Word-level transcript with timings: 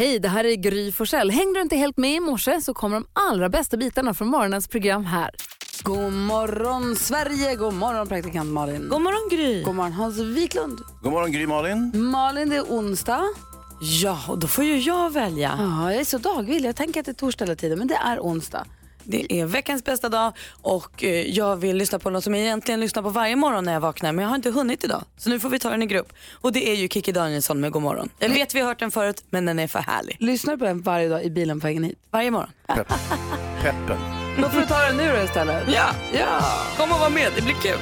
Hej, 0.00 0.18
det 0.18 0.28
här 0.28 0.44
är 0.44 0.54
Gry 0.54 0.92
Forssell. 0.92 1.30
Hängde 1.30 1.58
du 1.58 1.62
inte 1.62 1.76
helt 1.76 1.96
med 1.96 2.14
i 2.14 2.20
morse 2.20 2.60
så 2.60 2.74
kommer 2.74 2.96
de 2.96 3.06
allra 3.12 3.48
bästa 3.48 3.76
bitarna 3.76 4.14
från 4.14 4.28
morgonens 4.28 4.68
program 4.68 5.04
här. 5.04 5.30
God 5.82 6.12
morgon 6.12 6.96
Sverige, 6.96 7.54
god 7.54 7.74
morgon 7.74 8.08
praktikant 8.08 8.50
Malin. 8.50 8.88
God 8.88 9.02
morgon 9.02 9.28
Gry. 9.30 9.62
God 9.62 9.74
morgon 9.74 9.92
Hans 9.92 10.18
Wiklund. 10.18 10.78
God 11.02 11.12
morgon 11.12 11.32
Gry 11.32 11.46
Malin. 11.46 11.92
Malin, 11.94 12.48
det 12.48 12.56
är 12.56 12.62
onsdag. 12.62 13.24
Ja, 13.80 14.18
och 14.28 14.38
då 14.38 14.46
får 14.46 14.64
ju 14.64 14.78
jag 14.78 15.12
välja. 15.12 15.54
Ja, 15.58 15.92
jag 15.92 16.00
är 16.00 16.04
så 16.04 16.18
dagvill. 16.18 16.64
Jag 16.64 16.76
tänker 16.76 17.00
att 17.00 17.06
det 17.06 17.12
är 17.12 17.14
torsdag 17.14 17.44
hela 17.44 17.56
tiden, 17.56 17.78
men 17.78 17.88
det 17.88 17.94
är 17.94 18.20
onsdag. 18.20 18.66
Det 19.10 19.32
är 19.32 19.46
veckans 19.46 19.84
bästa 19.84 20.08
dag 20.08 20.32
och 20.62 21.04
eh, 21.04 21.10
jag 21.10 21.56
vill 21.56 21.76
lyssna 21.76 21.98
på 21.98 22.10
något 22.10 22.24
som 22.24 22.34
jag 22.34 22.42
egentligen 22.44 22.80
lyssnar 22.80 23.02
på 23.02 23.08
varje 23.08 23.36
morgon 23.36 23.64
när 23.64 23.72
jag 23.72 23.80
vaknar 23.80 24.12
men 24.12 24.22
jag 24.22 24.28
har 24.28 24.36
inte 24.36 24.50
hunnit 24.50 24.84
idag. 24.84 25.04
Så 25.16 25.30
nu 25.30 25.40
får 25.40 25.48
vi 25.48 25.58
ta 25.58 25.70
den 25.70 25.82
i 25.82 25.86
grupp. 25.86 26.12
Och 26.40 26.52
det 26.52 26.70
är 26.70 26.74
ju 26.74 26.88
Kikki 26.88 27.12
Danielsson 27.12 27.60
med 27.60 27.72
God 27.72 27.82
morgon. 27.82 28.08
Jag 28.18 28.28
vet 28.28 28.54
vi 28.54 28.60
har 28.60 28.66
hört 28.68 28.78
den 28.78 28.90
förut 28.90 29.24
men 29.30 29.46
den 29.46 29.58
är 29.58 29.66
för 29.66 29.78
härlig. 29.78 30.16
Lyssnar 30.20 30.52
du 30.52 30.58
på 30.58 30.64
den 30.64 30.82
varje 30.82 31.08
dag 31.08 31.24
i 31.24 31.30
bilen 31.30 31.60
på 31.60 31.66
vägen 31.66 31.84
hit? 31.84 31.98
Varje 32.10 32.30
morgon. 32.30 32.50
Pepp. 32.66 32.88
Peppen. 33.62 33.98
Då 34.42 34.48
får 34.48 34.60
du 34.60 34.66
ta 34.66 34.78
den 34.78 34.96
nu 34.96 35.12
då 35.16 35.24
istället. 35.24 35.62
Ja, 35.74 35.90
ja. 36.12 36.40
Kom 36.76 36.92
och 36.92 37.00
var 37.00 37.10
med, 37.10 37.32
det 37.36 37.42
blir 37.42 37.54
kul. 37.54 37.78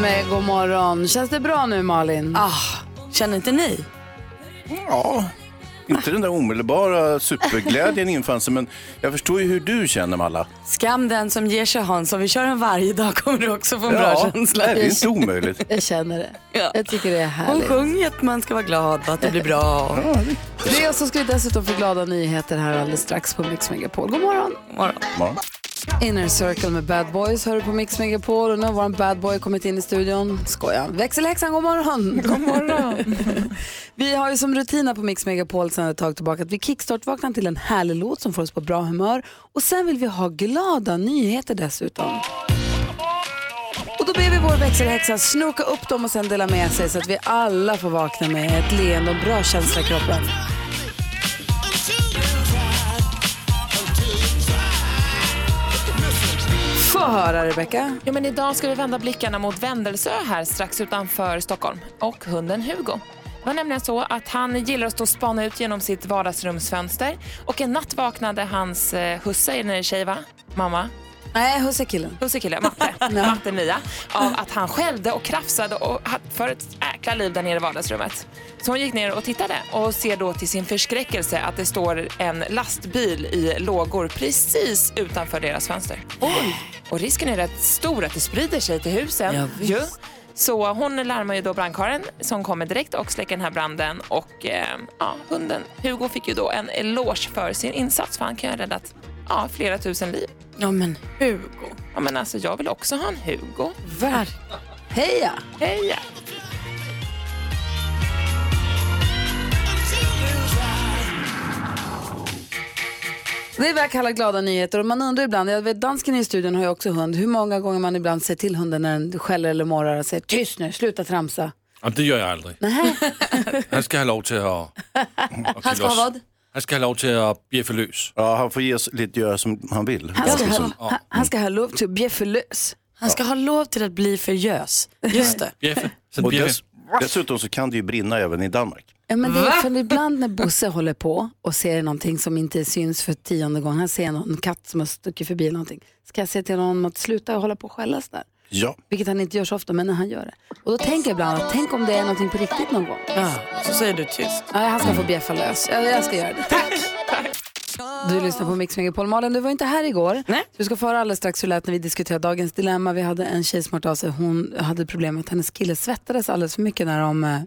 Med 0.00 0.28
God 0.30 0.44
morgon. 0.44 1.08
Känns 1.08 1.30
det 1.30 1.40
bra 1.40 1.66
nu 1.66 1.82
Malin? 1.82 2.36
Ah, 2.36 2.50
känner 3.12 3.36
inte 3.36 3.52
ni? 3.52 3.84
Ja, 4.88 5.24
inte 5.86 6.10
den 6.10 6.20
där 6.20 6.28
omedelbara 6.28 7.20
superglädjen 7.20 8.08
infann 8.08 8.40
sig, 8.40 8.54
men 8.54 8.66
jag 9.00 9.12
förstår 9.12 9.40
ju 9.40 9.48
hur 9.48 9.60
du 9.60 9.88
känner 9.88 10.16
Malla. 10.16 10.46
Skam 10.64 11.08
den 11.08 11.30
som 11.30 11.46
ger 11.46 11.64
sig 11.64 11.82
Hans. 11.82 12.12
Om 12.12 12.20
vi 12.20 12.28
kör 12.28 12.42
den 12.46 12.58
varje 12.58 12.92
dag 12.92 13.14
kommer 13.14 13.38
du 13.38 13.50
också 13.52 13.80
få 13.80 13.86
en 13.86 13.92
bra 13.92 14.02
Ja, 14.02 14.30
känsla. 14.34 14.66
nej, 14.66 14.74
det 14.74 14.80
är 14.80 14.90
inte 14.90 15.08
omöjligt. 15.08 15.62
Jag 15.68 15.82
känner 15.82 16.18
det. 16.18 16.30
Ja. 16.52 16.70
Jag 16.74 16.86
tycker 16.86 17.10
det 17.10 17.18
är 17.20 17.24
Hon 17.26 17.30
härligt. 17.46 17.68
sjunger 17.68 18.06
att 18.06 18.22
man 18.22 18.42
ska 18.42 18.54
vara 18.54 18.64
glad 18.64 19.00
och 19.06 19.14
att 19.14 19.20
det 19.20 19.30
blir 19.30 19.44
bra. 19.44 19.98
Det 20.64 20.88
och 20.88 20.94
så 20.94 21.06
ska 21.06 21.18
vi 21.18 21.24
dessutom 21.24 21.64
få 21.64 21.72
glada 21.78 22.04
nyheter 22.04 22.58
här 22.58 22.78
alldeles 22.78 23.00
strax 23.02 23.34
på 23.34 23.42
Mix 23.42 23.70
Megapol. 23.70 24.10
God 24.10 24.20
morgon! 24.20 24.52
Morgon. 24.76 24.96
Ja. 25.18 25.34
Inner 26.00 26.28
Circle 26.28 26.70
med 26.70 26.84
Bad 26.84 27.12
Boys 27.12 27.46
hör 27.46 27.56
du 27.56 27.62
på 27.62 27.72
Mix 27.72 27.98
Megapol 27.98 28.50
och 28.50 28.58
nu 28.58 28.66
har 28.66 28.72
vår 28.72 28.88
bad 28.88 29.18
boy 29.18 29.38
kommit 29.38 29.64
in 29.64 29.78
i 29.78 29.82
studion. 29.82 30.38
Skoja. 30.46 30.88
Växelhäxan, 30.88 31.52
god 31.52 31.62
morgon! 31.62 32.20
God 32.24 32.40
morgon! 32.40 33.16
vi 33.94 34.14
har 34.14 34.30
ju 34.30 34.36
som 34.36 34.54
rutin 34.54 34.92
på 34.94 35.02
Mix 35.02 35.26
Megapol 35.26 35.70
sedan 35.70 35.88
ett 35.88 35.96
tag 35.96 36.16
tillbaka 36.16 36.42
att 36.42 36.50
vi 36.50 36.58
kickstart-vaknar 36.58 37.32
till 37.32 37.46
en 37.46 37.56
härlig 37.56 37.96
låt 37.96 38.20
som 38.20 38.32
får 38.32 38.42
oss 38.42 38.50
på 38.50 38.60
bra 38.60 38.80
humör 38.80 39.22
och 39.28 39.62
sen 39.62 39.86
vill 39.86 39.98
vi 39.98 40.06
ha 40.06 40.28
glada 40.28 40.96
nyheter 40.96 41.54
dessutom. 41.54 42.20
Och 43.98 44.06
då 44.06 44.12
ber 44.12 44.30
vi 44.30 44.38
vår 44.38 44.56
växelhäxa 44.56 45.18
snoka 45.18 45.62
upp 45.62 45.88
dem 45.88 46.04
och 46.04 46.10
sen 46.10 46.28
dela 46.28 46.46
med 46.46 46.70
sig 46.70 46.88
så 46.88 46.98
att 46.98 47.08
vi 47.08 47.18
alla 47.22 47.76
får 47.76 47.90
vakna 47.90 48.28
med 48.28 48.58
ett 48.58 48.78
leende 48.78 49.10
och 49.10 49.16
bra 49.24 49.42
känsla 49.42 49.80
i 49.80 49.84
kroppen. 49.84 50.51
Få 56.92 56.98
höra 56.98 57.46
Rebecca. 57.46 57.96
Ja, 58.04 58.12
men 58.12 58.26
idag 58.26 58.56
ska 58.56 58.68
vi 58.68 58.74
vända 58.74 58.98
blickarna 58.98 59.38
mot 59.38 59.62
Vändelsö 59.62 60.10
här 60.26 60.44
strax 60.44 60.80
utanför 60.80 61.40
Stockholm 61.40 61.80
och 61.98 62.24
hunden 62.24 62.62
Hugo. 62.62 63.00
Det 63.24 63.46
var 63.46 63.54
nämligen 63.54 63.80
så 63.80 64.00
att 64.00 64.28
han 64.28 64.64
gillar 64.64 64.86
att 64.86 64.92
stå 64.92 65.04
och 65.04 65.08
spana 65.08 65.44
ut 65.44 65.60
genom 65.60 65.80
sitt 65.80 66.06
vardagsrumsfönster 66.06 67.18
och 67.46 67.60
en 67.60 67.72
natt 67.72 67.94
vaknade 67.94 68.42
hans 68.44 68.94
eh, 68.94 69.20
husse, 69.24 69.52
är 69.52 69.64
det 69.64 69.82
tjej 69.82 70.04
va? 70.04 70.18
Mamma? 70.54 70.88
Nej, 71.34 71.60
husse 71.60 71.84
killen. 71.84 72.16
Hussekille, 72.20 72.60
Matte, 72.60 72.94
Matte 73.10 73.52
Mia, 73.52 73.76
av 74.12 74.34
att 74.36 74.50
han 74.50 74.68
skällde 74.68 75.12
och 75.12 75.22
krafsade 75.22 75.74
och 75.74 76.00
för 76.30 76.48
ett 76.48 76.76
jäkla 76.80 77.14
liv 77.14 77.32
där 77.32 77.42
nere 77.42 77.56
i 77.56 77.58
vardagsrummet. 77.58 78.26
Så 78.62 78.70
hon 78.70 78.80
gick 78.80 78.94
ner 78.94 79.16
och 79.16 79.24
tittade 79.24 79.54
och 79.72 79.94
ser 79.94 80.16
då 80.16 80.32
till 80.32 80.48
sin 80.48 80.64
förskräckelse 80.64 81.40
att 81.40 81.56
det 81.56 81.66
står 81.66 82.08
en 82.18 82.44
lastbil 82.50 83.26
i 83.26 83.58
lågor 83.58 84.08
precis 84.08 84.92
utanför 84.96 85.40
deras 85.40 85.68
fönster. 85.68 85.98
Oj! 86.20 86.56
Och 86.90 87.00
risken 87.00 87.28
är 87.28 87.36
rätt 87.36 87.60
stor 87.60 88.04
att 88.04 88.14
det 88.14 88.20
sprider 88.20 88.60
sig 88.60 88.80
till 88.80 88.92
husen. 88.92 89.34
Ja, 89.34 89.46
visst. 89.58 89.70
ju. 89.70 89.80
Så 90.34 90.72
hon 90.72 90.96
larmar 90.96 91.34
ju 91.34 91.42
då 91.42 91.54
brandkåren 91.54 92.02
som 92.20 92.44
kommer 92.44 92.66
direkt 92.66 92.94
och 92.94 93.12
släcker 93.12 93.36
den 93.36 93.44
här 93.44 93.50
branden 93.50 94.00
och 94.08 94.46
eh, 94.46 94.64
ja, 94.98 95.14
hunden 95.28 95.62
Hugo 95.82 96.08
fick 96.08 96.28
ju 96.28 96.34
då 96.34 96.50
en 96.50 96.68
eloge 96.68 97.28
för 97.34 97.52
sin 97.52 97.72
insats 97.72 98.18
för 98.18 98.24
han 98.24 98.36
kan 98.36 98.50
ju 98.50 98.56
ha 98.56 98.62
räddat 98.62 98.94
ja, 99.28 99.48
flera 99.52 99.78
tusen 99.78 100.12
liv. 100.12 100.26
Ja 100.56 100.70
men 100.70 100.98
Hugo. 101.18 101.66
Ja, 101.94 102.00
men 102.00 102.16
alltså, 102.16 102.38
jag 102.38 102.56
vill 102.56 102.68
också 102.68 102.96
ha 102.96 103.08
en 103.08 103.16
Hugo. 103.16 103.70
Verkligen. 104.00 104.58
Heja! 104.88 105.32
Heja! 105.60 105.98
Det 113.56 113.68
är 113.68 113.74
vad 113.74 113.82
jag 113.82 113.90
kallar 113.90 114.10
glada 114.10 114.40
nyheter 114.40 114.78
och 114.78 114.86
man 114.86 115.02
undrar 115.02 115.24
ibland, 115.24 115.50
jag 115.50 115.62
vet 115.62 115.80
dansken 115.80 116.14
i 116.14 116.24
studion 116.24 116.54
har 116.54 116.62
ju 116.62 116.68
också 116.68 116.90
hund, 116.90 117.16
hur 117.16 117.26
många 117.26 117.60
gånger 117.60 117.78
man 117.78 117.96
ibland 117.96 118.22
säger 118.22 118.38
till 118.38 118.56
hunden 118.56 118.82
när 118.82 118.98
den 118.98 119.18
skäller 119.18 119.50
eller 119.50 119.64
morrar 119.64 119.96
och 119.96 120.06
säger 120.06 120.20
tyst 120.20 120.58
nu, 120.58 120.72
sluta 120.72 121.04
tramsa. 121.04 121.52
Ja, 121.82 121.90
det 121.90 122.02
gör 122.02 122.18
jag 122.18 122.28
aldrig. 122.28 122.56
Nej. 122.58 122.96
Han 123.70 123.82
ska 123.82 123.98
ha 123.98 124.04
lov 124.04 124.22
till 124.22 124.38
att... 124.38 124.78
Han 125.62 125.76
ska 125.76 125.86
ha 125.86 125.94
vad? 125.94 126.20
Han 126.52 126.62
ska 126.62 126.74
ha 126.74 126.80
lov 126.80 126.94
till 126.94 127.16
att 127.16 127.48
bjäffa 127.48 127.72
lös. 127.72 128.12
ja, 128.16 128.36
han 128.36 128.50
får 128.50 128.62
ge 128.62 128.74
oss 128.74 128.88
lite 128.92 129.20
göra 129.20 129.38
som 129.38 129.68
han 129.70 129.84
vill. 129.84 130.10
Han 130.14 130.38
ska, 130.38 130.46
ha, 130.46 130.70
han, 130.78 130.98
han 131.08 131.24
ska 131.24 131.38
ha 131.38 131.48
lov 131.48 131.68
till 131.68 131.84
att 131.84 131.90
bjäffa 131.90 132.24
lös. 132.24 132.76
Han 132.94 133.10
ska 133.10 133.22
ha 133.22 133.34
lov 133.34 133.64
till 133.64 133.82
att 133.82 133.92
bli 133.92 134.18
för 134.18 134.32
gös. 134.32 134.88
Just 135.12 135.38
det. 135.38 135.90
Och 136.22 136.32
dess, 136.32 136.62
dessutom 137.00 137.38
så 137.38 137.48
kan 137.48 137.70
det 137.70 137.76
ju 137.76 137.82
brinna 137.82 138.18
även 138.18 138.42
i 138.42 138.48
Danmark. 138.48 138.94
Ja, 139.06 139.16
men 139.16 139.32
det 139.34 139.40
är 139.40 139.50
för 139.50 139.76
ibland 139.76 140.18
när 140.18 140.28
Bosse 140.28 140.68
håller 140.68 140.94
på 140.94 141.30
och 141.42 141.54
ser 141.54 141.82
någonting 141.82 142.18
som 142.18 142.38
inte 142.38 142.64
syns 142.64 143.02
för 143.02 143.12
tionde 143.12 143.60
gången, 143.60 143.78
han 143.78 143.88
ser 143.88 144.12
någon 144.12 144.36
katt 144.36 144.66
som 144.66 144.80
har 144.80 144.86
stuckit 144.86 145.28
förbi 145.28 145.50
någonting, 145.50 145.80
ska 146.04 146.20
jag 146.20 146.28
säga 146.28 146.42
till 146.42 146.58
honom 146.58 146.84
att 146.84 146.98
sluta 146.98 147.34
hålla 147.34 147.56
på 147.56 147.66
och 147.66 147.72
skälla 147.72 148.00
så 148.00 148.08
där. 148.10 148.22
Ja, 148.54 148.76
Vilket 148.88 149.06
han 149.08 149.20
inte 149.20 149.36
gör 149.36 149.44
så 149.44 149.54
ofta, 149.56 149.72
men 149.72 149.86
när 149.86 149.94
han 149.94 150.08
gör 150.08 150.24
det. 150.24 150.34
Och 150.64 150.70
då 150.72 150.78
tänker 150.78 151.10
jag 151.10 151.14
ibland, 151.14 151.42
tänk 151.52 151.72
om 151.72 151.86
det 151.86 151.94
är 151.94 152.02
någonting 152.02 152.28
på 152.28 152.38
riktigt 152.38 152.70
någon 152.70 152.84
gång. 152.84 152.98
Ja, 153.16 153.32
så 153.66 153.72
säger 153.72 153.94
du 153.94 154.04
tyst. 154.04 154.44
Ja, 154.52 154.58
han 154.58 154.80
ska 154.80 154.94
få 154.94 155.02
bjäffa 155.02 155.34
lös. 155.34 155.68
Ja, 155.72 155.80
jag 155.80 156.04
ska 156.04 156.16
göra 156.16 156.28
det. 156.32 156.42
Tack! 156.48 156.72
Du 158.08 158.20
lyssnar 158.20 158.46
på 158.46 158.54
Mix 158.56 158.76
Megapol. 158.76 159.06
Malin, 159.06 159.32
du 159.32 159.40
var 159.40 159.50
inte 159.50 159.64
här 159.64 159.84
igår. 159.84 160.22
Nej. 160.26 160.42
Du 160.56 160.64
ska 160.64 160.76
få 160.76 160.86
höra 160.86 161.00
alldeles 161.00 161.18
strax 161.18 161.42
hur 161.44 161.48
det 161.48 161.54
lät 161.54 161.66
när 161.66 161.72
vi 161.72 161.78
diskuterade 161.78 162.28
dagens 162.28 162.52
dilemma. 162.52 162.92
Vi 162.92 163.02
hade 163.02 163.24
en 163.24 163.44
tjej 163.44 163.62
som 163.62 163.72
hört 163.76 163.84
av 163.86 163.94
sig. 163.94 164.10
Hon 164.10 164.54
hade 164.58 164.86
problem 164.86 165.14
med 165.14 165.20
att 165.22 165.28
hennes 165.28 165.50
kille 165.50 165.76
svettades 165.76 166.28
alldeles 166.30 166.54
för 166.54 166.62
mycket 166.62 166.86
när 166.86 167.00
de... 167.00 167.24
eh, 167.24 167.38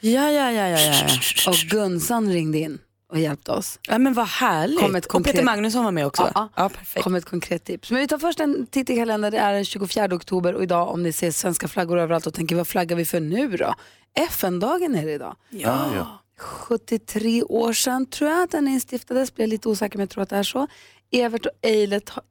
Ja, 0.00 0.30
ja, 0.30 0.52
ja, 0.52 0.68
ja, 0.68 0.78
ja. 0.80 1.50
Och 1.50 1.54
Gunsan 1.56 2.32
ringde 2.32 2.58
in. 2.58 2.78
Och 3.08 3.18
hjälpte 3.18 3.52
oss. 3.52 3.78
Ja 3.88 3.98
men 3.98 4.14
vad 4.14 4.26
härligt. 4.26 4.80
Kom 4.80 4.96
ett 4.96 5.04
Och 5.04 5.10
konkret- 5.10 5.32
Peter 5.32 5.44
Magnusson 5.44 5.84
var 5.84 5.90
med 5.92 6.06
också? 6.06 6.30
Ja, 6.34 6.48
ja 6.56 6.68
perfekt. 6.68 7.04
kom 7.04 7.14
ett 7.14 7.24
konkret 7.24 7.64
tips. 7.64 7.90
Men 7.90 8.00
vi 8.00 8.08
tar 8.08 8.18
först 8.18 8.40
en 8.40 8.66
titt 8.66 8.90
i 8.90 8.96
kalendern. 8.96 9.30
Det 9.32 9.38
är 9.38 9.52
den 9.52 9.64
24 9.64 10.14
oktober 10.14 10.54
och 10.54 10.62
idag 10.62 10.88
om 10.90 11.02
ni 11.02 11.12
ser 11.12 11.30
svenska 11.30 11.68
flaggor 11.68 11.98
överallt 11.98 12.26
och 12.26 12.34
tänker 12.34 12.56
vad 12.56 12.66
flaggar 12.68 12.96
vi 12.96 13.04
för 13.04 13.20
nu 13.20 13.56
då? 13.56 13.74
FN-dagen 14.14 14.94
är 14.94 15.06
det 15.06 15.12
idag. 15.12 15.36
Ja, 15.50 15.86
ja. 15.96 16.18
73 16.38 17.42
år 17.42 17.72
sedan 17.72 18.06
tror 18.06 18.30
jag 18.30 18.42
att 18.42 18.50
den 18.50 18.68
instiftades, 18.68 19.34
blir 19.34 19.46
lite 19.46 19.68
osäker 19.68 19.98
men 19.98 20.02
jag 20.02 20.10
tror 20.10 20.22
att 20.22 20.28
det 20.30 20.36
är 20.36 20.42
så. 20.42 20.66
Evert 21.12 21.46
och 21.46 21.52
Eilert 21.62 22.08
har, 22.10 22.22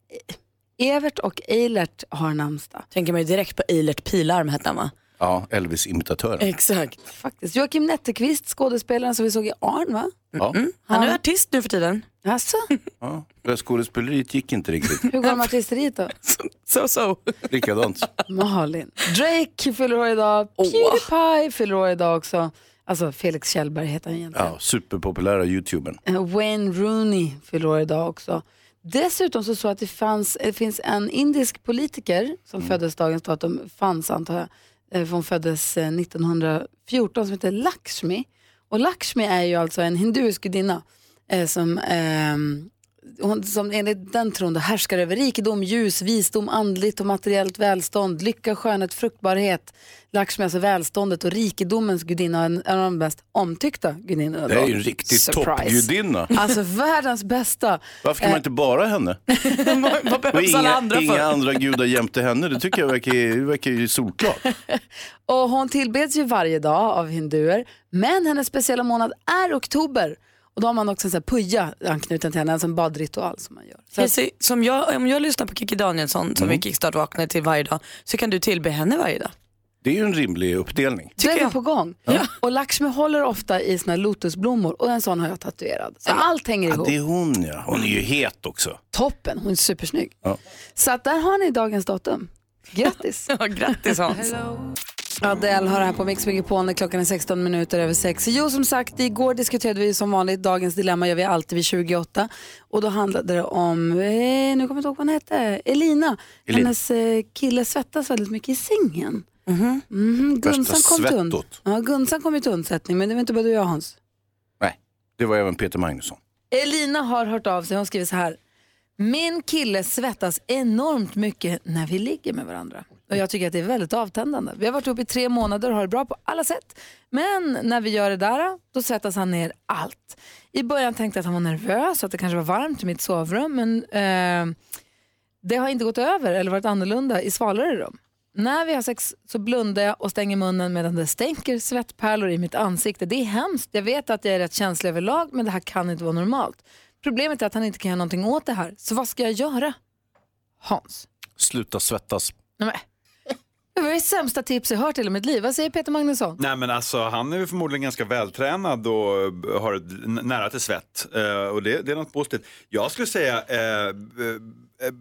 Evert 0.78 1.19
och 1.19 1.42
Eilert 1.48 2.04
har 2.10 2.33
namnsdag. 2.33 2.83
Tänker 2.89 3.13
man 3.13 3.21
ju 3.21 3.28
direkt 3.28 3.56
på 3.56 3.63
Eilert 3.68 4.04
Pilarm 4.04 4.50
hette 4.50 4.69
han 4.69 4.75
va? 4.75 4.92
Ja 5.18 5.48
Elvis-imitatören. 5.50 6.40
Exakt. 6.42 7.10
Faktiskt. 7.10 7.56
Joakim 7.56 7.86
Netteqvist, 7.86 8.48
skådespelaren 8.50 9.16
som 9.16 9.24
vi 9.26 9.32
såg 9.32 9.48
i 9.48 9.52
Arn 9.62 9.94
va? 9.94 10.10
Ja. 10.32 10.54
Han 10.86 11.04
är 11.04 11.16
artist 11.16 11.50
nu 11.52 11.62
för 11.62 11.70
tiden. 11.70 12.06
Alltså, 12.26 12.58
Ja. 13.00 13.26
Det 13.42 13.58
Skådespeleriet 13.58 14.34
gick 14.34 14.52
inte 14.54 14.72
riktigt. 14.72 15.04
hur 15.04 15.12
går 15.12 15.22
det 15.30 15.36
med 15.36 15.46
artisteriet 15.46 15.96
då? 15.96 16.10
So 16.68 16.88
so. 16.88 17.16
Likadant. 17.52 18.00
Malin. 18.30 18.92
Drake 19.18 19.74
fyller 19.74 19.98
år 19.98 20.08
idag, 20.08 20.48
Pewdiepie 20.56 21.52
fyller 21.52 21.76
år 21.76 21.90
idag 21.90 22.18
också. 22.18 22.52
Alltså 22.86 23.12
Felix 23.12 23.50
Kjellberg 23.50 23.86
heter 23.86 24.10
han 24.10 24.20
egentligen. 24.20 24.48
Ja, 24.48 24.60
superpopulära 24.60 25.46
youtubern. 25.46 25.98
Eh, 26.04 26.26
Wayne 26.28 26.72
Rooney 26.72 27.32
fyller 27.44 27.66
år 27.68 27.80
idag 27.80 28.10
också. 28.10 28.42
Dessutom 28.82 29.44
så 29.44 29.56
så 29.56 29.68
att 29.68 29.80
det, 29.80 29.88
fanns, 29.88 30.38
det 30.44 30.54
finns 30.54 30.82
en 30.84 31.10
indisk 31.10 31.64
politiker 31.64 32.38
som 32.46 32.62
föddes 32.62 32.96
dagens 32.96 33.22
datum, 33.24 33.70
fanns 33.78 34.12
antar 34.12 34.38
jag, 34.38 34.48
Eh, 34.92 35.08
hon 35.08 35.24
föddes 35.24 35.78
eh, 35.78 35.88
1914 35.88 37.26
som 37.26 37.32
heter 37.32 37.52
Lakshmi. 37.52 38.24
Och 38.70 38.80
Lakshmi 38.80 39.26
är 39.26 39.44
ju 39.44 39.56
alltså 39.56 39.82
en 39.82 39.96
hinduisk 39.96 40.44
gudinna 40.44 40.84
eh, 41.32 41.46
som, 41.46 41.78
ehm, 41.78 42.70
hon, 43.22 43.44
som 43.44 43.72
enligt 43.72 44.13
den 44.13 44.31
tron 44.31 44.54
då 44.54 44.60
härskar 44.60 44.98
över 44.98 45.16
rikedom, 45.16 45.63
ljus, 45.63 46.02
visdom, 46.02 46.50
andligt 46.50 47.00
och 47.00 47.06
materiellt 47.06 47.60
välstånd, 47.60 48.22
lycka, 48.22 48.56
skönhet, 48.56 48.94
fruktbarhet. 48.94 49.74
Lakshmi 50.12 50.44
alltså 50.44 50.60
välståndet 50.60 51.24
och 51.24 51.31
rikedomens 51.31 52.04
gudinna, 52.04 52.46
en, 52.46 52.57
av 52.57 52.78
de 52.78 52.98
mest 52.98 53.24
omtyckta 53.31 53.92
gudinnorna. 53.92 54.48
Det 54.48 54.54
är 54.56 54.68
ju 54.68 54.74
en 54.74 54.80
riktig 54.80 55.22
toppgudinna. 55.22 56.28
Alltså 56.38 56.62
världens 56.62 57.24
bästa. 57.24 57.80
Varför 58.04 58.22
kan 58.22 58.30
man 58.30 58.38
inte 58.38 58.50
bara 58.50 58.86
henne? 58.86 59.18
vad 60.04 60.22
behövs 60.22 60.56
alla 60.56 60.69
inga, 60.69 60.75
andra 60.75 61.02
inga 61.02 61.13
för? 61.13 61.19
andra 61.19 61.54
gudar 61.54 61.86
jämte 61.86 62.22
henne. 62.22 62.50
Det 62.50 62.60
tycker 62.60 62.81
jag 62.81 62.88
verkar 62.88 63.72
ju 63.72 63.88
solklart. 63.88 64.46
Och 65.25 65.50
hon 65.50 65.69
tillbeds 65.69 66.16
ju 66.16 66.24
varje 66.24 66.60
dag 66.60 66.98
av 66.98 67.07
hinduer. 67.07 67.66
Men 67.90 68.25
hennes 68.25 68.48
speciella 68.48 68.84
månad 68.84 69.13
är 69.46 69.57
oktober. 69.57 70.16
Och 70.56 70.62
då 70.62 70.68
har 70.68 70.74
man 70.74 70.90
också 70.90 71.07
en 71.07 71.12
sån 71.12 71.18
här 71.18 71.38
puja 71.38 71.74
anknuten 71.88 72.31
till 72.31 72.40
henne, 72.40 72.54
alltså 72.54 72.68
en 72.68 72.75
badritual 72.75 73.40
som 73.40 73.56
man 73.56 73.66
gör. 73.68 73.74
Så 73.75 74.02
att, 74.02 74.06
Precis, 74.06 74.30
som 74.40 74.63
jag, 74.63 74.96
om 74.96 75.07
jag 75.07 75.22
lyssnar 75.22 75.46
på 75.46 75.56
Kikki 75.56 75.75
Danielsson 75.75 76.36
som 76.36 76.48
vi 76.48 76.62
kickstart 76.62 76.96
vaknar 76.96 77.28
till 77.28 77.42
varje 77.44 77.63
dag 77.63 77.80
så 78.04 78.18
kan 78.18 78.30
du 78.30 78.40
tillbe 78.40 78.69
henne 78.69 78.98
varje 78.98 79.19
dag. 79.19 79.31
Det 79.84 79.90
är 79.90 79.94
ju 79.94 80.04
en 80.06 80.13
rimlig 80.13 80.56
uppdelning. 80.56 81.13
då 81.16 81.30
är 81.30 81.46
vi 81.46 81.52
på 81.52 81.62
gång. 81.62 81.96
Och 82.40 82.52
Lakshmi 82.52 82.90
håller 82.90 83.24
ofta 83.24 83.62
i 83.62 83.78
såna 83.78 83.92
här 83.94 83.98
lotusblommor 83.98 84.81
och 84.81 84.92
en 84.92 85.02
sån 85.02 85.19
har 85.19 85.28
jag 85.30 85.40
tatuerad. 85.40 85.96
Så 86.00 86.12
allt 86.12 86.48
hänger 86.48 86.69
Ja, 86.69 86.75
ihop. 86.75 86.88
det 86.88 86.96
är 86.96 87.00
hon 87.00 87.44
ja. 87.44 87.63
Hon 87.66 87.84
är 87.84 87.88
ju 87.88 88.00
het 88.02 88.46
också. 88.46 88.80
Toppen, 88.92 89.38
hon 89.40 89.52
är 89.52 89.56
supersnygg. 89.56 90.12
Ja. 90.24 90.38
Så 90.74 90.92
att 90.92 91.04
där 91.04 91.18
har 91.19 91.46
ni 91.46 91.52
dagens 91.52 91.86
datum. 91.86 92.28
Grattis! 92.72 93.28
Ja, 93.40 93.46
grattis 93.46 93.98
Hans. 93.98 94.34
Adele 95.22 95.70
har 95.70 95.80
det 95.80 95.86
här 95.86 95.94
på 95.94 96.06
Mix 96.06 96.26
Megapol 96.26 96.66
när 96.66 96.74
klockan 96.74 97.00
är 97.00 97.06
16 97.06 97.44
minuter 97.44 97.80
över 97.80 97.94
6. 97.94 98.28
Jo, 98.28 98.50
som 98.50 98.66
sagt, 98.66 99.00
igår 99.00 99.34
diskuterade 99.34 99.80
vi 99.80 99.94
som 99.94 100.12
vanligt 100.12 100.42
dagens 100.42 100.76
dilemma 100.76 101.08
gör 101.08 101.16
vi 101.16 101.24
alltid 101.24 101.56
vid 101.56 101.66
28. 101.66 102.30
Och 102.60 102.82
då 102.82 102.88
handlade 102.88 103.34
det 103.34 103.44
om, 103.44 103.92
eh, 103.92 103.98
nu 103.98 104.56
kommer 104.56 104.60
jag 104.60 104.78
inte 104.78 104.88
ihåg 104.88 104.98
vad 104.98 104.98
hon 104.98 105.10
hette, 105.10 105.36
Elina. 105.38 105.62
Elina. 105.66 106.18
Hennes 106.46 106.92
eh, 106.92 107.24
kille 107.34 107.66
svettas 107.66 108.10
väldigt 108.10 108.32
mycket 108.32 108.50
i 108.50 108.56
sängen. 108.56 109.24
Mhm, 109.48 109.82
Gunsan 110.42 110.64
Värsta 110.64 110.90
kom 110.96 111.06
till 111.06 111.18
und- 111.40 111.46
ja, 111.64 111.80
Gunsan 111.80 112.22
kom 112.22 112.42
till 112.42 112.52
undsättning, 112.52 112.98
men 112.98 113.10
det 113.10 113.16
var 113.16 113.20
inte 113.20 113.34
bara 113.34 113.44
du 113.44 113.50
och 113.50 113.56
jag 113.56 113.64
Hans. 113.64 113.98
Nej, 114.62 114.80
det 115.18 115.26
var 115.26 115.38
även 115.38 115.56
Peter 115.56 115.80
Magnusson. 115.80 116.18
Elina 116.64 117.02
har 117.02 117.26
hört 117.26 117.48
av 117.48 117.64
sig, 117.64 117.78
hon 117.78 117.86
skriver 117.86 118.06
så 118.06 118.16
här. 118.16 118.38
Min 118.98 119.42
kille 119.42 119.84
svettas 119.84 120.40
enormt 120.48 121.16
mycket 121.16 121.62
när 121.66 121.88
vi 121.88 122.00
ligger 122.00 122.34
med 122.34 122.46
varandra. 122.46 122.84
Och 123.10 123.18
jag 123.18 123.30
tycker 123.30 123.48
att 123.48 123.54
det 123.54 123.60
är 123.60 123.63
väldigt 123.63 123.94
avtändande. 123.94 124.52
Vi 124.57 124.66
har 124.66 124.74
varit 124.74 124.88
ihop 124.88 125.00
i 125.00 125.06
tre 125.06 125.30
månader 125.30 125.69
och 125.69 125.75
har 125.75 125.81
det 125.81 125.88
bra 125.88 126.06
på 126.06 126.16
alla 126.24 126.44
sätt. 126.44 126.80
Men 127.10 127.57
när 127.63 127.81
vi 127.81 127.90
gör 127.90 128.10
det 128.10 128.18
där, 128.18 128.60
då 128.74 128.81
svettas 128.81 129.16
han 129.16 129.31
ner 129.31 129.52
allt. 129.66 130.18
I 130.52 130.63
början 130.63 130.94
tänkte 130.94 131.18
jag 131.18 131.22
att 131.22 131.25
han 131.25 131.34
var 131.34 131.52
nervös, 131.52 132.04
att 132.04 132.12
det 132.12 132.18
kanske 132.18 132.36
var 132.36 132.44
varmt 132.44 132.84
i 132.84 132.86
mitt 132.86 133.02
sovrum. 133.02 133.56
Men 133.56 133.84
eh, 133.84 134.56
det 135.42 135.56
har 135.56 135.69
inte 135.69 135.86
gått 135.86 135.98
över 135.98 136.34
eller 136.34 136.52
varit 136.52 136.66
annorlunda 136.66 137.22
i 137.22 137.31
svalare 137.31 137.75
rum. 137.75 137.98
När 138.38 138.66
vi 138.66 138.74
har 138.74 138.81
sex 138.81 139.16
så 139.28 139.40
blundar 139.40 139.84
jag 139.84 140.02
och 140.02 140.12
stänger 140.12 140.36
munnen 140.38 140.74
medan 140.74 140.96
det 140.96 141.07
stänker 141.07 141.60
svettpärlor 141.60 142.30
i 142.30 142.38
mitt 142.38 142.56
ansikte. 142.56 143.06
Det 143.06 143.16
är 143.16 143.25
hemskt. 143.25 143.69
Jag 143.72 143.81
vet 143.81 144.10
att 144.10 144.25
jag 144.25 144.36
är 144.36 144.40
rätt 144.40 144.54
känslig 144.54 144.90
överlag 144.90 145.30
men 145.34 145.46
det 145.46 145.52
här 145.52 145.60
kan 145.60 145.90
inte 145.90 146.04
vara 146.04 146.13
normalt. 146.13 146.63
Problemet 147.04 147.42
är 147.42 147.46
att 147.46 147.54
han 147.54 147.63
inte 147.63 147.80
kan 147.80 147.90
göra 147.90 147.98
någonting 147.98 148.25
åt 148.25 148.46
det 148.46 148.54
här. 148.54 148.75
Så 148.78 148.96
vad 148.96 149.07
ska 149.07 149.24
jag 149.24 149.31
göra? 149.31 149.74
Hans. 150.60 151.07
Sluta 151.38 151.80
svettas. 151.80 152.34
Nej. 152.60 152.80
Det 153.75 153.81
var 153.81 153.89
det 153.89 154.01
sämsta 154.01 154.44
tips 154.44 154.72
jag 154.72 154.77
hört 154.77 154.98
i 154.98 155.01
hela 155.01 155.12
mitt 155.12 155.25
liv. 155.25 155.44
Vad 155.44 155.56
säger 155.56 155.69
Peter 155.69 155.92
Magnusson? 155.92 156.38
Nej 156.39 156.56
men 156.56 156.69
alltså 156.69 157.04
han 157.04 157.33
är 157.33 157.45
förmodligen 157.45 157.81
ganska 157.81 158.06
vältränad 158.06 158.88
och 158.88 159.22
eh, 159.22 159.62
har 159.62 159.74
ett 159.74 159.83
nära 160.24 160.50
till 160.50 160.60
svett. 160.60 161.07
Eh, 161.16 161.48
och 161.48 161.63
det, 161.63 161.81
det 161.81 161.92
är 161.92 161.95
något 161.95 162.13
positivt. 162.13 162.45
Jag 162.69 162.92
skulle 162.92 163.07
säga 163.07 163.44
eh, 163.48 163.60
eh, 163.60 164.88
eh 164.88 164.94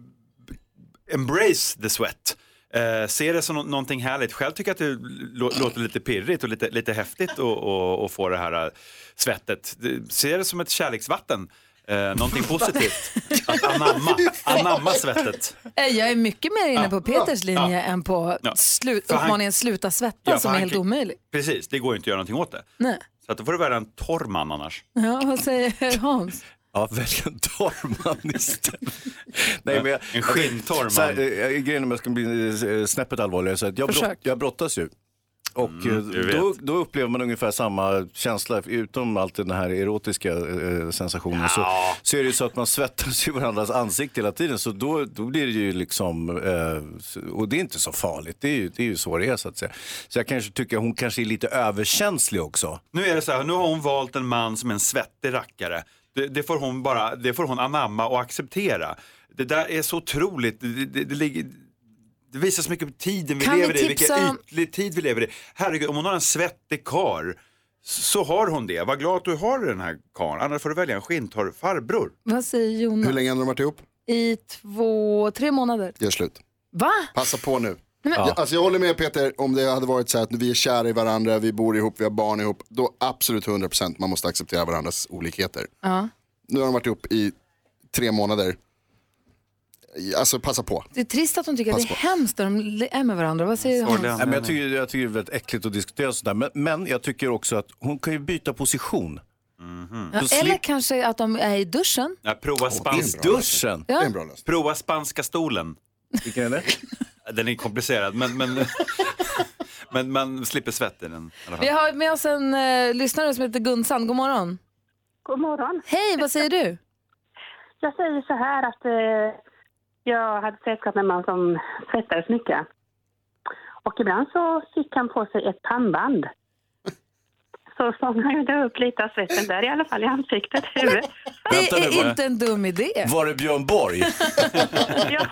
embrace 1.13 1.81
the 1.81 1.89
sweat. 1.89 2.37
Eh, 2.73 3.07
se 3.07 3.33
det 3.33 3.41
som 3.41 3.55
någonting 3.55 4.01
härligt. 4.01 4.33
Själv 4.33 4.51
tycker 4.51 4.69
jag 4.69 4.73
att 4.73 4.99
det 4.99 5.07
lå- 5.39 5.59
låter 5.59 5.79
lite 5.79 5.99
pirrigt 5.99 6.43
och 6.43 6.49
lite, 6.49 6.69
lite 6.69 6.93
häftigt 6.93 7.31
att 7.31 8.11
få 8.11 8.29
det 8.29 8.37
här 8.37 8.71
svettet. 9.15 9.77
Se 10.09 10.37
det 10.37 10.43
som 10.45 10.59
ett 10.59 10.69
kärleksvatten. 10.69 11.49
Eh, 11.87 11.97
någonting 12.15 12.43
positivt. 12.43 13.11
Att 13.47 13.63
anamma, 13.63 14.17
anamma 14.43 14.91
svettet. 14.91 15.55
Eh, 15.75 15.87
Jag 15.87 16.09
är 16.09 16.15
mycket 16.15 16.51
mer 16.53 16.69
inne 16.73 16.89
på 16.89 17.01
Peters 17.01 17.43
linje 17.43 17.81
än 17.81 18.03
på 18.03 18.37
Ja. 18.41 18.53
han- 18.85 18.95
uppmaningen 18.97 19.51
sluta 19.51 19.91
svettas 19.91 20.21
Ja, 20.23 20.31
för 20.33 20.39
som 20.39 20.49
är 20.49 20.53
han 20.53 20.59
helt 20.61 20.71
kan- 20.71 20.81
omöjlig. 20.81 21.15
Precis, 21.31 21.67
det 21.67 21.79
går 21.79 21.93
ju 21.93 21.97
inte 21.97 22.03
att 22.03 22.07
göra 22.07 22.17
någonting 22.17 22.35
åt 22.35 22.51
det. 22.51 22.63
Nej. 22.77 22.97
Så 23.25 23.31
att 23.31 23.37
då 23.37 23.45
får 23.45 23.51
du 23.51 23.57
välja 23.57 23.77
en 23.77 23.85
torr 23.95 24.25
man 24.25 24.51
annars. 24.51 24.83
Ja, 24.93 25.21
vad 25.25 25.39
säger 25.39 25.97
Hans? 25.97 26.43
Ja, 26.73 26.87
välj 26.91 27.21
en 27.25 27.39
torr 27.39 27.73
man 28.05 28.17
istället. 28.35 28.93
Nej, 29.63 29.83
men 29.83 29.91
jag, 29.91 29.99
En 30.13 30.21
skinntorr 30.21 30.81
man. 30.83 30.91
Så 30.91 31.01
här, 31.01 31.19
eh, 31.43 31.49
grejen 31.49 31.83
om 31.83 31.91
jag 31.91 31.99
ska 31.99 32.09
bli 32.09 32.47
eh, 32.79 32.85
snäppet 32.85 33.19
allvarligare, 33.19 33.57
så 33.57 33.65
att 33.67 33.77
jag, 33.77 33.87
brott, 33.87 33.97
Försök. 33.99 34.19
jag 34.21 34.37
brottas 34.37 34.77
ju. 34.77 34.89
Och 35.55 35.69
eh, 35.69 35.81
du 35.81 36.25
vet. 36.25 36.35
då, 36.35 36.53
då 36.59 36.75
upplever 36.75 37.09
man 37.09 37.21
ungefär 37.21 37.51
samma 37.51 38.07
känsla, 38.13 38.61
utom 38.65 39.17
allt 39.17 39.35
den 39.35 39.51
här 39.51 39.69
erotiska 39.69 40.31
eh, 40.31 40.89
sensationen. 40.89 41.49
Så, 41.49 41.65
så 42.01 42.17
är 42.17 42.21
det 42.21 42.27
ju 42.27 42.33
så 42.33 42.45
att 42.45 42.55
man 42.55 42.67
svettas 42.67 43.27
i 43.27 43.31
varandras 43.31 43.69
ansikte 43.69 44.21
hela 44.21 44.31
tiden. 44.31 44.59
Så 44.59 44.71
då, 44.71 45.05
då 45.05 45.25
blir 45.25 45.45
det 45.45 45.51
ju 45.51 45.73
liksom, 45.73 46.29
eh, 46.29 47.29
och 47.31 47.49
det 47.49 47.55
är 47.55 47.59
inte 47.59 47.79
så 47.79 47.91
farligt. 47.91 48.37
Det 48.39 48.49
är 48.49 48.55
ju, 48.55 48.69
det 48.69 48.83
är 48.83 48.87
ju 48.87 48.95
så 48.95 49.17
det 49.17 49.27
är 49.27 49.35
så 49.35 49.49
att 49.49 49.57
säga. 49.57 49.71
Så 50.07 50.19
jag 50.19 50.27
kanske 50.27 50.51
tycker 50.51 50.77
hon 50.77 50.93
kanske 50.93 51.21
är 51.21 51.25
lite 51.25 51.47
överkänslig 51.47 52.41
också. 52.41 52.79
Nu 52.91 53.05
är 53.05 53.15
det 53.15 53.21
så 53.21 53.31
här, 53.31 53.43
nu 53.43 53.53
har 53.53 53.67
hon 53.67 53.81
valt 53.81 54.15
en 54.15 54.25
man 54.25 54.57
som 54.57 54.69
är 54.69 54.73
en 54.73 54.79
svettig 54.79 55.33
rackare. 55.33 55.83
Det, 56.15 56.27
det, 56.27 56.43
får 56.43 56.59
hon 56.59 56.83
bara, 56.83 57.15
det 57.15 57.33
får 57.33 57.43
hon 57.43 57.59
anamma 57.59 58.07
och 58.07 58.21
acceptera. 58.21 58.95
Det 59.37 59.45
där 59.45 59.71
är 59.71 59.81
så 59.81 59.97
otroligt, 59.97 60.61
det, 60.61 60.85
det, 60.85 61.03
det, 61.03 61.15
ligger, 61.15 61.45
det 62.35 62.41
visar 62.45 62.63
så 62.63 62.69
mycket 62.69 62.87
på 62.87 62.93
tiden 62.97 63.39
vi 63.39 63.45
Kan 63.45 63.55
vi 63.55 63.61
lever 63.61 63.73
i, 63.85 63.87
tipsa 63.87 64.13
vilken 64.15 64.29
om- 64.29 64.37
ytlig 64.47 64.73
tid 64.73 64.93
vi 64.95 65.01
lever 65.01 65.21
i. 65.23 65.27
Herregud, 65.53 65.89
om 65.89 65.95
hon 65.95 66.05
har 66.05 66.13
en 66.13 66.21
svettig 66.21 66.85
kar 66.85 67.35
så 67.83 68.23
har 68.23 68.47
hon 68.47 68.67
det. 68.67 68.83
Var 68.83 68.95
glad 68.95 69.17
att 69.17 69.25
du 69.25 69.35
har 69.35 69.59
den 69.59 69.79
här 69.81 69.97
karln, 70.13 70.41
annars 70.41 70.61
får 70.61 70.69
du 70.69 70.75
välja 70.75 70.95
en 70.95 71.01
skinntorr 71.01 71.51
farbror. 71.59 72.11
Vad 72.23 72.45
säger 72.45 72.79
Jonas? 72.81 73.07
Hur 73.09 73.13
länge 73.13 73.29
har 73.29 73.35
de 73.37 73.47
varit 73.47 73.59
ihop? 73.59 73.81
I 74.07 74.35
två, 74.35 75.31
tre 75.31 75.51
månader. 75.51 75.93
Gör 75.99 76.09
slut. 76.11 76.39
Va? 76.71 76.91
Passa 77.15 77.37
på 77.37 77.59
nu. 77.59 77.75
Jag, 78.03 78.39
alltså 78.39 78.55
jag 78.55 78.61
håller 78.61 78.79
med 78.79 78.97
Peter, 78.97 79.33
om 79.41 79.53
det 79.55 79.69
hade 79.71 79.85
varit 79.85 80.09
så 80.09 80.17
här 80.17 80.23
att 80.25 80.31
vi 80.31 80.49
är 80.49 80.53
kära 80.53 80.89
i 80.89 80.93
varandra, 80.93 81.39
vi 81.39 81.53
bor 81.53 81.77
ihop, 81.77 81.93
vi 81.99 82.03
har 82.03 82.11
barn 82.11 82.39
ihop, 82.41 82.63
då 82.69 82.95
absolut 82.99 83.45
100% 83.47 83.95
man 83.99 84.09
måste 84.09 84.27
acceptera 84.27 84.65
varandras 84.65 85.07
olikheter. 85.09 85.67
Ja. 85.81 86.09
Nu 86.47 86.59
har 86.59 86.65
de 86.65 86.73
varit 86.73 86.85
ihop 86.85 87.05
i 87.11 87.31
tre 87.95 88.11
månader. 88.11 88.55
Alltså 90.17 90.39
passa 90.39 90.63
på. 90.63 90.83
Det 90.93 91.01
är 91.01 91.05
trist 91.05 91.37
att 91.37 91.45
hon 91.45 91.57
tycker 91.57 91.71
att 91.71 91.77
det 91.77 91.83
är 91.83 91.87
på. 91.87 91.93
hemskt 91.95 92.37
när 92.37 92.45
de 92.45 92.87
är 92.91 93.03
med 93.03 93.15
varandra. 93.17 93.45
Vad 93.45 93.59
säger 93.59 93.83
Hans? 93.83 94.01
Nej, 94.01 94.17
men 94.17 94.33
jag, 94.33 94.43
tycker, 94.45 94.67
jag 94.67 94.89
tycker 94.89 95.05
det 95.05 95.11
är 95.11 95.13
väldigt 95.13 95.33
äckligt 95.35 95.65
att 95.65 95.73
diskutera 95.73 96.13
sådär. 96.13 96.33
Men, 96.33 96.49
men 96.53 96.87
jag 96.87 97.03
tycker 97.03 97.29
också 97.29 97.55
att 97.55 97.67
hon 97.79 97.99
kan 97.99 98.13
ju 98.13 98.19
byta 98.19 98.53
position. 98.53 99.19
Ja, 100.13 100.19
Så 100.21 100.35
eller 100.35 100.53
slip- 100.53 100.61
kanske 100.61 101.05
att 101.07 101.17
de 101.17 101.35
är 101.35 101.55
i 101.57 101.65
duschen. 101.65 102.15
Ja, 102.21 102.33
prova, 102.41 102.59
det 102.59 102.65
är 102.65 102.79
spans- 102.79 103.15
en 103.15 103.21
bra 103.21 103.31
Duschen! 103.31 103.85
Lösning. 103.87 104.35
prova 104.45 104.75
spanska 104.75 105.23
stolen. 105.23 105.75
Vilken 106.23 106.43
är 106.45 106.49
det? 106.49 106.63
Den 107.33 107.47
är 107.47 107.55
komplicerad 107.55 108.15
men, 108.15 108.37
men, 108.37 108.65
men 109.91 110.11
man 110.11 110.45
slipper 110.45 110.71
svett 110.71 111.03
i 111.03 111.07
den. 111.07 111.31
i. 111.47 111.51
Vi 111.61 111.67
har 111.67 111.93
med 111.93 112.11
oss 112.11 112.25
en 112.25 112.53
eh, 112.53 112.93
lyssnare 112.93 113.33
som 113.33 113.43
heter 113.43 113.59
Gunsan. 113.59 114.07
God 114.07 114.15
morgon. 114.15 114.57
God 115.23 115.39
morgon. 115.39 115.81
Hej, 115.85 116.17
vad 116.19 116.31
säger 116.31 116.49
du? 116.49 116.77
Jag 117.79 117.95
säger 117.95 118.21
så 118.21 118.33
här 118.33 118.63
att 118.69 118.85
eh, 118.85 119.39
jag 120.07 120.41
hade 120.41 120.57
sällskap 120.63 120.95
med 120.95 121.01
en 121.01 121.07
man 121.07 121.23
som 121.23 121.59
svettades 121.91 122.29
mycket. 122.29 122.67
Och 123.83 123.99
ibland 123.99 124.27
så 124.33 124.61
fick 124.75 124.95
han 124.95 125.09
på 125.09 125.25
sig 125.25 125.45
ett 125.45 125.61
pannband. 125.61 126.25
Så 127.77 127.93
fångade 127.99 128.53
jag 128.53 128.65
upp 128.65 128.79
lite 128.79 129.03
av 129.03 129.09
svetten 129.09 129.47
där 129.47 129.63
i 129.65 129.67
alla 129.67 129.85
fall 129.85 130.03
i 130.03 130.05
ansiktet, 130.05 130.63
huvudet. 130.73 131.09
Det 131.51 131.71
är 131.71 132.09
inte 132.09 132.25
en 132.25 132.37
dum 132.37 132.65
idé. 132.65 133.05
Var 133.07 133.25
det 133.25 133.35
Björn 133.35 133.65
Borg? 133.65 133.99
Ja, 135.09 135.25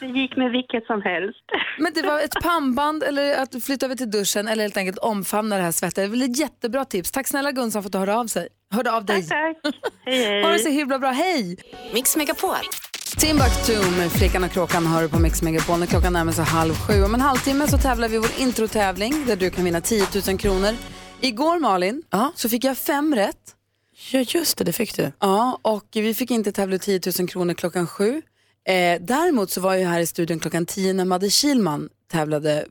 det 0.00 0.06
gick 0.06 0.36
med 0.36 0.50
vilket 0.50 0.86
som 0.86 1.02
helst. 1.02 1.44
Men 1.78 1.92
det 1.94 2.02
var 2.02 2.20
ett 2.20 2.42
pannband 2.42 3.02
eller 3.02 3.42
att 3.42 3.50
du 3.50 3.60
flyttade 3.60 3.86
över 3.86 3.96
till 3.96 4.10
duschen 4.10 4.48
eller 4.48 4.62
helt 4.62 4.76
enkelt 4.76 4.98
omfamna 4.98 5.56
det 5.56 5.62
här 5.62 5.72
svettet. 5.72 5.94
Det 5.96 6.02
är 6.02 6.08
väl 6.08 6.22
ett 6.22 6.38
jättebra 6.38 6.84
tips. 6.84 7.12
Tack 7.12 7.26
snälla 7.26 7.52
Gunsan 7.52 7.82
för 7.82 7.88
att 7.88 7.92
du 7.92 7.98
hörde 7.98 8.14
av, 8.16 8.26
sig. 8.26 8.48
hörde 8.70 8.92
av 8.92 9.04
dig. 9.04 9.28
Tack, 9.28 9.62
tack. 9.62 9.74
Hej, 10.04 10.24
hej. 10.24 10.42
Ha 10.42 10.50
det 10.50 10.58
så 10.58 10.68
himla 10.68 10.98
bra. 10.98 11.10
Hej! 11.10 11.56
Mix 11.94 12.16
Megapol. 12.16 12.54
Timbuktu 13.16 13.90
med 13.98 14.12
Flickan 14.12 14.44
och 14.44 14.50
Kråkan 14.50 14.86
hör 14.86 15.02
du 15.02 15.08
på 15.08 15.18
Mix 15.18 15.42
Megapol 15.42 15.78
när 15.78 15.86
klockan 15.86 16.12
närmar 16.12 16.32
sig 16.32 16.44
halv 16.44 16.74
sju. 16.74 17.02
Om 17.02 17.14
en 17.14 17.20
halvtimme 17.20 17.68
så 17.68 17.78
tävlar 17.78 18.08
vi 18.08 18.18
vår 18.18 18.30
introtävling 18.38 19.26
där 19.26 19.36
du 19.36 19.50
kan 19.50 19.64
vinna 19.64 19.80
10 19.80 20.06
000 20.28 20.38
kronor. 20.38 20.76
Igår 21.20 21.58
Malin 21.58 22.02
så 22.34 22.48
fick 22.48 22.64
jag 22.64 22.78
fem 22.78 23.14
rätt. 23.14 23.56
Ja 24.12 24.20
just 24.20 24.58
det, 24.58 24.64
det 24.64 24.72
fick 24.72 24.96
du. 24.96 25.12
Ja, 25.18 25.58
och 25.62 25.86
vi 25.92 26.14
fick 26.14 26.30
inte 26.30 26.52
tävla 26.52 26.76
ut 26.76 26.82
10 26.82 27.00
000 27.18 27.28
kronor 27.28 27.54
klockan 27.54 27.86
sju. 27.86 28.22
Eh, 28.66 29.00
däremot 29.00 29.50
så 29.50 29.60
var 29.60 29.74
jag 29.74 29.88
här 29.88 30.00
i 30.00 30.06
studion 30.06 30.40
klockan 30.40 30.66
tio 30.66 30.92
när 30.92 31.04
Madde 31.04 31.30
Kilman 31.30 31.88
tävlade 32.12 32.66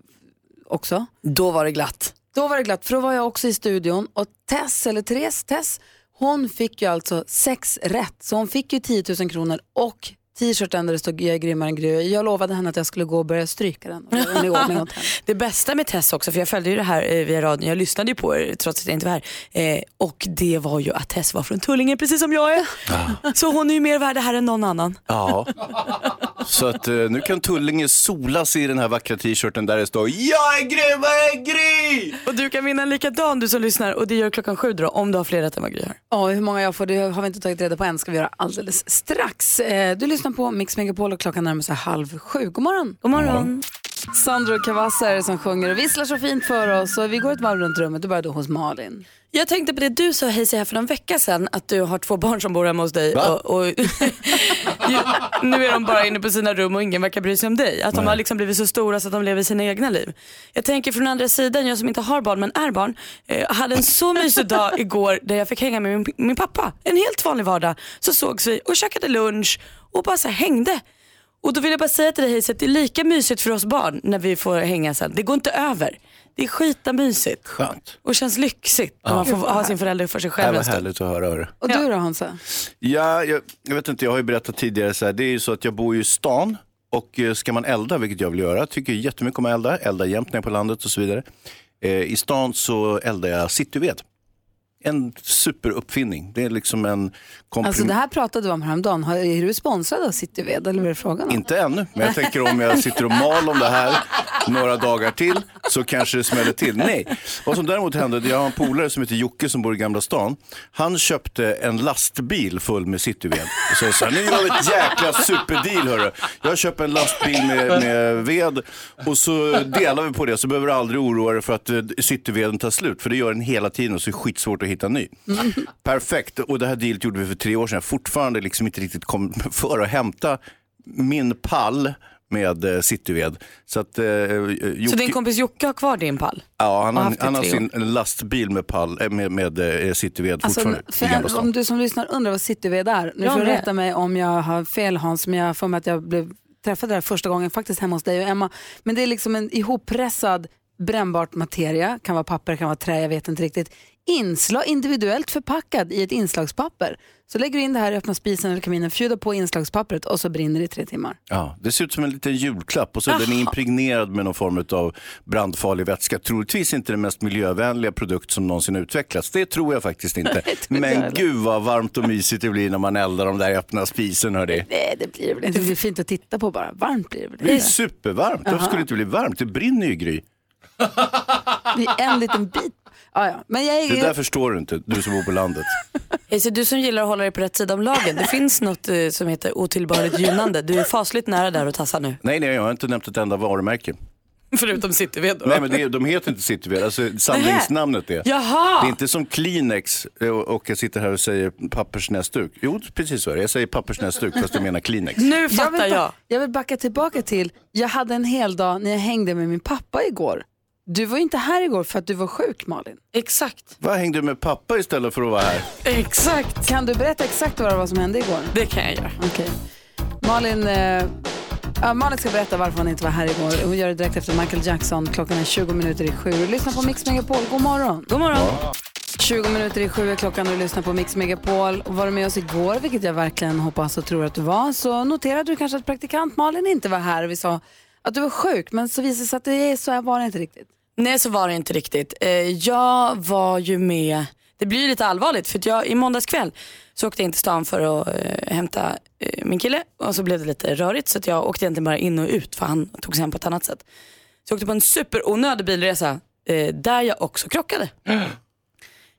också. 0.66 1.06
Då 1.22 1.52
var 1.52 1.66
det 1.66 1.72
glatt. 1.72 2.14
Då 2.36 2.48
var 2.48 2.58
det 2.58 2.64
glatt, 2.64 2.86
för 2.86 2.94
då 2.96 3.02
var 3.02 3.14
jag 3.14 3.28
också 3.28 3.48
i 3.48 3.54
studion 3.54 4.08
och 4.14 4.26
Tess, 4.50 4.88
eller 4.88 5.02
Therese 5.02 5.44
Tess, 5.44 5.80
hon 6.14 6.50
fick 6.50 6.82
ju 6.82 6.88
alltså 6.88 7.24
sex 7.28 7.80
rätt. 7.84 8.16
Så 8.24 8.36
hon 8.36 8.48
fick 8.48 8.74
ju 8.74 8.80
10 8.80 9.04
000 9.20 9.30
kronor 9.30 9.60
och 9.74 10.14
t-shirten 10.42 10.86
där 10.86 10.94
det 10.94 11.00
stod 11.00 11.22
jag 11.22 11.34
är 11.36 11.38
grymmare 11.38 11.70
än 11.70 11.76
Gry. 11.76 12.14
Jag 12.14 12.26
lovade 12.26 12.54
henne 12.54 12.70
att 12.70 12.76
jag 12.76 12.86
skulle 12.86 13.06
gå 13.06 13.18
och 13.18 13.26
börja 13.26 13.48
stryka 13.48 13.90
den. 13.90 14.08
Den. 14.10 14.88
Det 15.26 15.36
bästa 15.36 15.76
med 15.76 15.88
Tess 15.88 16.14
också, 16.14 16.32
för 16.32 16.40
jag 16.40 16.48
följde 16.48 16.70
ju 16.70 16.76
det 16.76 16.84
här 16.84 17.02
eh, 17.02 17.26
via 17.26 17.42
radion, 17.42 17.70
jag 17.70 17.78
lyssnade 17.78 18.12
ju 18.12 18.16
på 18.16 18.36
er 18.36 18.56
trots 18.56 18.82
att 18.82 18.88
jag 18.88 18.94
inte 18.94 19.06
var 19.06 19.14
här. 19.14 19.24
Eh, 19.52 19.82
och 19.98 20.28
det 20.30 20.58
var 20.58 20.80
ju 20.80 20.94
att 20.94 21.10
Tess 21.10 21.34
var 21.34 21.44
från 21.44 21.60
Tullinge 21.60 21.98
precis 21.98 22.20
som 22.20 22.34
jag 22.34 22.54
är. 22.54 22.66
Så 23.34 23.52
hon 23.52 23.70
är 23.70 23.74
ju 23.74 23.80
mer 23.80 24.00
värd 24.00 24.16
det 24.16 24.22
här 24.22 24.34
än 24.34 24.46
någon 24.46 24.64
annan. 24.64 24.98
Ja. 25.08 25.48
Så 26.46 26.68
att 26.68 26.88
eh, 26.88 26.94
nu 26.94 27.22
kan 27.22 27.42
Tullinge 27.42 27.88
sola 27.90 28.46
sig 28.46 28.64
i 28.64 28.68
den 28.68 28.80
här 28.80 28.88
vackra 28.88 29.18
t-shirten 29.18 29.66
där 29.66 29.78
det 29.78 29.88
står 29.88 30.10
Jag 30.10 30.60
är 30.60 30.64
grymmare 30.64 31.32
än 31.34 31.44
Gry! 31.44 32.14
Och 32.28 32.36
du 32.36 32.50
kan 32.50 32.66
vinna 32.66 32.82
en 32.82 32.90
likadan 32.90 33.40
du 33.40 33.48
som 33.48 33.62
lyssnar 33.62 33.94
och 33.94 34.08
det 34.08 34.16
gör 34.16 34.30
klockan 34.30 34.56
sju 34.56 34.74
då 34.74 34.88
om 34.88 35.12
du 35.12 35.18
har 35.18 35.26
fler 35.26 35.42
rätt 35.42 35.58
än 35.58 35.64
vad 35.64 35.72
Gry 35.72 35.84
har. 35.84 35.96
Ja, 36.12 36.28
hur 36.28 36.42
många 36.42 36.62
jag 36.62 36.76
får 36.76 36.86
det 36.86 36.98
har 36.98 37.22
vi 37.22 37.28
inte 37.28 37.40
tagit 37.40 37.62
reda 37.62 37.78
på 37.78 37.84
än. 37.84 38.00
ska 38.00 38.12
vi 38.12 38.18
göra 38.18 38.30
alldeles 38.38 38.90
strax. 38.90 39.60
Eh, 39.60 39.98
du 39.98 40.08
lyssnar 40.08 40.31
på 40.34 40.52
Mix 40.52 40.78
Megapol 40.78 41.14
och 41.14 41.20
klockan 41.20 41.44
närmar 41.44 41.62
sig 41.62 41.76
halv 41.76 42.20
sju. 42.20 42.50
God 42.50 42.64
morgon. 42.64 42.98
God 43.02 43.12
morgon. 43.12 43.62
Sandro 44.14 44.60
Cavazza 44.60 45.10
är 45.10 45.16
det 45.16 45.24
som 45.24 45.38
sjunger 45.38 45.70
och 45.70 45.78
visslar 45.78 46.06
så 46.06 46.18
fint 46.18 46.46
för 46.46 46.82
oss. 46.82 46.96
Så 46.96 47.08
vi 47.08 47.18
går 47.18 47.32
ett 47.32 47.42
varv 47.42 47.60
runt 47.60 47.78
rummet. 47.78 48.02
Du 48.02 48.08
börjar 48.08 48.22
då 48.22 48.32
hos 48.32 48.48
Malin. 48.48 49.06
Jag 49.34 49.48
tänkte 49.48 49.74
på 49.74 49.80
det 49.80 49.90
du 49.90 50.14
sa 50.14 50.28
hej 50.28 50.46
här 50.52 50.66
för 50.66 50.76
någon 50.76 50.86
vecka 50.86 51.20
sedan 51.20 51.50
att 51.52 51.68
du 51.68 51.82
har 51.82 51.98
två 51.98 52.18
barn 52.18 52.42
som 52.42 52.54
bor 52.54 52.66
hemma 52.66 52.84
hos 52.84 52.92
dig. 52.92 53.16
Och, 53.16 53.46
och, 53.46 53.66
nu 55.44 55.66
är 55.66 55.72
de 55.72 55.84
bara 55.84 56.06
inne 56.06 56.20
på 56.20 56.30
sina 56.30 56.54
rum 56.54 56.76
och 56.76 56.84
ingen 56.84 57.02
verkar 57.02 57.22
bry 57.22 57.38
sig 57.38 57.48
om 57.48 57.56
dig. 57.58 57.82
Att 57.82 57.96
de 57.96 58.08
har 58.08 58.16
liksom 58.16 58.38
blivit 58.38 58.58
så 58.58 58.68
stora 58.68 59.00
så 59.00 59.08
att 59.08 59.12
de 59.12 59.24
lever 59.24 59.44
sina 59.44 59.64
egna 59.64 59.90
liv. 59.90 60.14
Jag 60.54 60.66
tänker 60.66 60.92
från 60.92 61.08
andra 61.08 61.30
sidan, 61.30 61.68
jag 61.68 61.78
som 61.78 61.88
inte 61.88 62.02
har 62.02 62.22
barn 62.22 62.40
men 62.40 62.52
är 62.56 62.72
barn, 62.72 62.96
eh, 63.28 63.54
hade 63.54 63.76
en 63.76 63.84
så 63.84 64.14
mysig 64.24 64.48
dag 64.48 64.80
igår 64.80 65.20
där 65.22 65.36
jag 65.36 65.48
fick 65.48 65.62
hänga 65.62 65.80
med 65.80 65.98
min, 65.98 66.06
min 66.18 66.36
pappa. 66.36 66.74
En 66.84 66.98
helt 66.98 67.26
vanlig 67.26 67.46
vardag. 67.46 67.76
Så 68.00 68.14
sågs 68.14 68.48
vi 68.48 68.62
och 68.66 68.76
käkade 68.76 69.08
lunch 69.08 69.60
och 69.92 70.04
bara 70.04 70.18
så 70.18 70.28
hängde. 70.28 70.80
Och 71.44 71.54
då 71.54 71.62
vill 71.62 71.72
jag 71.72 71.80
bara 71.80 71.90
säga 71.90 72.12
till 72.12 72.24
dig 72.24 72.32
Hayes 72.32 72.50
att 72.50 72.60
det 72.60 72.66
är 72.66 72.70
lika 72.70 73.04
mysigt 73.04 73.42
för 73.42 73.52
oss 73.52 73.66
barn 73.66 74.02
när 74.04 74.20
vi 74.20 74.36
får 74.36 74.58
hänga 74.60 74.94
sen. 74.94 75.12
Det 75.16 75.22
går 75.24 75.34
inte 75.34 75.52
över. 75.52 75.98
Det 76.36 76.44
är 76.44 76.48
skitamysigt 76.48 77.48
Skönt. 77.48 77.98
och 78.02 78.16
känns 78.16 78.38
lyxigt 78.38 79.00
när 79.06 79.14
man 79.14 79.26
får 79.26 79.38
ha 79.38 79.64
sin 79.64 79.78
förälder 79.78 80.08
för 80.08 80.20
sig 80.20 80.28
Det 80.30 80.32
själv 80.34 80.48
en 80.58 80.64
var 80.66 80.74
härligt 80.74 81.02
att 81.02 81.08
höra. 81.08 81.26
hörru. 81.30 81.46
Och 81.60 81.70
du 81.70 81.88
då 81.90 81.96
Hansa? 81.96 82.38
Ja, 82.80 83.24
jag, 83.24 83.42
jag 83.68 83.76
vet 83.76 83.88
inte, 83.88 84.06
jag 84.06 84.12
har 84.12 84.18
ju 84.18 84.24
berättat 84.24 84.58
tidigare 84.58 84.94
så 84.94 85.06
här, 85.06 85.14
det 85.14 85.24
är 85.24 85.30
ju 85.32 85.40
så 85.40 85.52
att 85.52 85.66
jag 85.66 85.74
bor 85.74 85.96
ju 85.96 86.02
i 86.02 86.04
stan 86.04 86.58
och 86.92 87.20
eh, 87.20 87.34
ska 87.34 87.54
man 87.54 87.66
elda, 87.66 87.98
vilket 87.98 88.22
jag 88.22 88.30
vill 88.30 88.40
göra, 88.40 88.66
tycker 88.68 88.94
jättemycket 88.94 89.40
om 89.40 89.46
att 89.46 89.52
elda, 89.54 89.78
elda 89.78 90.06
jämt 90.06 90.28
när 90.28 90.34
jag 90.38 90.42
är 90.42 90.44
på 90.44 90.50
landet 90.50 90.86
och 90.86 90.92
så 90.92 91.02
vidare. 91.02 91.24
Eh, 91.84 91.92
I 92.02 92.16
stan 92.16 92.54
så 92.54 92.98
eldar 93.04 93.30
jag 93.30 93.52
cityved. 93.52 94.02
En 94.84 95.14
superuppfinning. 95.22 96.32
Det 96.34 96.44
är 96.44 96.50
liksom 96.50 96.86
en 96.86 97.12
komprim- 97.50 97.68
Alltså 97.68 97.84
det 97.84 97.94
här 97.94 98.08
pratade 98.08 98.48
vi 98.48 98.54
om 98.54 98.62
häromdagen. 98.62 99.04
Är 99.04 99.46
du 99.46 99.54
sponsrad 99.54 100.02
av 100.04 100.12
Cityved 100.12 100.68
eller 100.68 100.82
vad 100.82 100.90
är 100.90 100.94
frågan 100.94 101.30
om? 101.30 101.36
Inte 101.36 101.60
ännu, 101.60 101.86
men 101.94 102.06
jag 102.06 102.16
tänker 102.16 102.42
om 102.52 102.60
jag 102.60 102.80
sitter 102.80 103.06
och 103.06 103.12
mal 103.12 103.50
om 103.50 103.60
det 103.60 103.70
här 103.70 103.96
några 104.48 104.78
dagar 104.78 105.12
till 105.12 105.40
så 105.70 105.84
kanske 105.84 106.18
det 106.18 106.24
smäller 106.24 106.52
till. 106.52 106.78
Nej, 106.78 107.06
vad 107.46 107.56
som 107.56 107.66
däremot 107.66 107.96
hände, 107.96 108.18
jag 108.30 108.38
har 108.40 108.46
en 108.46 108.52
polare 108.52 108.90
som 108.90 109.04
heter 109.04 109.16
Jocke 109.16 109.50
som 109.50 109.62
bor 109.62 109.74
i 109.76 109.78
Gamla 109.78 110.02
stan. 110.02 110.36
Han 110.72 110.98
köpte 110.98 111.54
en 111.54 111.78
lastbil 111.78 112.60
full 112.60 112.86
med 112.86 113.02
cityved. 113.02 113.48
Så 113.80 113.92
sa 113.92 114.10
nu 114.10 114.22
gör 114.22 114.44
vi 114.44 114.50
ett 114.50 114.70
jäkla 114.70 115.14
superdeal 115.14 115.88
hörru. 115.88 116.12
Jag 116.44 116.58
köper 116.58 116.84
en 116.84 116.92
lastbil 116.92 117.48
med, 117.48 117.68
med 117.84 118.26
ved 118.26 118.60
och 119.06 119.18
så 119.18 119.52
delar 119.66 120.04
vi 120.04 120.14
på 120.14 120.26
det 120.26 120.38
så 120.38 120.48
behöver 120.48 120.68
du 120.68 120.74
aldrig 120.74 121.00
oroa 121.00 121.34
dig 121.34 121.42
för 121.42 121.54
att 121.54 121.70
eh, 121.70 121.82
cityveden 122.00 122.58
tar 122.60 122.70
slut. 122.70 123.02
För 123.02 123.10
det 123.10 123.16
gör 123.16 123.34
den 123.34 123.42
hela 123.42 123.70
tiden 123.70 123.96
och 123.96 124.02
så 124.02 124.10
är 124.10 124.12
det 124.12 124.18
skitsvårt 124.18 124.64
att 124.64 124.70
hitta 124.72 124.88
ny. 124.88 125.08
Perfekt, 125.84 126.40
och 126.40 126.60
det 126.60 126.68
här 126.68 126.76
dealet 126.76 127.04
gjorde 127.04 127.20
vi 127.20 127.26
för 127.26 127.36
tre 127.36 127.56
år 127.56 127.68
sedan. 127.68 127.76
Jag 127.76 127.84
fortfarande 127.84 128.42
liksom 128.42 128.66
inte 128.66 128.82
riktigt 128.82 129.06
kom 129.06 129.34
för 129.52 129.80
att 129.80 129.90
hämta 129.90 130.38
min 130.86 131.36
pall 131.36 131.94
med 132.30 132.66
eh, 132.66 132.82
cityved. 132.82 133.44
Så, 133.66 133.80
att, 133.80 134.00
eh, 134.00 134.06
Jocke, 134.06 134.90
Så 134.90 134.96
din 134.96 135.12
kompis 135.12 135.38
Jocke 135.38 135.66
har 135.66 135.74
kvar 135.74 135.98
din 135.98 136.18
pall? 136.18 136.44
ja, 136.58 136.84
han, 136.84 136.98
har 136.98 137.16
han 137.20 137.36
har 137.36 137.44
sin 137.44 137.72
lastbil 137.74 138.50
med, 138.50 138.68
pall, 138.68 139.02
eh, 139.02 139.10
med, 139.10 139.32
med 139.32 139.88
eh, 139.88 139.94
cityved 139.94 140.40
Alltså, 140.44 140.62
fortfarande 140.62 141.30
en, 141.30 141.36
om 141.36 141.52
du 141.52 141.64
som 141.64 141.78
lyssnar 141.78 142.12
undrar 142.12 142.32
vad 142.32 142.42
Cityved 142.42 142.88
är, 142.88 143.14
nu 143.16 143.26
Jag 143.26 143.34
får 143.34 143.40
du 143.40 143.46
rätta 143.46 143.74
mig 143.74 143.94
om 143.94 144.18
jag 144.18 144.42
har 144.42 144.66
fel 144.66 144.98
Hans, 144.98 145.28
men 145.28 145.40
jag 145.40 145.58
för 145.58 145.68
mig 145.68 145.78
att 145.78 145.88
jag 145.88 146.04
blev 146.04 146.32
träffade 146.64 146.92
det 146.92 146.96
här 146.96 147.02
första 147.02 147.30
gången 147.30 147.50
faktiskt 147.50 147.80
hemma 147.80 147.96
hos 147.96 148.04
dig 148.04 148.24
och 148.24 148.30
Emma. 148.30 148.50
Men 148.84 148.96
det 148.96 149.04
är 149.04 149.08
liksom 149.08 149.36
en 149.36 149.56
ihoppressad 149.56 150.48
brännbart 150.78 151.36
materia, 151.36 152.00
kan 152.02 152.16
vara 152.16 152.24
papper, 152.24 152.56
kan 152.56 152.68
vara 152.68 152.76
trä, 152.76 153.02
jag 153.02 153.10
vet 153.10 153.28
inte 153.28 153.44
riktigt. 153.44 153.72
Inslag, 154.08 154.64
individuellt 154.68 155.32
förpackad 155.32 155.92
i 155.94 156.04
ett 156.04 156.12
inslagspapper. 156.12 156.96
Så 157.32 157.40
lägger 157.40 157.60
du 157.60 157.66
in 157.66 157.74
det 157.74 157.80
här 157.80 157.92
i 157.92 157.96
öppna 157.96 158.14
spisen 158.14 158.52
eller 158.52 158.62
kaminen, 158.62 158.92
fjudar 158.92 159.16
på 159.16 159.34
inslagspappret 159.34 160.06
och 160.06 160.20
så 160.20 160.30
brinner 160.30 160.60
det 160.60 160.64
i 160.64 160.68
tre 160.68 160.86
timmar. 160.86 161.18
Ja, 161.30 161.58
det 161.62 161.72
ser 161.72 161.86
ut 161.86 161.94
som 161.94 162.04
en 162.04 162.10
liten 162.10 162.36
julklapp 162.36 162.98
och 162.98 163.04
så 163.04 163.12
är 163.12 163.20
den 163.20 163.34
impregnerad 163.34 164.10
med 164.10 164.26
någon 164.26 164.34
form 164.34 164.66
av 164.72 164.96
brandfarlig 165.26 165.86
vätska. 165.86 166.20
Troligtvis 166.20 166.74
inte 166.74 166.94
den 166.94 167.02
mest 167.02 167.22
miljövänliga 167.22 167.92
produkt 167.92 168.32
som 168.32 168.48
någonsin 168.48 168.76
utvecklats. 168.76 169.32
Det 169.32 169.46
tror 169.46 169.74
jag 169.74 169.84
faktiskt 169.84 170.18
inte. 170.18 170.42
Men 170.70 171.14
gud 171.14 171.36
vad 171.36 171.64
varmt 171.64 171.98
och 171.98 172.08
mysigt 172.08 172.42
det 172.42 172.50
blir 172.50 172.70
när 172.70 172.78
man 172.78 172.96
eldar 172.96 173.26
de 173.26 173.38
där 173.38 173.52
i 173.52 173.56
öppna 173.56 173.86
spisen. 173.86 174.36
Hörde. 174.36 174.66
Nej, 174.70 174.96
det 175.00 175.14
blir 175.14 175.28
det 175.28 175.34
väl 175.34 175.44
inte. 175.46 175.60
Det 175.60 175.66
blir 175.66 175.76
fint 175.76 176.00
att 176.00 176.08
titta 176.08 176.40
på 176.40 176.52
bara. 176.52 176.72
Varmt 176.74 177.10
blir 177.10 177.22
det 177.22 177.28
väl 177.28 177.38
Det 177.42 177.50
är 177.52 177.54
inte? 177.54 177.66
supervarmt. 177.66 178.42
Varför 178.46 178.66
skulle 178.66 178.78
det 178.78 178.82
inte 178.82 178.94
bli 178.94 179.04
varmt? 179.04 179.40
Det 179.40 179.46
brinner 179.46 179.88
ju 179.88 179.96
Gry. 179.96 180.22
Det 181.78 182.04
är 182.04 182.14
en 182.14 182.20
liten 182.20 182.46
bit. 182.50 182.74
Ja, 183.14 183.28
ja. 183.28 183.44
Men 183.48 183.66
jag 183.66 183.90
Det 183.90 184.00
är... 184.00 184.04
där 184.04 184.14
förstår 184.14 184.52
du 184.52 184.60
inte, 184.60 184.82
du 184.86 185.02
som 185.02 185.14
bor 185.14 185.24
på 185.24 185.32
landet. 185.32 185.64
Hayes, 186.30 186.44
du 186.44 186.66
som 186.66 186.80
gillar 186.80 187.02
att 187.02 187.08
hålla 187.08 187.24
dig 187.24 187.32
på 187.32 187.42
rätt 187.42 187.56
sida 187.56 187.74
om 187.74 187.82
lagen. 187.82 188.16
Det 188.16 188.26
finns 188.26 188.62
något 188.62 188.90
eh, 188.90 189.10
som 189.12 189.28
heter 189.28 189.58
otillbörligt 189.58 190.20
gynnande. 190.20 190.62
Du 190.62 190.80
är 190.80 190.84
fasligt 190.84 191.28
nära 191.28 191.52
där 191.52 191.66
och 191.66 191.74
tassar 191.74 192.00
nu. 192.00 192.16
Nej, 192.22 192.40
nej, 192.40 192.50
jag 192.50 192.62
har 192.62 192.72
inte 192.72 192.88
nämnt 192.88 193.08
ett 193.08 193.18
enda 193.18 193.38
varumärke. 193.38 193.94
Förutom 194.58 194.94
Cityved 194.94 195.38
då. 195.40 195.46
Nej, 195.46 195.62
men 195.62 195.70
det, 195.70 195.88
de 195.90 196.06
heter 196.06 196.30
inte 196.32 196.42
Cityved, 196.42 196.84
alltså 196.84 197.10
samlingsnamnet 197.18 198.10
är. 198.12 198.22
Jaha! 198.26 198.82
Det 198.82 198.88
är 198.88 198.90
inte 198.90 199.08
som 199.08 199.26
Kleenex 199.26 200.08
eh, 200.22 200.28
och 200.30 200.48
och 200.48 200.70
jag 200.70 200.78
sitter 200.78 201.00
här 201.00 201.12
och 201.12 201.20
säger 201.20 201.52
pappersnäsduk. 201.70 202.52
Jo, 202.62 202.80
precis 202.94 203.24
så 203.24 203.32
är 203.32 203.36
det. 203.36 203.42
Jag 203.42 203.50
säger 203.50 203.68
pappersnäsduk 203.68 204.34
fast 204.42 204.54
jag 204.54 204.64
menar 204.64 204.80
Kleenex. 204.80 205.18
Nu 205.20 205.36
Jag 205.36 205.50
vill, 205.50 205.58
fattar 205.58 205.88
jag. 205.88 206.12
jag 206.28 206.40
vill 206.40 206.50
backa 206.50 206.78
tillbaka 206.78 207.22
till, 207.22 207.52
jag 207.72 207.88
hade 207.88 208.16
en 208.16 208.24
hel 208.24 208.56
dag 208.56 208.82
när 208.82 208.92
jag 208.92 208.98
hängde 209.00 209.36
med 209.36 209.50
min 209.50 209.60
pappa 209.60 210.04
igår. 210.04 210.44
Du 210.86 211.06
var 211.06 211.18
inte 211.18 211.38
här 211.38 211.62
igår 211.62 211.84
för 211.84 212.00
att 212.00 212.08
du 212.08 212.14
var 212.14 212.28
sjuk 212.28 212.68
Malin. 212.68 212.98
Exakt. 213.14 213.76
Vad 213.80 213.98
hängde 213.98 214.18
du 214.18 214.22
med 214.22 214.40
pappa 214.40 214.78
istället 214.78 215.14
för 215.14 215.22
att 215.22 215.32
vara 215.32 215.42
här? 215.42 215.62
Exakt. 215.84 216.68
Kan 216.68 216.86
du 216.86 216.94
berätta 216.94 217.24
exakt 217.24 217.60
vad 217.60 217.72
det 217.72 217.78
var 217.78 217.88
som 217.88 217.98
hände 217.98 218.20
igår? 218.20 218.40
Det 218.54 218.66
kan 218.66 218.84
jag 218.84 218.96
göra. 218.96 219.12
Okej. 219.24 219.50
Malin, 220.28 220.68
eh, 220.68 221.04
ja, 221.82 221.94
Malin 221.94 222.18
ska 222.18 222.30
berätta 222.30 222.58
varför 222.58 222.78
hon 222.78 222.88
inte 222.88 223.04
var 223.04 223.12
här 223.12 223.26
igår. 223.26 223.66
Hon 223.66 223.78
gör 223.78 223.88
det 223.88 223.94
direkt 223.94 224.18
efter 224.18 224.38
Michael 224.40 224.66
Jackson. 224.66 225.08
Klockan 225.08 225.38
är 225.38 225.44
20 225.44 225.74
minuter 225.74 226.06
i 226.06 226.12
sju. 226.12 226.32
Du 226.32 226.48
lyssnar 226.48 226.74
på 226.74 226.82
Mix 226.82 227.06
Megapol. 227.06 227.38
God 227.52 227.62
morgon. 227.62 228.06
God 228.10 228.20
morgon. 228.20 228.48
20 229.20 229.50
minuter 229.50 229.82
i 229.82 229.90
sju 229.90 230.12
är 230.12 230.16
klockan 230.16 230.48
och 230.48 230.54
du 230.54 230.60
lyssnar 230.60 230.84
på 230.84 230.94
Mix 230.94 231.16
Megapol. 231.16 231.82
Och 231.82 231.96
var 231.96 232.06
du 232.06 232.12
med 232.12 232.28
oss 232.28 232.38
igår, 232.38 232.80
vilket 232.82 233.04
jag 233.04 233.14
verkligen 233.14 233.60
hoppas 233.60 233.98
och 233.98 234.06
tror 234.06 234.26
att 234.26 234.34
du 234.34 234.42
var, 234.42 234.74
så 234.74 235.04
noterade 235.04 235.52
du 235.52 235.56
kanske 235.56 235.78
att 235.78 235.86
praktikant 235.86 236.38
Malin 236.38 236.68
inte 236.68 236.90
var 236.90 237.00
här. 237.00 237.24
Vi 237.24 237.36
sa 237.36 237.60
att 238.02 238.14
du 238.14 238.22
var 238.22 238.30
sjuk, 238.30 238.72
men 238.72 238.90
så 238.90 239.02
visade 239.02 239.24
det 239.24 239.28
sig 239.28 239.38
att 239.38 239.44
det 239.44 239.54
är, 239.72 239.78
så 239.78 239.92
här 239.92 240.02
var 240.02 240.20
det 240.20 240.26
inte 240.26 240.40
riktigt. 240.40 240.68
Nej 240.98 241.20
så 241.20 241.30
var 241.30 241.48
det 241.48 241.54
inte 241.54 241.74
riktigt. 241.74 242.14
Eh, 242.22 242.30
Jag 242.50 243.16
var 243.16 243.60
ju 243.60 243.78
med, 243.78 244.26
det 244.58 244.66
blir 244.66 244.80
ju 244.82 244.88
lite 244.88 245.06
allvarligt 245.06 245.48
för 245.48 245.60
att 245.60 245.66
jag 245.66 245.88
i 245.88 245.96
måndags 245.96 246.26
kväll 246.26 246.52
så 246.94 247.08
åkte 247.08 247.22
jag 247.22 247.26
in 247.26 247.32
till 247.32 247.40
stan 247.40 247.66
för 247.66 248.02
att 248.02 248.08
eh, 248.08 248.56
hämta 248.56 248.98
eh, 249.20 249.46
min 249.46 249.60
kille 249.60 249.84
och 249.98 250.16
så 250.16 250.24
blev 250.24 250.40
det 250.40 250.46
lite 250.46 250.76
rörigt 250.76 251.08
så 251.08 251.18
att 251.18 251.28
jag 251.28 251.46
åkte 251.48 251.66
egentligen 251.66 251.84
bara 251.84 251.98
in 251.98 252.20
och 252.20 252.30
ut 252.30 252.56
för 252.56 252.66
han 252.66 252.86
tog 252.90 253.16
sig 253.16 253.22
hem 253.22 253.32
på 253.32 253.38
ett 253.38 253.46
annat 253.46 253.64
sätt. 253.64 253.86
Så 254.44 254.52
jag 254.52 254.56
åkte 254.56 254.66
på 254.66 254.72
en 254.72 254.82
superonödig 254.82 255.66
bilresa 255.66 256.20
där 256.74 257.02
jag 257.02 257.22
också 257.22 257.50
krockade. 257.50 257.90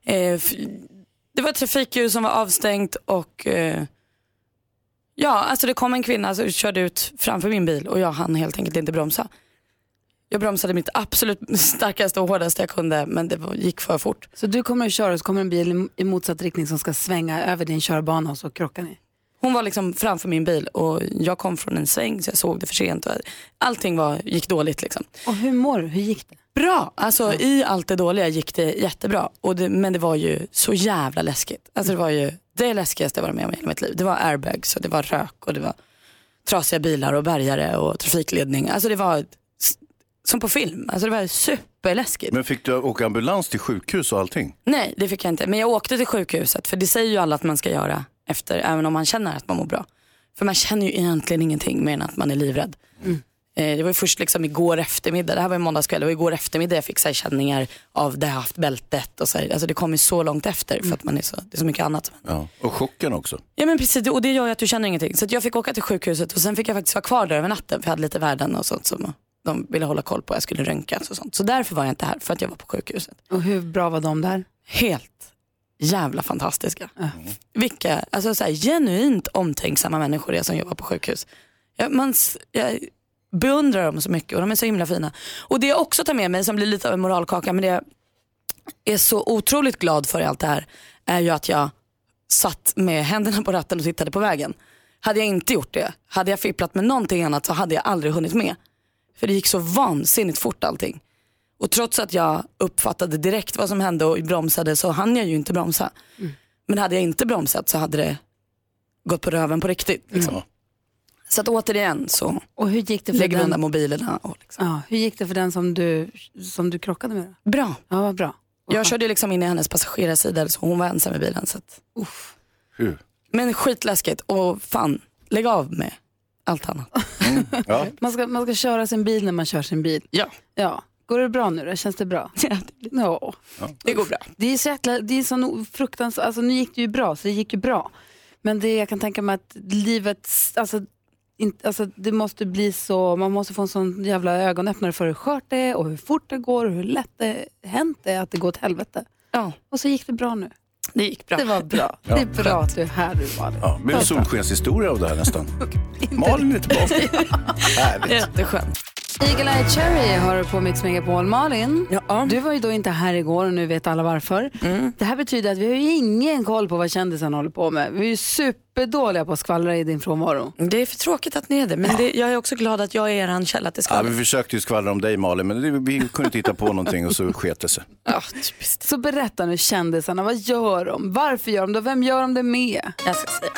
F- 0.05 0.53
det 1.35 1.41
var 1.41 1.49
ett 1.49 1.55
trafikljus 1.55 2.13
som 2.13 2.23
var 2.23 2.29
avstängt 2.31 2.95
och 3.05 3.47
ja, 5.15 5.29
alltså 5.43 5.67
det 5.67 5.73
kom 5.73 5.93
en 5.93 6.03
kvinna 6.03 6.35
som 6.35 6.49
körde 6.51 6.79
ut 6.81 7.13
framför 7.17 7.49
min 7.49 7.65
bil 7.65 7.87
och 7.87 7.99
jag 7.99 8.11
hann 8.11 8.35
helt 8.35 8.57
enkelt 8.57 8.77
inte 8.77 8.91
bromsa. 8.91 9.27
Jag 10.29 10.41
bromsade 10.41 10.73
mitt 10.73 10.89
absolut 10.93 11.39
starkaste 11.59 12.19
och 12.19 12.27
hårdaste 12.29 12.61
jag 12.61 12.69
kunde 12.69 13.05
men 13.05 13.27
det 13.27 13.39
gick 13.55 13.81
för 13.81 13.97
fort. 13.97 14.29
Så 14.33 14.47
du 14.47 14.63
kommer 14.63 14.85
att 14.85 14.91
köra 14.93 15.13
och 15.13 15.19
så 15.19 15.23
kommer 15.25 15.41
en 15.41 15.49
bil 15.49 15.89
i- 15.95 16.03
motsatt 16.03 16.41
riktning 16.41 16.67
som 16.67 16.79
ska 16.79 16.93
svänga 16.93 17.45
över 17.45 17.65
din 17.65 17.81
körbana 17.81 18.31
och 18.31 18.37
så 18.37 18.49
krockar 18.49 18.83
ni. 18.83 18.97
Hon 19.41 19.53
var 19.53 19.63
liksom 19.63 19.93
framför 19.93 20.29
min 20.29 20.43
bil 20.43 20.67
och 20.67 21.01
jag 21.19 21.37
kom 21.37 21.57
från 21.57 21.77
en 21.77 21.87
sväng 21.87 22.21
så 22.21 22.29
jag 22.29 22.37
såg 22.37 22.59
det 22.59 22.65
för 22.65 22.75
sent. 22.75 23.05
Och 23.05 23.11
allting 23.57 23.97
var, 23.97 24.21
gick 24.25 24.47
dåligt 24.47 24.81
liksom. 24.81 25.03
Och 25.27 25.35
hur 25.35 25.51
mår 25.51 25.79
du? 25.81 25.87
Hur 25.87 26.01
gick 26.01 26.29
det? 26.29 26.35
Bra, 26.61 26.91
alltså 26.95 27.33
i 27.33 27.63
allt 27.63 27.87
det 27.87 27.95
dåliga 27.95 28.27
gick 28.27 28.55
det 28.55 28.71
jättebra. 28.73 29.29
Och 29.41 29.55
det, 29.55 29.69
men 29.69 29.93
det 29.93 29.99
var 29.99 30.15
ju 30.15 30.47
så 30.51 30.73
jävla 30.73 31.21
läskigt. 31.21 31.69
Alltså 31.75 31.91
det 31.93 31.97
var 31.99 32.09
ju 32.09 32.31
det 32.53 32.73
läskigaste 32.73 33.19
jag 33.19 33.23
varit 33.23 33.35
med 33.35 33.45
om 33.45 33.53
i 33.53 33.55
hela 33.55 33.67
mitt 33.67 33.81
liv. 33.81 33.93
Det 33.95 34.03
var 34.03 34.17
airbags 34.21 34.75
och 34.75 34.81
det 34.81 34.87
var 34.87 35.03
rök 35.03 35.47
och 35.47 35.53
det 35.53 35.59
var 35.59 35.73
trasiga 36.47 36.79
bilar 36.79 37.13
och 37.13 37.23
bärgare 37.23 37.77
och 37.77 37.99
trafikledning. 37.99 38.69
Alltså 38.69 38.89
det 38.89 38.95
var 38.95 39.25
som 40.27 40.39
på 40.39 40.49
film. 40.49 40.89
Alltså 40.93 41.09
det 41.09 41.11
var 41.11 41.27
superläskigt. 41.27 42.33
Men 42.33 42.43
fick 42.43 42.65
du 42.65 42.75
åka 42.75 43.05
ambulans 43.05 43.49
till 43.49 43.59
sjukhus 43.59 44.11
och 44.13 44.19
allting? 44.19 44.55
Nej, 44.65 44.93
det 44.97 45.07
fick 45.07 45.25
jag 45.25 45.31
inte. 45.31 45.47
Men 45.47 45.59
jag 45.59 45.69
åkte 45.69 45.97
till 45.97 46.05
sjukhuset 46.05 46.67
för 46.67 46.77
det 46.77 46.87
säger 46.87 47.11
ju 47.11 47.17
alla 47.17 47.35
att 47.35 47.43
man 47.43 47.57
ska 47.57 47.69
göra 47.69 48.05
efter, 48.27 48.59
även 48.59 48.85
om 48.85 48.93
man 48.93 49.05
känner 49.05 49.37
att 49.37 49.47
man 49.47 49.57
mår 49.57 49.65
bra. 49.65 49.85
För 50.37 50.45
man 50.45 50.55
känner 50.55 50.85
ju 50.85 50.91
egentligen 50.93 51.41
ingenting 51.41 51.85
mer 51.85 51.93
än 51.93 52.01
att 52.01 52.17
man 52.17 52.31
är 52.31 52.35
livrädd. 52.35 52.75
Eh, 53.05 53.15
Det 53.55 53.83
var 53.83 53.89
ju 53.89 53.93
först 53.93 54.19
liksom 54.19 54.45
igår 54.45 54.77
eftermiddag, 54.77 55.35
det 55.35 55.41
här 55.41 55.49
var 55.49 55.55
i 55.55 55.59
måndagskväll, 55.59 55.99
det 55.99 56.05
var 56.05 56.11
igår 56.11 56.33
eftermiddag 56.33 56.75
jag 56.75 56.85
fick 56.85 56.99
så 56.99 57.07
här 57.07 57.13
känningar 57.13 57.67
av 57.91 58.17
där 58.17 58.27
jag 58.27 58.35
haft 58.35 58.57
bältet 58.57 59.21
och 59.21 59.29
så 59.29 59.37
här. 59.37 59.49
Alltså 59.53 59.67
det 59.67 59.73
kom 59.73 59.91
ju 59.91 59.97
så 59.97 60.23
långt 60.23 60.45
efter 60.45 60.83
för 60.83 60.93
att 60.93 61.03
man 61.03 61.17
är 61.17 61.21
så, 61.21 61.35
det 61.35 61.55
är 61.55 61.59
så 61.59 61.65
mycket 61.65 61.85
annat. 61.85 62.11
Ja. 62.27 62.47
Och 62.61 62.73
chocken 62.73 63.13
också. 63.13 63.39
Ja 63.55 63.65
men 63.65 63.77
precis, 63.77 64.09
och 64.09 64.21
det 64.21 64.31
gör 64.31 64.45
ju 64.45 64.51
att 64.51 64.57
du 64.57 64.67
känner 64.67 64.87
ingenting. 64.87 65.15
Så 65.15 65.25
att 65.25 65.31
jag 65.31 65.43
fick 65.43 65.55
åka 65.55 65.73
till 65.73 65.83
sjukhuset 65.83 66.33
och 66.33 66.41
sen 66.41 66.55
fick 66.55 66.67
jag 66.67 66.75
faktiskt 66.75 66.95
vara 66.95 67.03
kvar 67.03 67.27
där 67.27 67.35
över 67.35 67.49
natten 67.49 67.81
för 67.81 67.87
jag 67.87 67.91
hade 67.91 68.01
lite 68.01 68.19
värden 68.19 68.55
och 68.55 68.65
sånt 68.65 68.85
som 68.85 69.13
de 69.45 69.67
ville 69.69 69.85
hålla 69.85 70.01
koll 70.01 70.21
på. 70.21 70.33
Jag 70.33 70.43
skulle 70.43 70.63
röntgas 70.63 71.09
och 71.09 71.17
sånt. 71.17 71.35
Så 71.35 71.43
därför 71.43 71.75
var 71.75 71.83
jag 71.83 71.91
inte 71.91 72.05
här, 72.05 72.19
för 72.19 72.33
att 72.33 72.41
jag 72.41 72.49
var 72.49 72.55
på 72.55 72.65
sjukhuset. 72.67 73.15
Och 73.29 73.41
hur 73.41 73.61
bra 73.61 73.89
var 73.89 73.99
de 74.01 74.21
där? 74.21 74.45
Helt 74.65 75.09
jävla 75.79 76.23
fantastiska. 76.23 76.89
Vilka, 77.53 78.05
alltså 78.09 78.35
så 78.35 78.43
här, 78.43 78.51
genuint 78.51 79.27
omtänksamma 79.27 79.99
människor 79.99 80.33
det 80.33 80.39
är 80.39 80.43
som 80.43 80.57
jobbar 80.57 80.75
på 80.75 80.83
sjukhus. 80.83 81.27
Jag, 81.77 81.91
man, 81.91 82.13
jag 82.51 82.79
beundrar 83.33 83.85
dem 83.85 84.01
så 84.01 84.11
mycket 84.11 84.35
och 84.35 84.41
de 84.41 84.51
är 84.51 84.55
så 84.55 84.65
himla 84.65 84.85
fina. 84.85 85.11
Och 85.41 85.59
det 85.59 85.67
jag 85.67 85.81
också 85.81 86.03
tar 86.03 86.13
med 86.13 86.31
mig 86.31 86.43
som 86.43 86.55
blir 86.55 86.65
lite 86.65 86.87
av 86.87 86.93
en 86.93 86.99
moralkaka 86.99 87.53
men 87.53 87.61
det 87.61 87.67
jag 87.67 87.83
är 88.85 88.97
så 88.97 89.23
otroligt 89.25 89.79
glad 89.79 90.05
för 90.05 90.21
i 90.21 90.23
allt 90.23 90.39
det 90.39 90.47
här 90.47 90.67
är 91.05 91.19
ju 91.19 91.29
att 91.29 91.49
jag 91.49 91.69
satt 92.31 92.73
med 92.75 93.05
händerna 93.05 93.41
på 93.41 93.51
ratten 93.51 93.77
och 93.77 93.83
tittade 93.83 94.11
på 94.11 94.19
vägen. 94.19 94.53
Hade 94.99 95.19
jag 95.19 95.27
inte 95.27 95.53
gjort 95.53 95.73
det, 95.73 95.93
hade 96.07 96.31
jag 96.31 96.39
fipplat 96.39 96.75
med 96.75 96.83
någonting 96.83 97.23
annat 97.23 97.45
så 97.45 97.53
hade 97.53 97.75
jag 97.75 97.85
aldrig 97.85 98.13
hunnit 98.13 98.33
med. 98.33 98.55
För 99.17 99.27
det 99.27 99.33
gick 99.33 99.47
så 99.47 99.59
vansinnigt 99.59 100.39
fort 100.39 100.63
allting. 100.63 100.99
Och 101.59 101.71
trots 101.71 101.99
att 101.99 102.13
jag 102.13 102.43
uppfattade 102.57 103.17
direkt 103.17 103.57
vad 103.57 103.69
som 103.69 103.81
hände 103.81 104.05
och 104.05 104.17
bromsade 104.23 104.75
så 104.75 104.91
hann 104.91 105.15
jag 105.15 105.25
ju 105.25 105.35
inte 105.35 105.53
bromsa. 105.53 105.91
Men 106.67 106.77
hade 106.77 106.95
jag 106.95 107.03
inte 107.03 107.25
bromsat 107.25 107.69
så 107.69 107.77
hade 107.77 107.97
det 107.97 108.17
gått 109.09 109.21
på 109.21 109.29
röven 109.29 109.61
på 109.61 109.67
riktigt. 109.67 110.05
Liksom. 110.09 110.41
Så 111.33 111.41
att 111.41 111.47
återigen 111.47 112.09
så 112.09 112.41
Och 112.55 112.69
hur 112.69 112.79
gick 112.79 113.05
det 113.05 113.11
för 113.11 113.19
lägger 113.19 113.37
vi 113.37 113.43
undan 113.43 113.61
mobilerna. 113.61 114.17
Och 114.17 114.37
liksom. 114.39 114.65
ja, 114.65 114.81
hur 114.87 114.97
gick 114.97 115.17
det 115.17 115.27
för 115.27 115.35
den 115.35 115.51
som 115.51 115.73
du, 115.73 116.11
som 116.41 116.69
du 116.69 116.79
krockade 116.79 117.13
med? 117.13 117.35
Då? 117.43 117.51
Bra. 117.51 117.75
Ja, 117.89 118.01
vad 118.01 118.15
bra. 118.15 118.35
Jag 118.71 118.85
körde 118.85 119.07
liksom 119.07 119.31
in 119.31 119.43
i 119.43 119.45
hennes 119.45 119.67
passagerarsida 119.69 120.49
så 120.49 120.59
hon 120.59 120.79
var 120.79 120.85
ensam 120.85 121.15
i 121.15 121.19
bilen. 121.19 121.45
Så 121.45 121.57
att... 121.57 121.79
Hur? 122.77 122.97
Men 123.31 123.53
skitläskigt 123.53 124.21
och 124.21 124.61
fan, 124.61 125.01
lägg 125.29 125.47
av 125.47 125.73
med 125.73 125.93
allt 126.43 126.69
annat. 126.69 126.87
Ja. 127.67 127.87
Man 128.01 128.11
ska, 128.11 128.27
man 128.27 128.43
ska 128.43 128.53
köra 128.53 128.87
sin 128.87 129.03
bil 129.03 129.25
när 129.25 129.31
man 129.31 129.45
kör 129.45 129.61
sin 129.61 129.83
bil. 129.83 130.07
Ja, 130.09 130.25
Ja. 130.55 130.83
Går 131.05 131.19
det 131.19 131.29
bra 131.29 131.49
nu 131.49 131.65
då? 131.65 131.75
Känns 131.75 131.95
det 131.95 132.05
bra? 132.05 132.31
Ja. 133.59 133.69
det 133.83 133.93
går 133.93 134.05
bra. 134.05 134.17
Det 134.37 134.53
är 134.53 134.57
så 134.57 134.69
jäkla, 134.69 134.99
det 134.99 135.13
är 135.13 135.23
så 135.23 135.65
fruktansvärt, 135.71 136.25
alltså 136.25 136.41
nu 136.41 136.53
gick 136.53 136.75
det 136.75 136.81
ju 136.81 136.87
bra, 136.87 137.15
så 137.15 137.27
det 137.27 137.33
gick 137.33 137.53
ju 137.53 137.59
bra. 137.59 137.91
Men 138.41 138.59
det, 138.59 138.75
jag 138.75 138.89
kan 138.89 138.99
tänka 138.99 139.21
mig 139.21 139.35
att 139.35 139.55
livet, 139.55 140.29
alltså, 140.55 140.81
in, 141.37 141.53
alltså 141.63 141.85
det 141.95 142.11
måste 142.11 142.45
bli 142.45 142.71
så, 142.71 143.15
man 143.15 143.31
måste 143.31 143.53
få 143.53 143.61
en 143.61 143.67
sån 143.67 144.03
jävla 144.03 144.37
ögonöppnare 144.37 144.91
för 144.91 145.05
hur 145.07 145.13
skört 145.13 145.43
det 145.47 145.57
är 145.57 145.75
och 145.77 145.89
hur 145.89 145.97
fort 145.97 146.23
det 146.29 146.37
går 146.37 146.65
och 146.65 146.71
hur 146.71 146.83
lätt 146.83 147.09
det 147.17 147.45
hänt 147.63 147.97
det 148.03 148.11
är 148.11 148.21
att 148.21 148.31
det 148.31 148.37
går 148.37 148.47
åt 148.47 148.57
helvete. 148.57 149.05
Ja, 149.31 149.51
Och 149.71 149.79
så 149.79 149.87
gick 149.87 150.07
det 150.07 150.13
bra 150.13 150.35
nu. 150.35 150.49
det 150.93 151.03
gick 151.03 151.25
bra. 151.27 151.37
Det 151.37 151.43
var 151.43 151.63
bra. 151.63 151.97
det 152.03 152.11
är 152.21 152.43
bra 152.43 152.61
att 152.63 152.75
du 152.75 152.81
är 152.81 152.85
här 152.85 153.15
du 153.15 153.27
Malin. 153.41 153.59
Ja, 153.61 153.75
det 153.79 153.85
blir 153.85 153.95
en 153.95 154.05
solskenshistoria 154.05 154.91
av 154.91 154.99
det 154.99 155.07
här 155.07 155.15
nästan. 155.15 155.45
Malin 156.11 156.55
är 156.55 156.59
tillbaka. 156.59 157.25
Härligt. 157.77 158.11
Jätteskönt. 158.11 158.79
Eagle 159.21 159.51
Eye 159.51 159.69
Cherry 159.69 160.17
har 160.19 160.37
du 160.37 160.43
på 160.43 160.61
Mix 160.61 160.83
Megapol. 160.83 161.25
Malin, 161.25 161.87
Ja. 162.07 162.27
du 162.29 162.39
var 162.39 162.53
ju 162.53 162.59
då 162.59 162.71
inte 162.71 162.89
här 162.89 163.13
igår 163.13 163.45
och 163.45 163.53
nu 163.53 163.65
vet 163.65 163.87
alla 163.87 164.03
varför. 164.03 164.51
Mm. 164.61 164.93
Det 164.97 165.05
här 165.05 165.15
betyder 165.15 165.51
att 165.51 165.57
vi 165.57 165.65
har 165.67 165.75
ju 165.75 165.91
ingen 165.95 166.43
koll 166.43 166.69
på 166.69 166.77
vad 166.77 166.91
kändisen 166.91 167.33
håller 167.33 167.49
på 167.49 167.71
med. 167.71 167.91
Vi 167.93 167.99
är 168.05 168.09
ju 168.09 168.17
superdåliga 168.17 169.25
på 169.25 169.33
att 169.33 169.39
skvallra 169.39 169.77
i 169.77 169.83
din 169.83 169.99
frånvaro. 169.99 170.53
Det 170.57 170.77
är 170.81 170.85
för 170.85 170.95
tråkigt 170.95 171.35
att 171.35 171.49
ni 171.49 171.59
är 171.59 171.67
det, 171.67 171.77
men 171.77 171.95
det, 171.97 172.11
jag 172.13 172.31
är 172.33 172.37
också 172.37 172.55
glad 172.55 172.81
att 172.81 172.93
jag 172.95 173.11
är 173.11 173.13
er 173.39 173.45
källa 173.45 173.71
till 173.71 173.79
Ja, 173.79 173.83
skvaller. 173.83 174.09
vi 174.09 174.17
försökte 174.17 174.55
ju 174.55 174.59
skvallra 174.61 174.91
om 174.91 175.01
dig 175.01 175.17
Malin, 175.17 175.47
men 175.47 175.61
det, 175.61 175.71
vi 175.71 175.99
kunde 176.13 176.27
inte 176.27 176.37
hitta 176.37 176.53
på 176.53 176.65
någonting 176.67 177.05
och 177.07 177.15
så 177.15 177.33
sket 177.33 177.59
det 177.59 177.69
sig. 177.69 177.83
Ja, 178.07 178.21
typiskt. 178.33 178.83
Så 178.83 178.97
berätta 178.97 179.45
nu 179.45 179.57
kändisarna, 179.57 180.23
vad 180.23 180.35
gör 180.35 180.85
de? 180.85 181.13
Varför 181.13 181.51
gör 181.51 181.61
de 181.61 181.73
det? 181.73 181.81
Vem 181.81 182.03
gör 182.03 182.21
de 182.21 182.33
det 182.33 182.43
med? 182.43 182.91
Jag 183.05 183.15
ska 183.15 183.31
säga. 183.31 183.51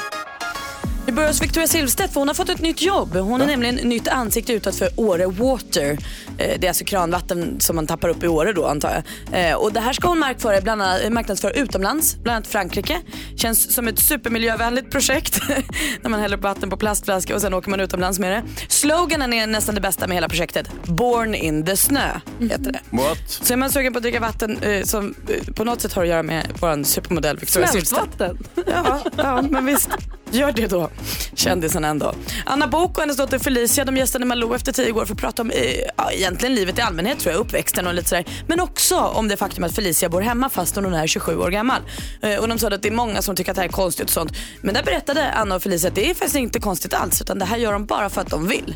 Vi 1.05 1.11
börjar 1.11 1.29
hos 1.29 1.41
Victoria 1.41 1.67
Silvstedt 1.67 2.13
för 2.13 2.21
hon 2.21 2.27
har 2.27 2.35
fått 2.35 2.49
ett 2.49 2.61
nytt 2.61 2.81
jobb. 2.81 3.15
Hon 3.15 3.41
är 3.41 3.45
nämligen 3.47 3.75
nytt 3.75 4.07
ansikte 4.07 4.53
utåt 4.53 4.75
för 4.75 4.89
Åre 4.95 5.27
Water. 5.27 5.91
Eh, 6.37 6.59
Det 6.59 6.63
är 6.63 6.67
alltså 6.67 6.83
kranvatten 6.85 7.59
som 7.59 7.75
man 7.75 7.87
tappar 7.87 8.09
upp 8.09 8.23
i 8.23 8.27
Åre 8.27 8.53
då 8.53 8.65
antar 8.65 9.03
jag. 9.31 9.49
Eh, 9.49 9.55
Och 9.55 9.73
det 9.73 9.79
här 9.79 9.93
ska 9.93 10.07
hon 10.07 10.19
marknadsföra, 10.19 10.61
bland 10.61 10.81
annat, 10.81 11.11
marknadsföra 11.11 11.51
utomlands, 11.51 12.15
bland 12.17 12.35
annat 12.35 12.47
Frankrike. 12.47 12.97
Känns 13.37 13.73
som 13.75 13.87
ett 13.87 13.99
supermiljövänligt 13.99 14.91
projekt 14.91 15.39
när 16.01 16.09
man 16.09 16.19
häller 16.19 16.37
upp 16.37 16.43
vatten 16.43 16.69
på 16.69 16.77
plastflaska 16.77 17.35
och 17.35 17.41
sen 17.41 17.53
åker 17.53 17.69
man 17.69 17.79
utomlands 17.79 18.19
med 18.19 18.31
det. 18.31 18.43
Sloganen 18.67 19.33
är 19.33 19.47
nästan 19.47 19.75
det 19.75 19.81
bästa 19.81 20.07
med 20.07 20.15
hela 20.17 20.29
projektet. 20.29 20.67
Born 20.83 21.35
in 21.35 21.65
the 21.65 21.77
snö 21.77 22.09
heter 22.39 22.71
det. 22.71 22.79
What? 22.89 23.17
Så 23.27 23.53
är 23.53 23.57
man 23.57 23.69
sugen 23.71 23.93
på 23.93 23.97
att 23.97 24.03
dricka 24.03 24.19
vatten 24.19 24.57
eh, 24.63 24.83
som 24.83 25.15
på 25.55 25.63
något 25.63 25.81
sätt 25.81 25.93
har 25.93 26.03
att 26.03 26.09
göra 26.09 26.23
med 26.23 26.47
vår 26.59 26.83
supermodell 26.83 27.37
Victoria 27.37 27.67
Silvstedt. 27.67 28.01
Smältvatten. 28.17 28.37
Ja, 28.67 28.99
ja, 29.17 29.41
men 29.41 29.65
visst. 29.65 29.89
Gör 30.31 30.51
det 30.51 30.67
då. 30.67 30.89
Kändisarna 31.33 31.87
ändå. 31.87 32.13
Anna 32.45 32.67
Book 32.67 32.97
och 32.97 33.01
hennes 33.01 33.17
dotter 33.17 33.39
Felicia 33.39 33.85
de 33.85 33.97
gästade 33.97 34.25
Malou 34.25 34.55
efter 34.55 34.71
tio 34.71 34.91
år 34.91 35.05
för 35.05 35.13
att 35.13 35.19
prata 35.19 35.41
om 35.41 35.51
eh, 35.51 35.79
ja, 35.97 36.11
egentligen 36.11 36.55
livet 36.55 36.79
i 36.79 36.81
allmänhet 36.81 37.19
tror 37.19 37.33
jag, 37.33 37.39
uppväxten 37.39 37.87
och 37.87 37.93
lite 37.93 38.09
sådär. 38.09 38.25
Men 38.47 38.59
också 38.59 38.99
om 38.99 39.27
det 39.27 39.37
faktum 39.37 39.63
att 39.63 39.75
Felicia 39.75 40.09
bor 40.09 40.21
hemma 40.21 40.49
fast 40.49 40.75
hon 40.75 40.93
är 40.93 41.07
27 41.07 41.37
år 41.37 41.49
gammal. 41.51 41.81
Eh, 42.21 42.35
och 42.39 42.47
de 42.47 42.59
sa 42.59 42.67
att 42.67 42.81
det 42.81 42.87
är 42.89 42.91
många 42.91 43.21
som 43.21 43.35
tycker 43.35 43.51
att 43.51 43.55
det 43.55 43.61
här 43.61 43.69
är 43.69 43.73
konstigt 43.73 44.05
och 44.05 44.13
sånt. 44.13 44.31
Men 44.61 44.73
där 44.73 44.83
berättade 44.83 45.31
Anna 45.31 45.55
och 45.55 45.63
Felicia 45.63 45.89
att 45.89 45.95
det 45.95 46.09
är 46.09 46.13
faktiskt 46.13 46.35
inte 46.35 46.59
konstigt 46.59 46.93
alls 46.93 47.21
utan 47.21 47.39
det 47.39 47.45
här 47.45 47.57
gör 47.57 47.73
de 47.73 47.85
bara 47.85 48.09
för 48.09 48.21
att 48.21 48.29
de 48.29 48.47
vill. 48.47 48.75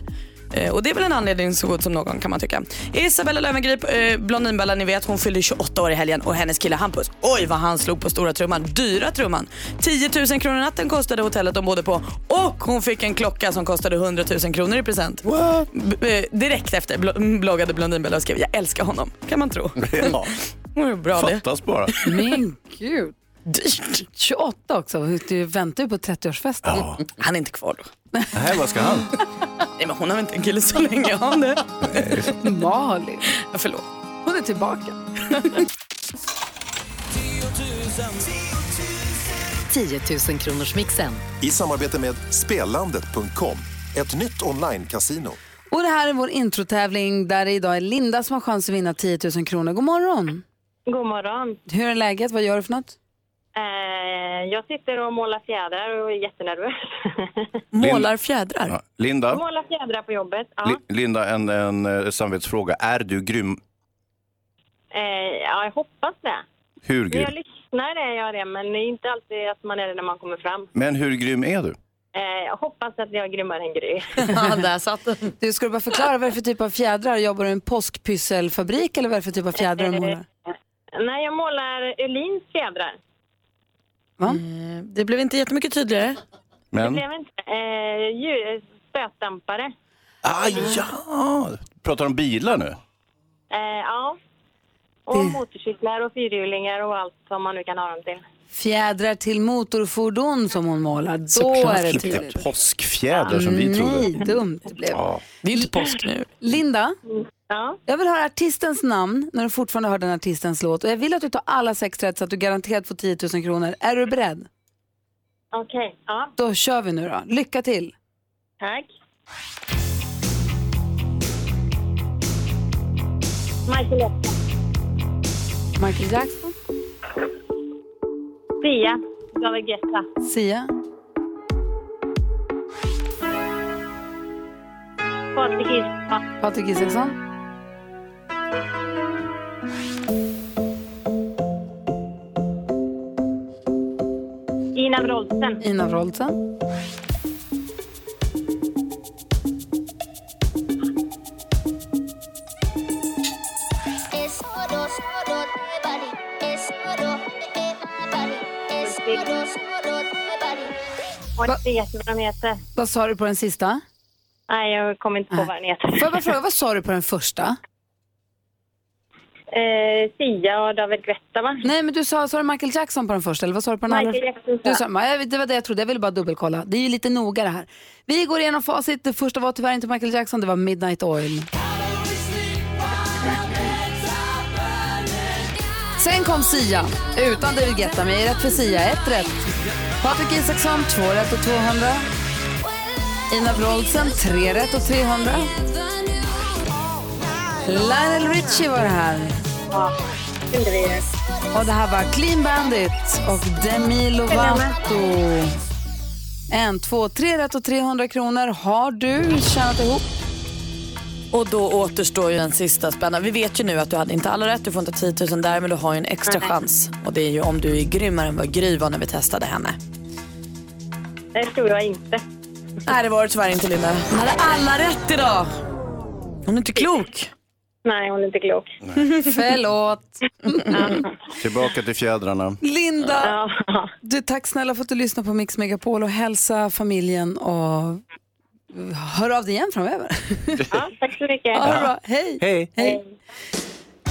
Eh, 0.54 0.72
Och 0.74 0.84
det 0.84 0.90
är 0.90 0.94
väl 0.94 1.04
en 1.04 1.14
anledning 1.14 1.54
så 1.54 1.68
god 1.68 1.84
som 1.84 1.94
någon 1.94 2.20
kan 2.20 2.32
man 2.32 2.40
tycka. 2.40 2.62
Isabella 2.94 3.40
Löwengrip, 3.40 3.84
eh, 3.84 4.18
Blondinbella 4.18 4.76
ni 4.76 4.86
vet, 4.86 5.06
hon 5.06 5.18
fyllde 5.18 5.42
28 5.42 5.82
år 5.82 5.92
i 5.92 5.96
helgen 5.96 6.22
och 6.22 6.36
hennes 6.36 6.60
kille 6.60 6.76
Hampus, 6.76 7.12
oj 7.22 7.46
vad 7.46 7.58
han 7.58 7.78
slog 7.78 8.02
på 8.02 8.10
stora 8.10 8.34
trumman, 8.34 8.64
dyra 8.64 9.12
trumman. 9.12 9.48
10 9.82 10.10
000 10.30 10.40
kronor 10.40 10.60
natten 10.60 10.90
kostade 10.90 11.22
hotellet 11.22 11.54
de 11.56 11.66
bodde 11.66 11.84
på 11.84 12.02
och 12.28 12.64
hon 12.64 12.82
fick 12.82 13.04
en 13.04 13.14
klocka 13.14 13.52
som 13.52 13.66
kostade 13.66 13.96
100 13.96 14.24
000 14.44 14.54
kronor 14.54 14.78
i 14.78 14.84
present. 14.84 15.24
B- 15.74 16.18
eh, 16.18 16.38
direkt 16.40 16.74
efter 16.74 16.98
blo- 16.98 17.40
bloggade 17.40 17.74
Blondinbella 17.74 18.16
och 18.16 18.22
skrev 18.22 18.38
jag 18.38 18.56
älskar 18.56 18.84
honom, 18.84 19.12
kan 19.30 19.40
man 19.40 19.50
tro. 19.50 19.72
Ja, 20.12 20.26
Det 20.76 20.96
bra 20.96 21.22
det. 21.22 21.34
fattas 21.34 21.66
bara. 21.66 21.88
Men 22.08 22.56
gud. 22.80 23.14
Dyrt. 23.54 24.08
28 24.14 24.78
också, 24.78 25.06
du 25.28 25.44
väntar 25.46 25.84
ju 25.84 25.90
på 25.90 25.98
30-årsfesten. 25.98 26.62
Ja. 26.78 26.98
Han 27.18 27.36
är 27.36 27.40
inte 27.40 27.52
kvar 27.52 27.76
då. 27.78 27.84
Nej, 28.12 28.58
vad 28.58 28.70
ska 28.70 28.80
han? 28.82 29.00
Nej 29.78 29.88
men 29.88 29.96
hon 29.96 30.12
har 30.12 30.20
inte 30.20 30.34
en 30.36 30.42
kille 30.42 30.62
så 30.62 30.80
länge, 30.80 31.16
har 31.16 31.32
hon 31.32 31.42
det? 31.42 31.64
Malin, 32.52 33.20
Ja, 33.54 33.58
förlåt. 33.60 33.82
hon 34.26 34.36
är 34.36 34.42
tillbaka. 34.42 34.86
10 39.72 40.00
000 40.30 40.40
kronors 40.40 40.76
mixen. 40.76 41.14
I 41.42 41.50
samarbete 41.52 42.00
med 42.00 42.16
Spelandet.com, 42.32 43.58
ett 43.98 44.16
nytt 44.16 44.42
online-casino. 44.44 45.30
Och 45.72 45.82
det 45.82 45.88
här 45.88 46.08
är 46.10 46.14
vår 46.14 46.30
introtävling 46.30 47.28
där 47.28 47.46
det 47.46 47.52
idag 47.52 47.78
är 47.78 47.82
Linda 47.82 48.24
som 48.24 48.34
har 48.34 48.42
chans 48.42 48.70
att 48.70 48.76
vinna 48.76 48.94
10 48.94 49.20
000 49.36 49.46
kronor. 49.46 49.74
God 49.74 49.84
morgon! 49.84 50.44
God 50.86 51.06
morgon. 51.08 51.56
Hur 51.72 51.88
är 51.88 51.96
läget? 51.96 52.32
Vad 52.32 52.44
gör 52.44 52.56
du 52.58 52.64
för 52.64 52.72
något? 52.72 52.94
Eh, 53.56 54.46
jag 54.52 54.66
sitter 54.66 55.00
och 55.00 55.14
målar 55.14 55.40
fjädrar 55.40 55.90
och 56.02 56.12
är 56.12 56.16
jättenervös. 56.16 56.74
Målar 57.70 58.18
fjädrar? 58.18 58.68
Ja. 58.70 58.82
Linda, 58.98 59.36
målar 59.36 59.64
fjädrar 59.64 60.02
på 60.02 60.12
jobbet. 60.12 60.48
Ja. 60.56 60.66
Li- 60.90 60.96
Linda 61.02 61.30
en, 61.30 61.50
en 61.50 61.86
eh, 61.86 62.10
samvetsfråga. 62.10 62.74
Är 62.80 63.00
du 63.00 63.22
grym? 63.22 63.58
Eh, 64.94 65.02
ja, 65.44 65.64
jag 65.64 65.72
hoppas 65.72 66.16
det. 66.22 66.36
Hur 66.84 67.10
När 67.10 67.16
jag 67.22 67.30
grym? 67.32 67.44
lyssnar 67.44 67.96
är 67.96 68.12
jag 68.16 68.34
det, 68.36 68.46
men 68.46 68.74
det 68.74 68.80
är 68.80 68.88
inte 68.90 69.12
alltid 69.12 69.50
att 69.50 69.64
man 69.64 69.80
är 69.80 69.88
det 69.88 69.94
när 69.94 70.04
man 70.04 70.18
kommer 70.18 70.38
fram. 70.38 70.68
Men 70.72 70.96
hur 70.96 71.12
grym 71.16 71.44
är 71.44 71.64
du? 71.64 71.74
Jag 72.46 72.58
hoppas 72.58 72.94
att 73.00 73.12
jag 73.12 73.24
är 73.26 73.28
grymmare 73.28 73.64
än 73.64 73.74
Gry. 73.74 74.02
Ja, 74.36 74.56
där 74.56 74.80
satt 74.80 75.06
den. 75.06 75.16
Du, 75.40 75.54
ska 75.54 75.66
du 75.66 75.70
bara 75.70 75.80
förklara 75.82 76.12
vad 76.12 76.22
det 76.22 76.28
är 76.28 76.32
för 76.32 76.42
typ 76.42 76.62
av 76.62 76.70
fjädrar? 76.70 77.18
Jobbar 77.18 77.44
du 77.44 77.50
i 77.50 77.54
en 77.54 77.62
påskpysselfabrik 77.62 78.98
eller 78.98 79.10
vad 79.10 79.16
är 79.16 79.20
det 79.22 79.26
för 79.26 79.32
typ 79.32 79.46
av 79.46 79.52
fjädrar 79.52 79.90
du 79.90 80.00
målar? 80.00 80.26
Nej, 81.00 81.24
jag 81.26 81.34
målar 81.34 81.94
Öhlins 82.04 82.44
fjädrar. 82.52 82.94
Va? 84.20 84.36
Det 84.84 85.06
blev 85.06 85.20
inte 85.20 85.38
jättemycket 85.38 85.74
tydligare. 85.74 86.08
Det 86.08 86.16
Men? 86.70 86.94
blev 86.94 87.12
inte... 87.12 87.32
Eh, 87.48 88.22
ljud, 88.22 88.64
stötdämpare. 88.90 89.72
Ah, 90.22 90.48
ja! 90.76 91.50
Pratar 91.84 92.06
om 92.06 92.16
bilar 92.16 92.58
nu? 92.58 92.66
Eh, 93.52 93.58
ja. 93.86 94.18
Och 95.04 95.26
motorcyklar 95.26 96.02
och 96.06 96.14
fyrhjulingar 96.14 96.80
och 96.84 96.98
allt 96.98 97.14
som 97.28 97.44
man 97.44 97.56
nu 97.56 97.64
kan 97.64 97.78
ha 97.78 97.92
dem 97.92 98.04
till. 98.04 98.20
Fjädrar 98.50 99.16
till 99.16 99.42
motorfordon 99.42 100.50
som 100.50 100.66
hon 100.66 100.82
målar. 100.82 101.18
Då 101.18 101.28
Såklart. 101.28 101.78
är 101.78 101.94
det 101.94 102.00
tydligt. 102.00 102.44
påskfjädrar 102.44 103.40
som 103.40 103.56
vi 103.56 103.76
trodde. 103.76 103.92
Nej, 104.02 104.12
dumt 104.26 104.60
det 104.64 104.74
blev. 104.74 104.90
Ja. 104.90 105.22
Det 105.42 105.52
är 105.52 105.56
inte 105.56 105.70
påsk 105.80 106.06
nu. 106.06 106.26
Linda, 106.40 106.96
Ja. 107.52 107.78
jag 107.86 107.98
vill 107.98 108.08
höra 108.08 108.26
artistens 108.26 108.84
namn 108.84 109.30
när 109.34 109.44
du 109.44 109.50
fortfarande 109.50 109.90
hör 109.90 109.98
den 109.98 110.10
artistens 110.10 110.64
låt. 110.64 110.84
Och 110.84 110.90
jag 110.90 110.98
vill 110.98 111.14
att 111.14 111.22
du 111.22 111.30
tar 111.30 111.42
alla 111.46 111.76
sex 111.76 112.04
rätt 112.04 112.18
så 112.18 112.24
att 112.24 112.30
du 112.30 112.38
garanterat 112.38 112.88
får 112.88 112.96
10 112.96 113.18
000 113.34 113.44
kronor. 113.44 113.76
Är 113.80 113.96
du 113.96 114.06
beredd? 114.06 114.48
Okej, 115.52 116.00
ja. 116.06 116.30
Då 116.36 116.54
kör 116.54 116.82
vi 116.82 116.92
nu 116.92 117.10
då. 117.10 117.22
Lycka 117.26 117.62
till. 117.62 117.96
Tack. 118.60 118.86
Michael 123.68 124.00
Jackson. 124.00 124.36
Michael 125.82 126.12
Jackson, 126.12 126.54
Sia. 128.64 129.00
David 129.42 129.66
Guetta. 129.66 130.22
Sia, 130.34 130.68
Patrik 135.36 135.68
Isaksson. 135.68 136.22
Patrik 136.42 136.70
Isaksson, 136.70 137.10
Ina 144.76 145.04
Wroldsen. 145.04 145.64
Ina 145.64 145.88
Wroldsen, 145.88 146.60
Och 161.40 161.46
jag 161.48 161.64
vet 161.64 161.94
inte 161.94 162.04
vad 162.08 162.18
de 162.18 162.22
heter. 162.24 162.58
Vad 162.76 162.90
sa 162.90 163.08
du 163.08 163.16
på 163.16 163.26
den 163.26 163.36
sista? 163.36 163.82
Nej, 164.50 164.74
jag 164.74 165.00
kommer 165.00 165.20
inte 165.20 165.36
på 165.36 165.44
vad 165.44 165.56
den 165.56 165.64
heter. 165.64 165.88
Får 165.88 166.00
jag 166.02 166.12
bara 166.12 166.22
fråga, 166.22 166.42
vad 166.42 166.54
sa 166.54 166.74
du 166.74 166.82
på 166.82 166.92
den 166.92 167.04
första? 167.04 167.56
Eh, 169.52 170.12
Sia 170.18 170.62
och 170.68 170.76
David 170.76 171.02
Guetta, 171.02 171.42
va? 171.42 171.58
Nej, 171.64 171.84
men 171.84 171.94
du 171.94 172.04
sa, 172.04 172.28
sa 172.28 172.38
du 172.38 172.44
Michael 172.44 172.72
Jackson 172.76 173.08
på 173.08 173.14
den 173.14 173.22
första 173.22 173.46
eller 173.46 173.54
vad 173.54 173.64
sa 173.64 173.72
du 173.72 173.78
på 173.78 173.88
den 173.88 173.98
Michael 173.98 174.08
andra? 174.16 174.26
Jackson, 174.26 174.60
Du 174.64 174.70
sa 174.70 174.76
sa, 174.76 174.84
jag. 174.84 174.92
Nej, 174.92 175.26
det 175.26 175.38
var 175.38 175.46
det 175.46 175.54
jag 175.54 175.64
trodde, 175.64 175.82
jag 175.82 175.88
ville 175.88 176.00
bara 176.00 176.12
dubbelkolla. 176.12 176.64
Det 176.66 176.78
är 176.78 176.82
ju 176.82 176.90
lite 176.90 177.10
noga 177.10 177.44
det 177.44 177.50
här. 177.50 177.66
Vi 178.06 178.26
går 178.26 178.40
igenom 178.40 178.62
facit. 178.64 179.04
Det 179.04 179.14
första 179.14 179.40
var 179.40 179.52
tyvärr 179.52 179.74
inte 179.74 179.88
Michael 179.88 180.14
Jackson, 180.14 180.42
det 180.42 180.48
var 180.48 180.56
Midnight 180.56 181.04
Oil. 181.04 181.42
Sen 186.00 186.24
kom 186.24 186.42
Sia, 186.44 186.82
utan 187.32 187.56
David 187.56 187.76
Guetta, 187.78 188.06
med 188.06 188.24
rätt 188.28 188.42
för 188.42 188.50
Sia, 188.50 188.80
ett 188.80 189.08
rätt. 189.12 189.32
Patrik 190.04 190.32
Isaksson, 190.40 190.80
två 190.96 191.02
rätt 191.04 191.34
och 191.34 191.44
200. 191.44 191.88
Ina 193.38 193.54
Wroldsen, 193.54 194.08
tre 194.12 194.54
rätt 194.54 194.74
och 194.74 194.82
300. 194.88 195.32
Lionel 197.68 198.28
Richie 198.34 198.70
var 198.70 198.78
det 198.82 198.88
här. 198.88 199.18
Ja, 199.72 199.92
kunde 200.54 200.72
vi 200.72 200.78
ju. 200.78 201.02
Och 201.60 201.66
det 201.66 201.72
här 201.72 201.92
var 201.92 202.14
Clean 202.14 202.44
Bandit 202.44 203.22
och 203.30 203.64
Demi 203.64 204.10
Lovato. 204.10 204.96
En, 206.52 206.80
två, 206.80 207.10
tre 207.10 207.38
rätt 207.38 207.56
och 207.56 207.64
300 207.64 208.08
kronor 208.08 208.48
har 208.48 208.92
du 208.92 209.42
tjänat 209.42 209.80
ihop. 209.80 210.02
Och 211.32 211.48
då 211.48 211.72
återstår 211.72 212.32
ju 212.32 212.38
en 212.38 212.52
sista 212.52 212.92
spännande. 212.92 213.32
Vi 213.32 213.42
vet 213.42 213.60
ju 213.60 213.64
nu 213.64 213.80
att 213.80 213.90
du 213.90 213.96
hade 213.98 214.14
inte 214.14 214.30
alla 214.30 214.48
rätt, 214.48 214.66
du 214.66 214.72
får 214.72 214.80
inte 214.80 214.92
10 214.92 215.28
000 215.32 215.42
där, 215.42 215.62
men 215.62 215.70
du 215.70 215.76
har 215.76 215.94
ju 215.94 215.98
en 215.98 216.06
extra 216.06 216.40
Nej. 216.40 216.50
chans. 216.50 216.90
Och 217.06 217.14
det 217.14 217.22
är 217.22 217.30
ju 217.30 217.42
om 217.42 217.62
du 217.62 217.80
är 217.80 217.84
grymmare 217.84 218.28
än 218.28 218.36
vad 218.38 218.54
Gry 218.54 218.78
var 218.78 218.90
när 218.90 219.00
vi 219.00 219.06
testade 219.06 219.46
henne. 219.46 219.70
Det 221.34 221.46
tror 221.46 221.70
jag 221.70 221.84
inte. 221.84 222.20
Nej, 222.88 223.04
det 223.04 223.10
var 223.10 223.24
det 223.24 223.30
tyvärr 223.30 223.50
inte 223.50 223.68
Linda. 223.68 223.96
Hon 224.10 224.20
hade 224.20 224.32
alla 224.32 224.78
rätt 224.90 225.12
idag. 225.12 225.46
Hon 226.46 226.54
är 226.54 226.58
inte 226.58 226.74
klok. 226.74 227.32
Nej, 227.84 228.10
hon 228.10 228.22
är 228.22 228.26
inte 228.26 228.40
klok. 228.40 228.80
Förlåt. 229.36 230.02
Tillbaka 231.42 231.82
till 231.82 231.96
fjädrarna. 231.96 232.58
Linda, 232.62 233.50
du, 234.02 234.22
tack 234.22 234.48
snälla 234.48 234.76
för 234.76 234.82
att 234.82 234.90
du 234.90 234.96
lyssnade 234.96 235.28
på 235.28 235.34
Mix 235.34 235.58
Megapol 235.58 236.04
och 236.04 236.10
hälsa 236.10 236.70
familjen 236.70 237.38
och 237.38 238.00
hör 239.20 239.30
av 239.30 239.46
dig 239.46 239.54
igen 239.54 239.70
framöver. 239.74 240.08
Ja, 240.72 240.90
tack 241.00 241.18
så 241.18 241.24
mycket. 241.24 241.58
Ha 241.58 241.74
det 241.74 241.80
bra. 241.80 242.00
Hej. 242.04 242.38
Hej. 242.42 242.72
Hej. 242.76 243.06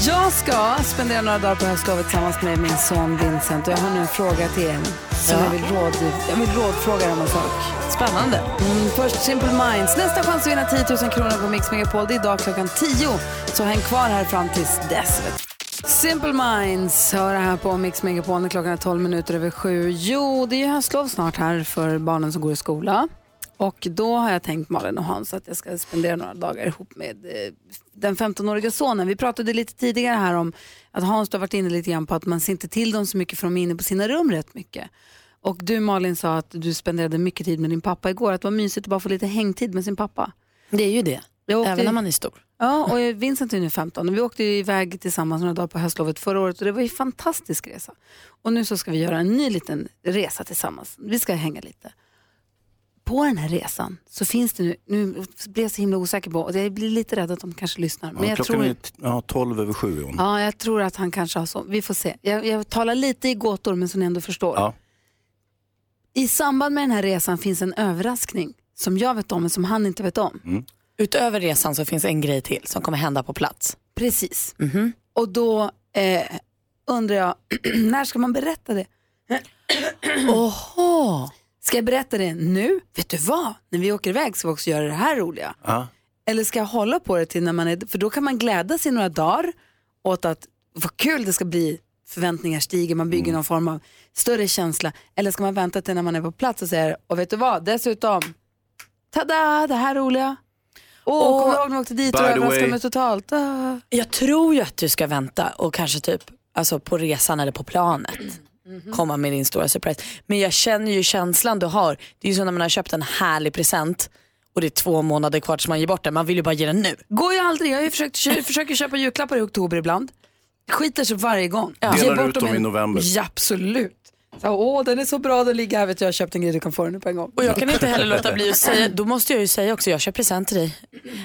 Jag 0.06 0.32
ska 0.32 0.76
spendera 0.82 1.22
några 1.22 1.38
dagar 1.38 1.54
på 1.56 1.64
höstlovet 1.64 2.04
tillsammans 2.06 2.42
med 2.42 2.58
min 2.58 2.76
son 2.78 3.16
Vincent 3.16 3.66
och 3.66 3.72
jag 3.72 3.78
har 3.78 3.90
nu 3.94 4.00
en 4.00 4.06
fråga 4.06 4.48
till 4.48 4.62
er 4.62 4.78
som 4.84 5.38
Ja. 5.38 5.44
jag, 5.44 5.50
vill 5.50 5.64
råd, 5.64 5.92
jag 6.30 6.36
vill 6.36 6.48
rådfråga 6.48 7.06
er 7.06 7.12
om 7.12 7.20
en 7.20 7.28
sak. 7.28 7.52
Spännande. 7.90 8.36
Mm, 8.38 8.88
först 8.96 9.22
Simple 9.22 9.48
Minds. 9.48 9.96
Nästa 9.96 10.22
chans 10.22 10.46
att 10.46 10.52
vinna 10.52 10.64
10 10.64 10.78
000 11.02 11.10
kronor 11.10 11.42
på 11.44 11.48
Mix 11.50 11.70
Megapol 11.70 12.06
det 12.08 12.14
är 12.14 12.20
idag 12.20 12.38
klockan 12.38 12.68
10. 12.68 13.08
Så 13.46 13.62
häng 13.62 13.78
kvar 13.78 14.08
här 14.08 14.24
fram 14.24 14.48
tills 14.48 14.80
dess. 14.88 15.22
Simple 15.84 16.32
Minds 16.32 17.12
hör 17.12 17.34
här 17.34 17.56
på 17.56 17.76
Mix 17.76 18.02
Megapol 18.02 18.40
när 18.42 18.48
klockan 18.48 18.72
är 18.72 18.76
12 18.76 19.00
minuter 19.00 19.34
över 19.34 19.50
sju. 19.50 19.90
Jo, 19.90 20.46
det 20.46 20.56
är 20.56 20.66
ju 20.66 20.72
höstlov 20.72 21.06
snart 21.08 21.36
här 21.36 21.64
för 21.64 21.98
barnen 21.98 22.32
som 22.32 22.42
går 22.42 22.52
i 22.52 22.56
skola. 22.56 23.08
Och 23.56 23.86
då 23.90 24.16
har 24.16 24.30
jag 24.32 24.42
tänkt 24.42 24.70
Malin 24.70 24.98
och 24.98 25.04
Hans 25.04 25.34
att 25.34 25.42
jag 25.46 25.56
ska 25.56 25.78
spendera 25.78 26.16
några 26.16 26.34
dagar 26.34 26.66
ihop 26.66 26.96
med 26.96 27.16
eh, 27.24 27.52
den 28.00 28.16
15-åriga 28.16 28.70
sonen. 28.70 29.06
Vi 29.06 29.16
pratade 29.16 29.52
lite 29.52 29.74
tidigare 29.74 30.16
här 30.16 30.34
om 30.34 30.52
att 30.90 31.04
Hans 31.04 31.32
har 31.32 31.38
varit 31.38 31.54
inne 31.54 31.70
lite 31.70 31.90
grann 31.90 32.06
på 32.06 32.14
att 32.14 32.26
man 32.26 32.40
ser 32.40 32.52
inte 32.52 32.68
till 32.68 32.92
dem 32.92 33.06
så 33.06 33.16
mycket 33.16 33.38
för 33.38 33.46
de 33.46 33.56
är 33.56 33.62
inne 33.62 33.74
på 33.74 33.82
sina 33.82 34.08
rum 34.08 34.30
rätt 34.30 34.54
mycket. 34.54 34.90
Och 35.40 35.56
du 35.62 35.80
Malin 35.80 36.16
sa 36.16 36.36
att 36.38 36.50
du 36.50 36.74
spenderade 36.74 37.18
mycket 37.18 37.46
tid 37.46 37.60
med 37.60 37.70
din 37.70 37.80
pappa 37.80 38.10
igår, 38.10 38.32
att 38.32 38.40
det 38.40 38.46
var 38.46 38.52
mysigt 38.52 38.86
att 38.86 38.90
bara 38.90 39.00
få 39.00 39.08
lite 39.08 39.26
hängtid 39.26 39.74
med 39.74 39.84
sin 39.84 39.96
pappa. 39.96 40.32
Det 40.70 40.82
är 40.82 40.90
ju 40.90 41.02
det. 41.02 41.20
Även 41.48 41.84
när 41.84 41.92
man 41.92 42.06
är 42.06 42.10
stor. 42.10 42.44
Ja, 42.58 42.84
och 42.84 43.22
Vincent 43.22 43.52
är 43.52 43.60
nu 43.60 43.70
15 43.70 44.08
och 44.08 44.16
vi 44.16 44.20
åkte 44.20 44.44
iväg 44.44 45.00
tillsammans 45.00 45.40
några 45.40 45.54
dagar 45.54 45.66
på 45.66 45.78
höstlovet 45.78 46.18
förra 46.18 46.40
året 46.40 46.58
och 46.58 46.64
det 46.64 46.72
var 46.72 46.82
en 46.82 46.88
fantastisk 46.88 47.66
resa. 47.66 47.94
Och 48.42 48.52
nu 48.52 48.64
så 48.64 48.76
ska 48.76 48.90
vi 48.90 48.98
göra 48.98 49.18
en 49.18 49.36
ny 49.36 49.50
liten 49.50 49.88
resa 50.04 50.44
tillsammans. 50.44 50.94
Vi 50.98 51.18
ska 51.18 51.34
hänga 51.34 51.60
lite. 51.60 51.92
På 53.08 53.24
den 53.24 53.36
här 53.38 53.48
resan 53.48 53.98
så 54.10 54.24
finns 54.24 54.52
det 54.52 54.62
nu, 54.62 54.76
nu 54.86 55.24
blir 55.46 55.64
jag 55.64 55.70
så 55.70 55.80
himla 55.80 55.96
osäker 55.96 56.30
på 56.30 56.40
och 56.40 56.56
jag 56.56 56.72
blir 56.72 56.90
lite 56.90 57.16
rädd 57.16 57.30
att 57.30 57.40
de 57.40 57.54
kanske 57.54 57.80
lyssnar. 57.80 58.12
Men 58.12 58.22
Ja, 58.22 58.28
jag 58.28 58.36
klockan 58.36 58.54
tror, 58.56 58.64
är 58.64 58.76
ja, 58.96 59.20
12 59.26 59.60
över 59.60 59.72
7. 59.72 60.02
Hon. 60.02 60.14
ja, 60.18 60.40
jag 60.40 60.58
tror 60.58 60.82
att 60.82 60.96
han 60.96 61.10
kanske 61.10 61.38
har 61.38 61.46
så. 61.46 61.62
Vi 61.62 61.82
får 61.82 61.94
se. 61.94 62.16
Jag, 62.22 62.46
jag 62.46 62.68
talar 62.68 62.94
lite 62.94 63.28
i 63.28 63.34
gåtor 63.34 63.74
men 63.74 63.88
som 63.88 64.00
ni 64.00 64.06
ändå 64.06 64.20
förstår. 64.20 64.56
Ja. 64.56 64.74
I 66.14 66.28
samband 66.28 66.74
med 66.74 66.82
den 66.82 66.90
här 66.90 67.02
resan 67.02 67.38
finns 67.38 67.62
en 67.62 67.74
överraskning 67.74 68.54
som 68.74 68.98
jag 68.98 69.14
vet 69.14 69.32
om 69.32 69.40
men 69.42 69.50
som 69.50 69.64
han 69.64 69.86
inte 69.86 70.02
vet 70.02 70.18
om. 70.18 70.64
Utöver 70.98 71.40
resan 71.40 71.74
så 71.74 71.84
finns 71.84 72.04
en 72.04 72.20
grej 72.20 72.40
till 72.40 72.62
som 72.64 72.82
kommer 72.82 72.98
hända 72.98 73.22
på 73.22 73.32
plats. 73.32 73.76
Precis. 73.94 74.54
Mhm. 74.58 74.92
Och 75.12 75.28
då 75.28 75.70
eh, 75.92 76.22
undrar 76.86 77.16
jag, 77.16 77.34
när 77.74 78.04
ska 78.04 78.18
man 78.18 78.32
berätta 78.32 78.74
det? 78.74 78.86
Oho. 80.28 81.28
Ska 81.68 81.76
jag 81.76 81.84
berätta 81.84 82.18
det 82.18 82.34
nu? 82.34 82.80
Vet 82.96 83.08
du 83.08 83.16
vad? 83.16 83.54
När 83.70 83.78
vi 83.78 83.92
åker 83.92 84.10
iväg 84.10 84.36
ska 84.36 84.48
vi 84.48 84.54
också 84.54 84.70
göra 84.70 84.84
det 84.84 84.92
här 84.92 85.16
roliga. 85.16 85.54
Ja. 85.64 85.86
Eller 86.26 86.44
ska 86.44 86.58
jag 86.58 86.66
hålla 86.66 87.00
på 87.00 87.16
det 87.16 87.26
till 87.26 87.42
när 87.42 87.52
man 87.52 87.68
är, 87.68 87.86
för 87.86 87.98
då 87.98 88.10
kan 88.10 88.24
man 88.24 88.38
glädjas 88.38 88.86
i 88.86 88.90
några 88.90 89.08
dagar 89.08 89.52
åt 90.04 90.24
att 90.24 90.38
vad 90.74 90.96
kul 90.96 91.24
det 91.24 91.32
ska 91.32 91.44
bli, 91.44 91.80
förväntningar 92.08 92.60
stiger, 92.60 92.94
man 92.94 93.10
bygger 93.10 93.32
någon 93.32 93.44
form 93.44 93.68
av 93.68 93.80
större 94.16 94.48
känsla. 94.48 94.92
Eller 95.14 95.30
ska 95.30 95.42
man 95.42 95.54
vänta 95.54 95.82
till 95.82 95.94
när 95.94 96.02
man 96.02 96.16
är 96.16 96.20
på 96.22 96.32
plats 96.32 96.62
och 96.62 96.68
säger, 96.68 96.96
och 97.06 97.18
vet 97.18 97.30
du 97.30 97.36
vad, 97.36 97.64
dessutom, 97.64 98.22
tada, 99.14 99.66
det 99.66 99.74
här 99.74 99.94
roliga. 99.94 100.36
Åh, 101.04 101.34
Och- 101.34 101.40
kommer 101.42 101.54
du 101.54 101.60
ihåg 101.60 101.70
när 101.70 101.76
vi 101.76 101.82
åkte 101.82 101.94
dit 101.94 102.14
och 102.14 102.20
överraskade 102.20 102.66
mig 102.68 102.80
totalt? 102.80 103.32
Ah. 103.32 103.80
Jag 103.88 104.10
tror 104.10 104.54
ju 104.54 104.60
att 104.60 104.76
du 104.76 104.88
ska 104.88 105.06
vänta 105.06 105.48
och 105.48 105.74
kanske 105.74 106.00
typ 106.00 106.22
alltså 106.54 106.78
på 106.80 106.98
resan 106.98 107.40
eller 107.40 107.52
på 107.52 107.64
planet 107.64 108.18
Mhm. 108.68 108.92
komma 108.92 109.16
med 109.16 109.32
din 109.32 109.44
stora 109.44 109.68
surprise. 109.68 110.00
Men 110.26 110.38
jag 110.38 110.52
känner 110.52 110.92
ju 110.92 111.02
känslan 111.02 111.58
du 111.58 111.66
har. 111.66 111.96
Det 112.18 112.28
är 112.28 112.32
ju 112.32 112.36
som 112.36 112.44
när 112.44 112.52
man 112.52 112.60
har 112.60 112.68
köpt 112.68 112.92
en 112.92 113.02
härlig 113.02 113.52
present 113.52 114.10
och 114.54 114.60
det 114.60 114.66
är 114.66 114.70
två 114.70 115.02
månader 115.02 115.40
kvar 115.40 115.56
tills 115.56 115.68
man 115.68 115.80
ger 115.80 115.86
bort 115.86 116.04
den. 116.04 116.14
Man 116.14 116.26
vill 116.26 116.36
ju 116.36 116.42
bara 116.42 116.54
ge 116.54 116.66
den 116.66 116.80
nu. 116.82 116.96
Går 117.08 117.32
ju 117.32 117.38
aldrig. 117.38 117.70
Jag 117.72 117.76
har 117.76 117.82
ju 117.82 117.90
försökt, 117.90 118.46
försöker 118.46 118.74
köpa 118.74 118.96
julklappar 118.96 119.36
i 119.36 119.40
oktober 119.40 119.76
ibland. 119.76 120.10
Skiter 120.70 121.04
sig 121.04 121.16
varje 121.16 121.48
gång. 121.48 121.74
Delar 121.80 121.96
du 122.10 122.16
bort 122.16 122.28
ut 122.28 122.34
dem 122.34 122.44
dem 122.46 122.56
i 122.56 122.58
november? 122.58 123.02
Ja, 123.04 123.22
absolut. 123.22 123.97
Så, 124.40 124.48
åh, 124.48 124.84
den 124.84 124.98
är 124.98 125.04
så 125.04 125.18
bra, 125.18 125.44
den 125.44 125.56
ligger 125.56 125.78
här. 125.78 125.86
Vet 125.86 125.98
du, 125.98 126.04
jag 126.04 126.08
har 126.08 126.12
köpt 126.12 126.34
en 126.34 126.40
grej, 126.40 126.52
du 126.52 126.60
kan 126.60 126.72
få 126.72 126.84
den 126.84 126.92
nu 126.92 127.00
på 127.00 127.08
en 127.08 127.16
gång. 127.16 127.32
Och 127.36 127.44
jag 127.44 127.56
kan 127.56 127.70
inte 127.70 127.86
heller 127.86 128.06
låta 128.06 128.32
bli 128.32 128.50
att 128.50 128.56
säga, 128.56 128.88
då 128.88 129.04
måste 129.04 129.32
jag 129.32 129.40
ju 129.40 129.46
säga 129.48 129.74
också, 129.74 129.90
jag 129.90 130.00
köper 130.00 130.16
present 130.16 130.48
till 130.48 130.56
dig. 130.56 130.76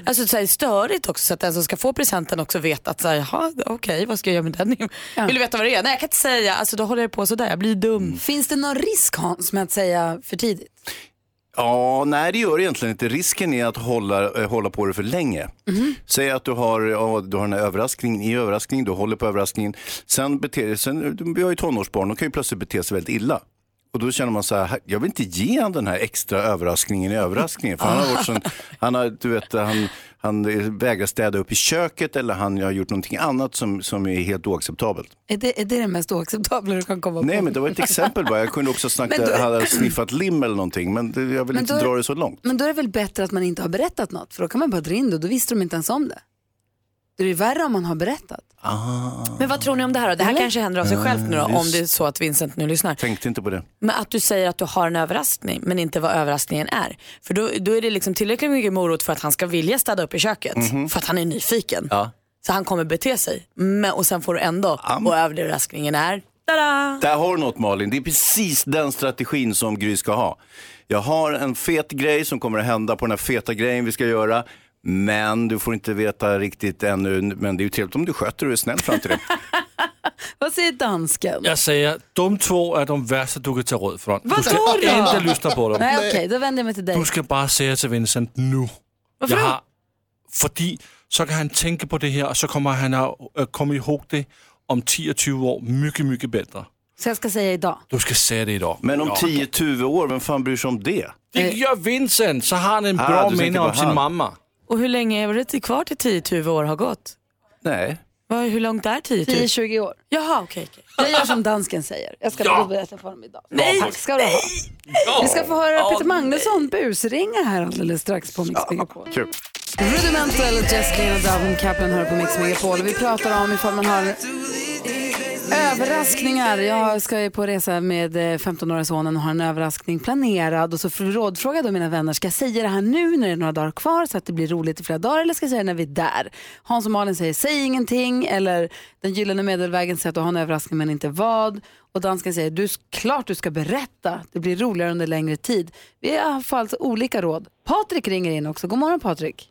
Alltså 0.06 0.28
så 0.28 0.38
här, 0.38 0.46
störigt 0.46 1.10
också 1.10 1.26
så 1.26 1.34
att 1.34 1.40
den 1.40 1.54
som 1.54 1.64
ska 1.64 1.78
få 1.78 1.94
presenten 1.94 2.40
också 2.40 2.60
vet 2.60 2.88
att 2.88 3.02
så 3.02 3.08
här, 3.08 3.16
jaha, 3.16 3.54
okej 3.66 4.06
vad 4.06 4.20
ska 4.20 4.30
jag 4.30 4.34
göra 4.36 4.44
med 4.44 4.54
den? 4.54 4.70
Vill 5.28 5.36
du 5.36 5.40
veta 5.40 5.58
vad 5.58 5.66
det 5.68 5.76
är? 5.76 5.84
Nej 5.84 5.92
jag 5.92 6.00
kan 6.00 6.08
inte 6.08 6.16
säga, 6.16 6.56
alltså 6.56 6.76
då 6.76 6.84
håller 6.84 7.02
jag 7.02 7.12
på 7.12 7.26
sådär, 7.26 7.50
jag 7.50 7.60
blir 7.60 7.76
dum. 7.76 8.18
Finns 8.20 8.48
det 8.48 8.56
någon 8.56 8.76
risk 8.76 9.16
Hans 9.16 9.54
med 9.54 9.64
att 9.64 9.72
säga 9.72 10.20
för 10.24 10.38
tidigt? 10.38 10.68
Ja, 11.58 12.04
nej 12.06 12.32
det 12.32 12.38
gör 12.40 12.58
det 12.58 12.64
egentligen 12.64 12.92
inte. 12.92 13.08
Risken 13.08 13.54
är 13.54 13.66
att 13.66 13.78
hålla, 13.78 14.42
eh, 14.42 14.50
hålla 14.50 14.70
på 14.70 14.86
det 14.86 14.94
för 14.94 15.04
länge. 15.04 15.48
Säg 16.06 16.32
att 16.32 16.44
du 16.46 16.52
har, 16.52 16.82
ja, 16.82 17.22
du 17.26 17.38
har 17.38 17.44
en 17.44 17.54
överraskning 17.54 18.24
i 18.24 18.36
överraskningen, 18.36 18.86
du 18.86 18.92
håller 18.92 19.16
på 19.16 19.26
överraskningen. 19.26 19.74
Sen 20.06 20.40
beter 20.40 20.76
sen, 20.76 21.18
vi 21.36 21.44
har 21.44 21.50
ju 21.50 21.56
tonårsbarn, 21.56 22.08
de 22.08 22.18
kan 22.18 22.26
ju 22.26 22.32
plötsligt 22.32 22.60
bete 22.60 22.84
sig 22.84 22.96
väldigt 22.96 23.16
illa. 23.16 23.42
Och 23.94 24.00
då 24.00 24.12
känner 24.12 24.32
man 24.32 24.44
så 24.44 24.56
här, 24.56 24.80
jag 24.86 25.00
vill 25.00 25.08
inte 25.08 25.24
ge 25.24 25.62
han 25.62 25.72
den 25.72 25.88
här 25.88 26.00
extra 26.00 26.40
överraskningen 26.44 27.12
i 27.12 27.16
överraskningen. 27.16 27.78
För 27.78 27.86
han 27.86 27.98
har 27.98 28.14
varit 28.14 28.26
sån, 28.26 28.42
han 28.80 28.96
har, 28.96 29.18
du 29.22 29.30
vet, 29.30 29.54
han, 29.54 29.88
han 30.24 30.78
vägrar 30.78 31.06
städa 31.06 31.38
upp 31.40 31.52
i 31.52 31.56
köket 31.56 32.16
eller 32.16 32.34
han 32.34 32.62
har 32.62 32.72
gjort 32.72 32.90
någonting 32.90 33.18
annat 33.18 33.56
som, 33.56 33.82
som 33.82 34.08
är 34.08 34.22
helt 34.22 34.48
oacceptabelt. 34.48 35.08
Är 35.28 35.38
det, 35.38 35.62
är 35.62 35.66
det 35.66 35.78
det 35.80 35.88
mest 35.88 36.12
oacceptabla 36.12 36.76
du 36.76 36.82
kan 36.82 37.02
komma 37.02 37.20
på? 37.20 37.26
Nej, 37.26 37.42
men 37.42 37.54
det 37.54 37.60
var 37.60 37.70
ett 37.70 37.80
exempel 37.80 38.26
bara. 38.26 38.40
Jag 38.40 38.50
kunde 38.50 38.72
också 38.72 38.90
snacka, 38.90 39.16
Men 39.20 39.28
då- 39.30 39.36
hade 39.38 39.66
sniffat 39.66 40.12
lim 40.12 40.44
eller 40.44 40.56
någonting, 40.56 40.94
men 40.94 41.12
det, 41.12 41.22
jag 41.22 41.46
vill 41.46 41.54
Men 41.54 41.64
inte 41.64 41.80
dra 41.80 41.96
det 41.96 42.04
så 42.04 42.14
långt. 42.16 42.40
Men 42.44 42.58
då 42.58 42.64
är 42.64 42.68
det 42.68 42.74
väl 42.74 42.90
bättre 42.90 43.24
att 43.24 43.32
man 43.32 43.44
inte 43.44 43.62
har 43.62 43.70
berättat 43.70 44.12
något, 44.12 44.34
för 44.34 44.42
då 44.44 44.48
kan 44.48 44.60
man 44.60 44.70
bara 44.70 44.82
dra 44.82 44.94
in 44.94 45.10
det 45.10 45.16
och 45.16 45.22
då 45.22 45.28
visste 45.28 45.54
de 45.56 45.62
inte 45.62 45.76
ens 45.76 45.90
om 45.90 46.08
det. 46.08 46.20
Det 47.18 47.24
är 47.24 47.28
ju 47.28 47.34
värre 47.34 47.64
om 47.64 47.72
man 47.72 47.86
har 47.86 47.96
berättat. 47.96 48.40
Men 49.40 49.50
vad 49.50 49.62
tror 49.62 49.76
ni 49.76 49.84
om 49.84 49.94
det 49.94 50.00
här 50.00 50.10
då? 50.10 50.16
Det 50.16 50.24
här 50.24 50.32
Eller? 50.32 50.40
kanske 50.42 50.60
händer 50.60 50.82
av 50.82 50.86
sig 50.86 50.98
själv 50.98 51.30
nu 51.30 51.38
då, 51.38 51.44
om 51.44 51.72
det 51.72 51.80
är 51.80 51.86
så 51.86 52.06
att 52.06 52.22
Vincent 52.22 52.56
nu 52.56 52.68
lyssnar. 52.68 52.96
Tänkte 52.96 53.28
inte 53.28 53.42
på 53.42 53.50
det. 53.50 53.64
Men 53.80 53.96
att 53.96 54.10
du 54.12 54.20
säger 54.20 54.50
att 54.50 54.58
du 54.58 54.66
har 54.66 54.88
en 54.88 54.96
överraskning 54.96 55.60
men 55.64 55.80
inte 55.80 56.00
vad 56.00 56.12
överraskningen 56.12 56.68
är. 56.70 56.98
För 57.22 57.34
då, 57.34 57.50
då 57.60 57.78
är 57.78 57.82
det 57.82 57.90
liksom 57.90 58.14
tillräckligt 58.14 58.52
mycket 58.52 58.74
morot 58.74 59.04
för 59.04 59.14
att 59.14 59.20
han 59.20 59.32
ska 59.32 59.46
vilja 59.48 59.80
städa 59.80 60.04
upp 60.04 60.14
i 60.14 60.20
köket. 60.20 60.58
För 60.90 60.98
att 60.98 61.06
han 61.06 61.18
är 61.18 61.26
nyfiken. 61.26 61.88
Ja. 61.92 62.12
Så 62.46 62.54
han 62.54 62.66
kommer 62.66 62.84
bete 62.84 63.18
sig. 63.18 63.48
Men, 63.56 63.94
och 63.94 64.06
sen 64.06 64.22
får 64.22 64.34
du 64.34 64.40
ändå, 64.40 64.80
och 65.06 65.18
överraskningen 65.18 65.96
är, 65.96 66.22
tada! 66.48 67.00
Där 67.02 67.16
har 67.16 67.36
du 67.36 67.42
något 67.42 67.60
Malin, 67.60 67.90
det 67.90 67.98
är 67.98 68.02
precis 68.02 68.64
den 68.64 68.92
strategin 68.92 69.56
som 69.56 69.80
Gry 69.80 69.98
ska 69.98 70.16
ha. 70.16 70.38
Jag 70.88 71.00
har 71.00 71.34
en 71.34 71.56
fet 71.56 71.92
grej 71.92 72.26
som 72.26 72.40
kommer 72.40 72.60
att 72.60 72.66
hända 72.66 72.96
på 72.96 73.06
den 73.06 73.12
här 73.12 73.18
feta 73.18 73.54
grejen 73.54 73.86
vi 73.86 73.92
ska 73.92 74.06
göra. 74.06 74.44
Men 74.84 75.48
du 75.48 75.60
får 75.60 75.74
inte 75.74 75.94
veta 75.94 76.40
riktigt 76.40 76.84
ännu, 76.84 77.22
men 77.22 77.58
det 77.58 77.62
är 77.62 77.66
ju 77.66 77.70
trevligt 77.70 77.96
om 77.96 78.06
du 78.06 78.14
sköter 78.14 78.46
och 78.46 78.52
är 78.52 78.56
snäll 78.56 78.80
fram 78.80 79.00
till 79.00 79.10
det. 79.10 79.20
Vad 80.40 80.54
säger 80.54 80.72
dansken? 80.72 81.42
Jag 81.44 81.58
säger, 81.60 81.98
de 82.14 82.38
två 82.38 82.76
är 82.76 82.86
de 82.86 83.06
värsta 83.06 83.40
du 83.40 83.54
kan 83.54 83.64
ta 83.64 83.76
råd 83.76 84.02
från. 84.02 84.20
Du 84.24 84.30
Vadå 84.30 84.44
ska 84.44 84.58
då? 84.58 84.98
inte 85.00 85.20
lyssna 85.20 85.52
på 85.52 85.70
dem. 85.70 85.78
Nej, 85.80 86.10
okej, 86.10 86.28
då 86.28 86.38
vänder 86.38 86.60
jag 86.60 86.66
mig 86.66 86.74
till 86.74 86.86
dig. 86.86 86.98
Du 87.00 87.06
ska 87.06 87.24
bara 87.24 87.48
säga 87.48 87.76
till 87.76 87.90
Vincent 87.90 88.32
nu. 88.38 88.68
Varför 89.20 89.36
jag 89.38 89.44
har, 89.46 89.62
fordi 90.32 90.78
så 91.08 91.26
kan 91.26 91.36
han 91.36 91.50
tänka 91.50 91.88
på 91.88 91.98
det 91.98 92.10
här 92.10 92.30
och 92.30 92.38
så 92.38 92.48
kommer 92.48 92.70
han 92.72 92.94
att 92.94 93.16
äh, 93.40 93.46
komma 93.46 93.74
ihåg 93.76 94.04
det 94.10 94.26
om 94.68 94.82
10-20 94.82 95.44
år 95.44 95.62
mycket, 95.62 96.06
mycket 96.06 96.30
bättre. 96.30 96.66
Så 97.00 97.10
jag 97.10 97.18
ska 97.18 97.30
säga 97.30 97.54
idag. 97.54 97.78
Du 97.88 98.00
ska 98.00 98.14
säga 98.14 98.46
det 98.46 98.52
idag. 98.52 98.78
Men 98.82 99.02
om 99.02 99.08
Ja. 99.08 99.16
10-20 99.28 99.84
år, 99.84 100.08
vem 100.08 100.20
fan 100.20 100.44
bryr 100.44 100.56
sig 100.56 100.68
om 100.68 100.84
det? 100.84 101.08
Det 101.34 101.50
gör 101.54 101.76
Vincent, 101.76 102.46
så 102.46 102.56
har 102.56 102.70
han 102.70 102.86
en 102.86 103.00
Ah, 103.00 103.08
bra 103.08 103.24
du 103.24 103.30
tänker 103.30 103.46
minne 103.46 103.60
om 103.60 103.76
sin 103.76 103.86
han. 103.86 103.96
mamma. 103.96 104.34
Och 104.68 104.80
hur 104.80 104.88
länge 104.88 105.24
är 105.30 105.34
det 105.52 105.60
kvar 105.60 105.84
till 105.84 105.98
10-20 105.98 106.48
år 106.48 106.64
har 106.64 106.76
gått? 106.76 107.14
Nej. 107.62 107.98
Vad, 108.28 108.44
hur 108.44 108.60
långt 108.60 108.86
är 108.86 109.00
10-20? 109.02 109.26
10-20 109.26 109.80
år. 109.80 109.94
Jaha, 110.10 110.42
okej. 110.44 110.68
okej. 110.72 110.84
Jag 110.98 111.10
gör 111.12 111.26
som 111.26 111.44
dansken 111.44 111.84
säger. 111.84 112.16
Jag 112.20 112.34
ska 112.34 112.44
Ja. 112.44 112.66
berätta 112.70 112.98
för 112.98 113.04
honom 113.04 113.24
idag. 113.24 113.42
Nej. 113.50 113.80
Tack 113.82 113.96
ska 113.96 114.18
du 114.18 114.24
ha. 114.24 114.40
Vi 115.22 115.28
ska 115.28 115.44
få 115.44 115.56
höra 115.56 115.90
Peter 115.90 116.06
Magnusson 116.06 116.68
busringa 116.68 117.44
här 117.46 117.62
alldeles 117.62 118.02
strax 118.02 118.36
på 118.36 118.44
Mix 118.46 118.62
Megapol. 118.70 119.08
Kul. 119.14 119.28
Rudimental, 119.80 120.54
Jess 120.72 120.96
Glynn 120.96 121.16
och 121.16 121.22
Davin 121.22 121.56
Kaplan 121.56 121.92
hör 121.92 122.06
på 122.06 122.16
Mix 122.16 122.40
Megapol. 122.40 122.82
Vi 122.82 122.94
pratar 122.94 123.44
om 123.44 123.52
ifall 123.54 123.74
man 123.74 123.86
har 123.86 124.04
överraskningar. 125.52 126.58
Jag 126.58 127.02
ska 127.02 127.22
ju 127.22 127.30
på 127.30 127.48
resa 127.48 127.82
med 127.82 128.16
eh, 128.16 128.20
15-åriga 128.20 128.86
sonen 128.86 129.16
och 129.16 129.22
har 129.22 129.32
en 129.32 129.42
överraskning 129.42 130.00
planerad. 130.00 130.74
Och 130.74 130.80
så 130.80 130.90
rådfrågade 131.04 131.72
mina 131.72 131.90
vänner, 131.90 132.14
ska 132.14 132.26
jag 132.26 132.34
säga 132.34 132.64
det 132.64 132.68
här 132.68 132.82
nu 132.82 133.18
när 133.18 133.28
det 133.28 133.34
är 133.34 133.38
några 133.38 133.52
dagar 133.52 133.72
kvar 133.72 134.06
så 134.06 134.18
att 134.18 134.26
det 134.26 134.34
blir 134.34 134.48
roligt 134.48 134.80
i 134.80 134.84
flera 134.84 135.00
dagar 135.00 135.22
eller 135.22 135.34
ska 135.34 135.44
jag 135.46 135.50
säga 135.50 135.64
det 135.64 135.64
när 135.64 135.74
vi 135.74 135.84
är 135.84 135.88
där? 135.88 136.30
Hans 136.64 136.86
och 136.86 136.92
Malin 136.92 137.16
säger, 137.16 137.34
säg 137.34 137.66
ingenting. 137.66 138.26
Eller 138.26 138.70
den 139.02 139.14
gyllene 139.14 139.44
medelvägen 139.44 139.98
säger 139.98 140.10
att 140.10 140.16
du 140.16 140.22
har 140.22 140.28
en 140.28 140.38
överraskning 140.38 140.78
men 140.78 140.90
inte 140.90 141.10
vad. 141.10 141.62
Och 141.94 142.02
dansken 142.02 142.34
säger, 142.34 142.52
du, 142.52 142.68
klart 142.90 143.28
du 143.28 143.36
ska 143.36 143.52
berätta. 143.52 144.22
Det 144.32 144.40
blir 144.40 144.56
roligare 144.56 144.92
under 144.92 145.08
längre 145.08 145.36
tid. 145.36 145.72
Vi 146.00 146.18
har 146.18 146.44
alltså 146.50 146.78
olika 146.80 147.22
råd. 147.22 147.48
Patrik 147.66 148.08
ringer 148.08 148.32
in 148.32 148.48
också. 148.48 148.68
God 148.68 148.80
morgon 148.80 149.00
Patrik. 149.00 149.50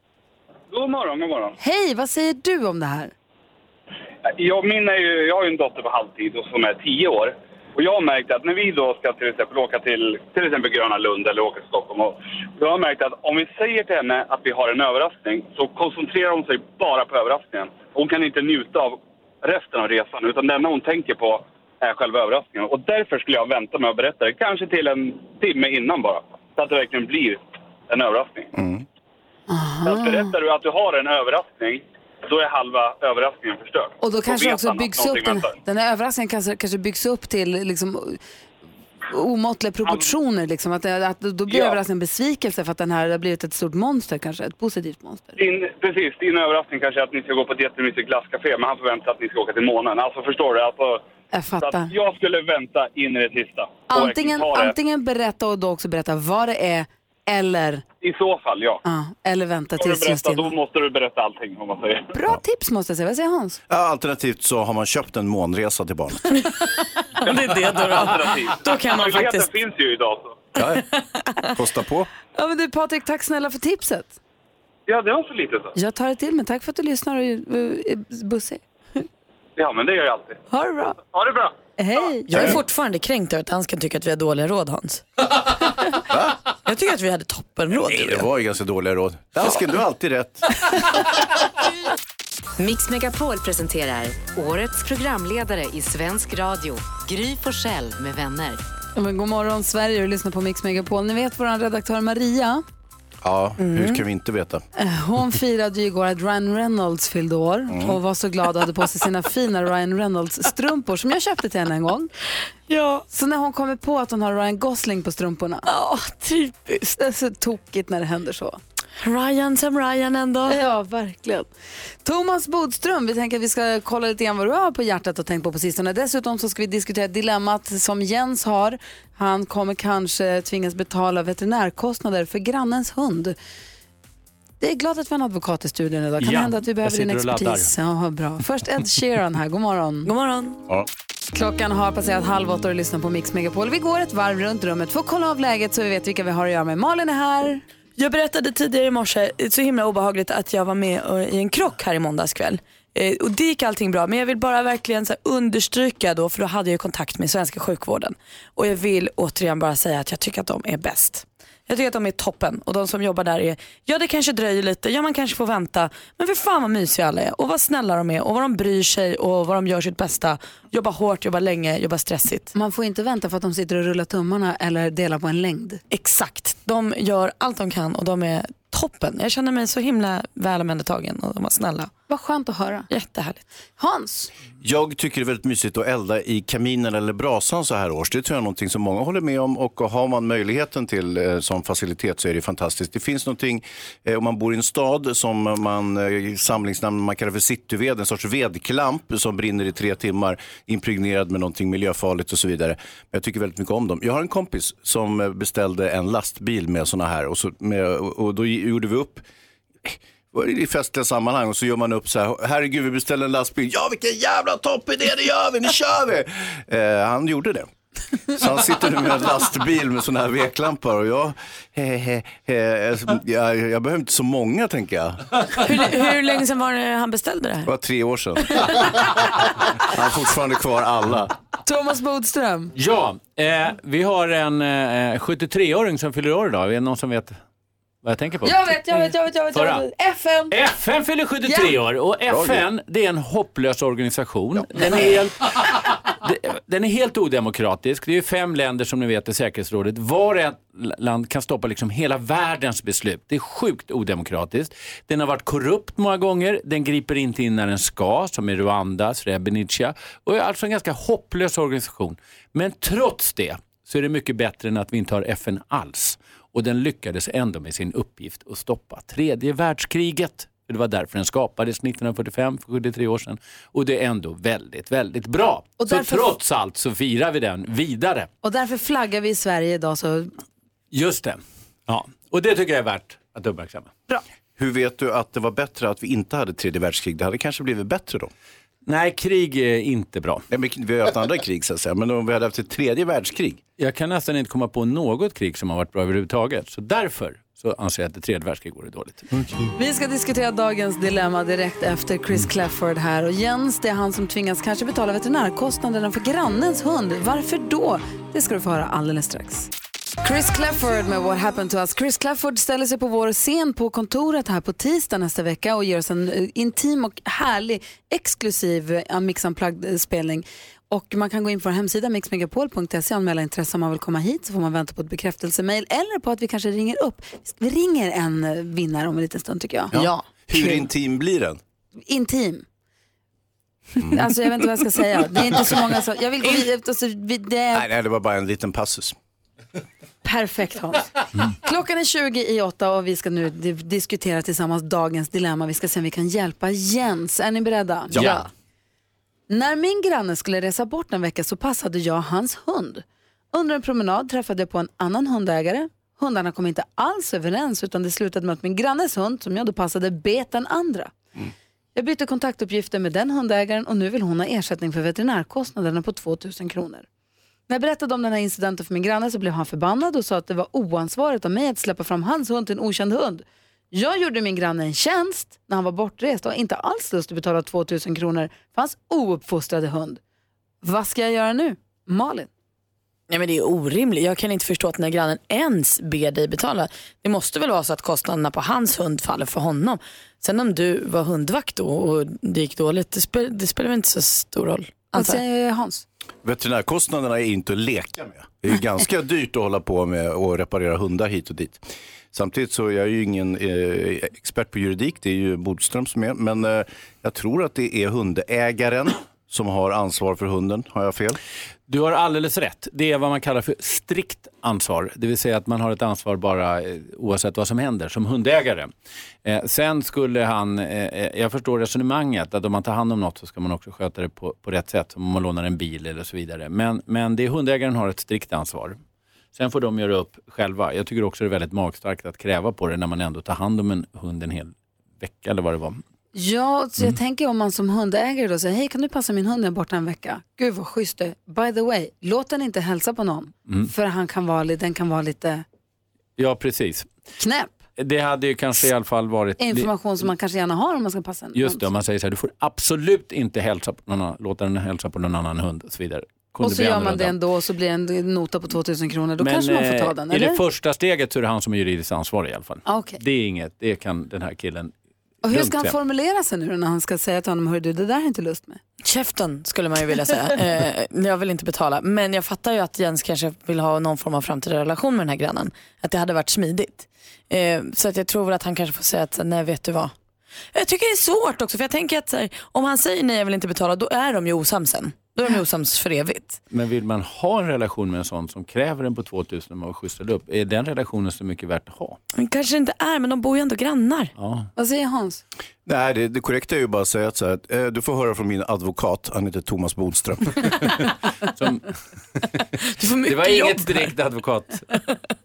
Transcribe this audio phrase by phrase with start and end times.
[0.70, 1.52] God morgon, god morgon.
[1.58, 3.12] Hej, vad säger du om det här?
[4.36, 7.08] Jag, min är ju, jag har ju en dotter på halvtid och som är tio
[7.08, 7.34] år.
[7.74, 10.70] Och jag har märkt att när vi då ska till exempel åka till till exempel
[10.70, 12.00] Gröna Lund eller åka till Stockholm.
[12.00, 12.20] Och,
[12.60, 15.66] jag har märkt att om vi säger till henne att vi har en överraskning så
[15.66, 17.68] koncentrerar hon sig bara på överraskningen.
[17.92, 19.00] Hon kan inte njuta av
[19.42, 21.44] resten av resan utan det enda hon tänker på
[21.80, 22.68] är själva överraskningen.
[22.68, 26.20] Och därför skulle jag vänta med att berätta det, kanske till en timme innan bara.
[26.54, 27.38] Så att det verkligen blir
[27.88, 28.46] en överraskning.
[29.84, 31.80] Så att berättar du att du har en överraskning,
[32.30, 33.90] då är halva överraskningen förstörd.
[33.98, 37.50] Och då kanske också byggs upp den, den här överraskningen kanske, kanske byggs upp till
[37.52, 38.16] liksom
[39.14, 40.46] omåttliga proportioner.
[40.46, 40.72] Liksom.
[40.72, 41.64] Att, det- att då blir Ja.
[41.66, 45.34] överraskningen besvikelse för att den här har blivit ett stort monster kanske, ett positivt monster.
[45.36, 48.68] Din, precis, din överraskning kanske är att ni ska gå på ett jättemysigt glasscafé, men
[48.68, 49.98] han förväntar sig att ni ska åka till månen.
[49.98, 50.60] Alltså förstår du?
[50.62, 51.68] Alltså, Jag fattar.
[51.82, 53.68] att jag skulle vänta in i det sista.
[53.86, 56.84] Antingen, antingen berätta och då också berätta vad det är
[57.30, 58.80] eller, I så fall, ja.
[58.84, 60.54] ja, eller vänta tills just berätta, då innan.
[60.54, 62.06] måste du berätta allting om man säger.
[62.14, 63.06] Bra tips måste jag säga.
[63.06, 63.62] Vad säger Hans?
[63.68, 66.22] Ja, alternativt så har man köpt en månresa till barnet.
[67.24, 67.88] Det är det då.
[68.24, 68.70] då.
[68.72, 69.52] Då kan man faktiskt...
[69.52, 70.18] finns ju idag.
[70.22, 70.60] Så.
[70.60, 70.76] Ja.
[71.56, 72.06] Kosta på.
[72.36, 74.06] Ja, men du Patrik, tack snälla för tipset.
[74.84, 75.72] Ja, det var så lite så.
[75.74, 76.46] Jag tar det till mig.
[76.46, 77.32] Tack för att du lyssnar och är
[77.92, 78.58] är bussig.
[79.54, 80.36] Ja, men det gör jag alltid.
[80.50, 80.94] Ha det bra.
[81.12, 81.52] Ha det bra.
[81.78, 82.24] Hej.
[82.28, 85.02] Jag är fortfarande kränkt över att dansken tycker att vi har dåliga råd Hans.
[86.64, 87.90] Jag tycker att vi hade toppenråd.
[87.90, 89.16] Nej, det var ju ganska dåliga råd.
[89.34, 90.38] Dansken, du har alltid rätt.
[92.58, 94.06] Mix Megapol presenterar
[94.48, 96.76] årets programledare i svensk radio,
[97.08, 98.52] Gry Forssell med vänner.
[98.94, 101.04] Ja, men god morgon Sverige, du lyssnar på Mix Megapol.
[101.04, 102.62] Ni vet vår redaktör Maria?
[103.24, 104.60] Ja, hur kan vi inte veta?
[104.76, 107.90] Eh, Hon firade ju igår att Ryan Reynolds fyllde år Mm.
[107.90, 111.48] och var så glad och hade på sig sina fina Ryan Reynolds-strumpor som jag köpte
[111.48, 112.08] till henne en gång.
[112.66, 113.04] Ja.
[113.08, 115.60] Så när hon kommer på att hon har Ryan Gosling på strumporna.
[115.66, 116.98] Ja, typiskt.
[116.98, 118.58] Det är så tokigt när det händer så.
[119.04, 120.52] Ryan som Ryan ändå.
[120.60, 121.44] Ja, verkligen.
[122.02, 125.18] Thomas Bodström, vi tänker att vi ska kolla lite grann vad du har på hjärtat
[125.18, 125.92] och tänkt på på sistone.
[125.92, 128.78] Dessutom så ska vi diskutera dilemmat som Jens har.
[129.16, 133.34] Han kommer kanske tvingas betala veterinärkostnader för grannens hund.
[134.58, 136.22] Det är glad att vi har en advokat i studion idag.
[136.22, 137.78] Kan Ja, hända att vi behöver din expertis?
[137.78, 138.38] Ja, bra.
[138.38, 140.04] Först Ed Sheeran här, god morgon.
[140.08, 140.54] God morgon.
[140.68, 140.86] Ja.
[141.32, 143.70] Klockan har passerat halv åtta och lyssnar på Mix Megapol.
[143.70, 146.22] Vi går ett varv runt rummet för att kolla av läget så vi vet vilka
[146.24, 146.78] vi har att göra med.
[146.78, 147.60] Malin är här.
[147.94, 151.38] Jag berättade tidigare i morse, eh, så himla obehagligt att jag var med eh, i
[151.38, 152.60] en krock här i måndags kväll.
[152.94, 156.28] Eh, Och det gick allting bra men jag vill bara verkligen så här understryka då
[156.28, 158.14] för då hade jag kontakt med svenska sjukvården.
[158.54, 161.26] Och jag vill återigen bara säga att jag tycker att de är bäst.
[161.72, 164.32] Jag tycker att de är toppen och de som jobbar där är, ja det kanske
[164.32, 165.90] dröjer lite, ja man kanske får vänta.
[166.18, 168.56] Men för fan vad mysiga alla är och vad snälla de är och vad de
[168.56, 170.38] bryr sig och vad de gör sitt bästa.
[170.70, 172.54] Jobbar hårt, jobbar länge, jobbar stressigt.
[172.54, 175.42] Man får inte vänta för att de sitter och rullar tummarna eller delar på en
[175.42, 175.78] längd.
[175.88, 179.18] Exakt, de gör allt de kan och de är toppen.
[179.22, 181.90] Jag känner mig så himla väl omhändertagen och de var snälla.
[182.06, 182.86] Vad skönt att höra.
[182.90, 183.46] Jättehärligt.
[183.76, 184.32] Hans?
[184.64, 188.10] Jag tycker det är väldigt mysigt att elda i kaminen eller brasan så här års.
[188.10, 191.16] Det tror jag är någonting som många håller med om och har man möjligheten till
[191.16, 192.92] eh, som facilitet så är det fantastiskt.
[192.92, 193.64] Det finns någonting,
[194.04, 198.00] eh, om man bor i en stad som man eh, samlingsnamn man kallar för cityved,
[198.00, 202.76] en sorts vedklamp som brinner i tre timmar impregnerad med någonting miljöfarligt och så vidare.
[202.78, 204.00] Men jag tycker väldigt mycket om dem.
[204.02, 207.86] Jag har en kompis som eh, beställde en lastbil med sådana här och, så med,
[207.96, 209.18] och då gjorde vi upp
[209.84, 209.90] eh,
[210.48, 213.70] i festliga sammanhang och så gör man upp så här, herregud vi beställer en lastbil,
[213.72, 216.24] ja vilken jävla toppidé, det gör vi, nu kör vi.
[216.78, 217.64] Eh, han gjorde det.
[218.38, 221.32] Så han sitter nu med en lastbil med sådana här veklampor och jag,
[221.72, 222.54] he, he, he,
[223.24, 225.12] jag, jag behöver inte så många tänker jag.
[225.68, 227.60] Hur, hur länge sedan var det han beställde det här?
[227.64, 228.36] Det var tre år sedan.
[229.76, 231.28] Han har fortfarande kvar alla.
[231.66, 232.70] Thomas Bodström.
[232.74, 236.68] Ja, eh, vi har en eh, 73-åring som fyller år idag.
[236.68, 237.32] Är det någon som vet
[238.02, 238.48] vad jag tänker på?
[238.48, 239.56] Jag vet, jag vet, jag vet, jag vet.
[239.56, 239.92] Jag vet.
[239.98, 240.50] FN.
[240.52, 241.82] FN fyller 73 Ja.
[241.88, 244.64] år och FN det är en hopplös organisation.
[244.68, 245.40] Den, är helt,
[246.66, 248.06] den är helt odemokratisk.
[248.06, 249.98] Det är ju fem länder som ni vet i säkerhetsrådet.
[249.98, 250.54] Var ett
[250.98, 253.24] land kan stoppa liksom hela världens beslut.
[253.28, 254.74] Det är sjukt odemokratiskt.
[255.06, 256.60] Den har varit korrupt många gånger.
[256.64, 259.94] Den griper inte in när den ska, som i Rwanda, Srebrenica.
[260.24, 262.16] Och är alltså en ganska hopplös organisation.
[262.52, 266.18] Men trots det så är det mycket bättre än att vi inte har FN alls.
[266.54, 270.48] Och den lyckades ändå med sin uppgift att stoppa tredje världskriget.
[270.68, 273.38] Det var därför den skapades 1945, för 73 år sedan.
[273.64, 275.64] Och det är ändå väldigt, väldigt bra.
[275.76, 278.28] Och så därför- trots allt så firar vi den vidare.
[278.40, 280.26] Och därför flaggar vi i Sverige idag så
[280.90, 281.36] Just det.
[281.86, 282.06] Ja.
[282.30, 283.88] Och det tycker jag är värt att uppmärksamma.
[284.54, 287.16] Hur vet du att det var bättre att vi inte hade tredje världskrig?
[287.16, 288.28] Det hade kanske blivit bättre då?
[288.86, 290.42] Nej, krig är inte bra.
[290.48, 292.58] Nej, men vi har haft andra krig så att säga, men om vi hade haft
[292.58, 293.56] ett tredje världskrig.
[293.76, 296.70] Jag kan nästan inte komma på något krig som har varit bra överhuvudtaget.
[296.70, 299.22] Så därför så anser jag att det tredje världskriget vore dåligt.
[299.78, 303.24] Vi ska diskutera dagens dilemma direkt efter Chris Clafford här.
[303.24, 307.12] Och Jens, det är han som tvingas kanske betala veterinärkostnaderna för grannens hund.
[307.12, 308.00] Varför då?
[308.32, 309.70] Det ska du få höra alldeles strax.
[310.16, 311.94] Chris Clafford med What Happened To Us.
[311.98, 315.84] Chris Clafford ställer sig på vår scen på kontoret här på tisdag nästa vecka och
[315.84, 320.46] ger oss en eh, intim och härlig exklusiv eh, Mix Unplugged-spelning.
[320.88, 323.98] Och man kan gå in på vår hemsida mixmegapol.se och anmäla intresse om man vill
[324.00, 326.96] komma hit så får man vänta på ett bekräftelsemail eller på att vi kanske ringer
[327.04, 327.22] upp.
[327.58, 329.90] Vi ringer en eh, vinnare om en liten stund tycker jag.
[330.46, 331.58] Hur intim blir den?
[332.06, 332.64] Intim.
[334.20, 335.28] Alltså jag vet inte vad jag ska säga.
[335.28, 336.14] Det är inte så många som...
[336.20, 336.80] Jag vill gå vidare.
[336.88, 339.14] Alltså, vi- det Nej, nej, det var bara en liten passus.
[340.22, 341.12] Perfekt Hans.
[341.62, 345.66] Klockan är 20 i åtta och vi ska nu di- diskutera tillsammans dagens dilemma.
[345.66, 347.40] Vi ska se om vi kan hjälpa Jens.
[347.40, 348.08] Är ni beredda?
[348.10, 348.50] Ja.
[349.48, 353.02] När min granne skulle resa bort en vecka så passade jag hans hund.
[353.52, 355.88] Under en promenad träffade jag på en annan hundägare.
[356.20, 359.66] Hundarna kom inte alls överens utan det slutade med att min grannes hund, som jag
[359.66, 361.10] då passade, bet den andra.
[361.94, 366.12] Jag bytte kontaktuppgifter med den hundägaren och nu vill hon ha ersättning för veterinärkostnaderna på
[366.12, 367.00] 2000 kronor.
[367.72, 370.24] När jag berättade om den här incidenten för min granne så blev han förbannad och
[370.24, 373.12] sa att det var oansvarigt av mig att släppa fram hans hund till en okänd
[373.12, 373.42] hund.
[373.88, 377.34] Jag gjorde min granne en tjänst när han var bortrest och inte alls lust att
[377.34, 380.18] betala 2000 kronor för hans ouppfostrade hund.
[380.80, 381.76] Vad ska jag göra nu?
[382.06, 382.46] Malin?
[383.28, 384.24] Nej men det är orimligt.
[384.24, 386.88] Jag kan inte förstå att den här grannen ens ber dig betala.
[387.22, 389.98] Det måste väl vara så att kostnaderna på hans hund faller för honom.
[390.40, 393.96] Sen om du var hundvakt då och det gick dåligt, det, spel, det spelar väl
[393.96, 394.90] inte så stor roll.
[395.10, 396.06] Vad säger Hans?
[396.42, 398.42] Veterinärkostnaderna är inte att leka med.
[398.60, 401.80] Det är ganska dyrt att hålla på med att reparera hundar hit och dit.
[402.30, 406.22] Samtidigt så är jag ju ingen eh, expert på juridik, det är ju Bodström som
[406.22, 406.34] är.
[406.34, 406.82] Men eh,
[407.22, 409.10] jag tror att det är hundägaren
[409.52, 410.84] som har ansvar för hunden.
[410.88, 411.32] Har jag fel?
[411.86, 412.88] Du har alldeles rätt.
[412.92, 415.12] Det är vad man kallar för strikt ansvar.
[415.16, 418.26] Det vill säga att man har ett ansvar bara eh, oavsett vad som händer som
[418.26, 418.86] hundägare.
[419.42, 423.20] Eh, sen skulle han, eh, eh, jag förstår resonemanget, att om man tar hand om
[423.20, 425.12] något så ska man också sköta det på, på rätt sätt.
[425.12, 426.68] Som om man lånar en bil eller så vidare.
[426.68, 428.96] Men, men det är hundägaren har ett strikt ansvar.
[429.56, 430.94] Sen får de göra upp själva.
[430.94, 433.54] Jag tycker också det är väldigt magstarkt att kräva på det när man ändå tar
[433.54, 434.72] hand om en hund en hel
[435.20, 435.94] vecka eller vad det var.
[436.32, 437.12] Ja, så Mm.
[437.12, 439.66] jag tänker om man som hundägare då säger, hej kan du passa min hund när
[439.66, 440.42] jag är borta en vecka?
[440.58, 441.34] Gud vad schysst det.
[441.46, 443.52] By the way, låt den inte hälsa på någon.
[443.68, 443.88] Mm.
[443.88, 445.64] För han kan vara, den kan vara lite
[446.36, 447.06] Ja, precis.
[447.40, 447.68] knäpp.
[448.04, 449.60] Det hade ju kanske i alla fall varit...
[449.62, 451.80] Information som man kanske gärna har om man ska passa en Just hund.
[451.80, 454.64] det, om man säger så här, du får absolut inte hälsa på någon, annan- låta
[454.64, 456.22] den hälsa på någon annan hund och så vidare.
[456.54, 459.10] Kunde Och så gör man det ändå och så blir det en nota på 2000
[459.10, 459.36] kronor.
[459.36, 460.50] Då Men, kanske man får ta eh, den, I eller?
[460.50, 462.80] det första steget så är det han som är juridiskt ansvarig i alla fall.
[462.84, 463.18] Ah, okej.
[463.22, 464.92] Det är inget, det kan den här killen
[465.42, 467.92] Och hur ska han formulera sig nu när han ska säga till honom, hör du
[467.92, 468.78] det där har jag inte lust med.
[469.04, 470.48] Käften skulle man ju vilja säga.
[470.62, 472.00] Eh, jag vill inte betala.
[472.02, 475.20] Men jag fattar ju att Jens kanske vill ha någon form av framtida relation med
[475.20, 475.70] den här grannen.
[476.00, 477.08] Att det hade varit smidigt.
[477.48, 479.92] Eh, så att jag tror väl att han kanske får säga att nej vet du
[479.92, 480.10] vad.
[480.72, 483.38] Jag tycker det är svårt också för jag tänker att här, om han säger nej
[483.38, 485.12] jag vill inte betala då är de ju osams sen.
[485.36, 486.62] Då är de osams för evigt.
[486.68, 489.78] Men vill man ha en relation med en sån som kräver en på 2000 om
[489.78, 492.18] man skjutsar upp, är den relationen så mycket värt att ha?
[492.36, 494.28] Men kanske inte är men de bor ju ändå grannar.
[494.36, 494.66] Ja.
[494.74, 495.44] Vad säger Hans?
[495.84, 498.16] Nej, det, det korrekta är ju bara att säga att så här, eh, du får
[498.16, 500.38] höra från min advokat, han heter Thomas Bodström.
[503.28, 504.82] Det var inget direkt advokat.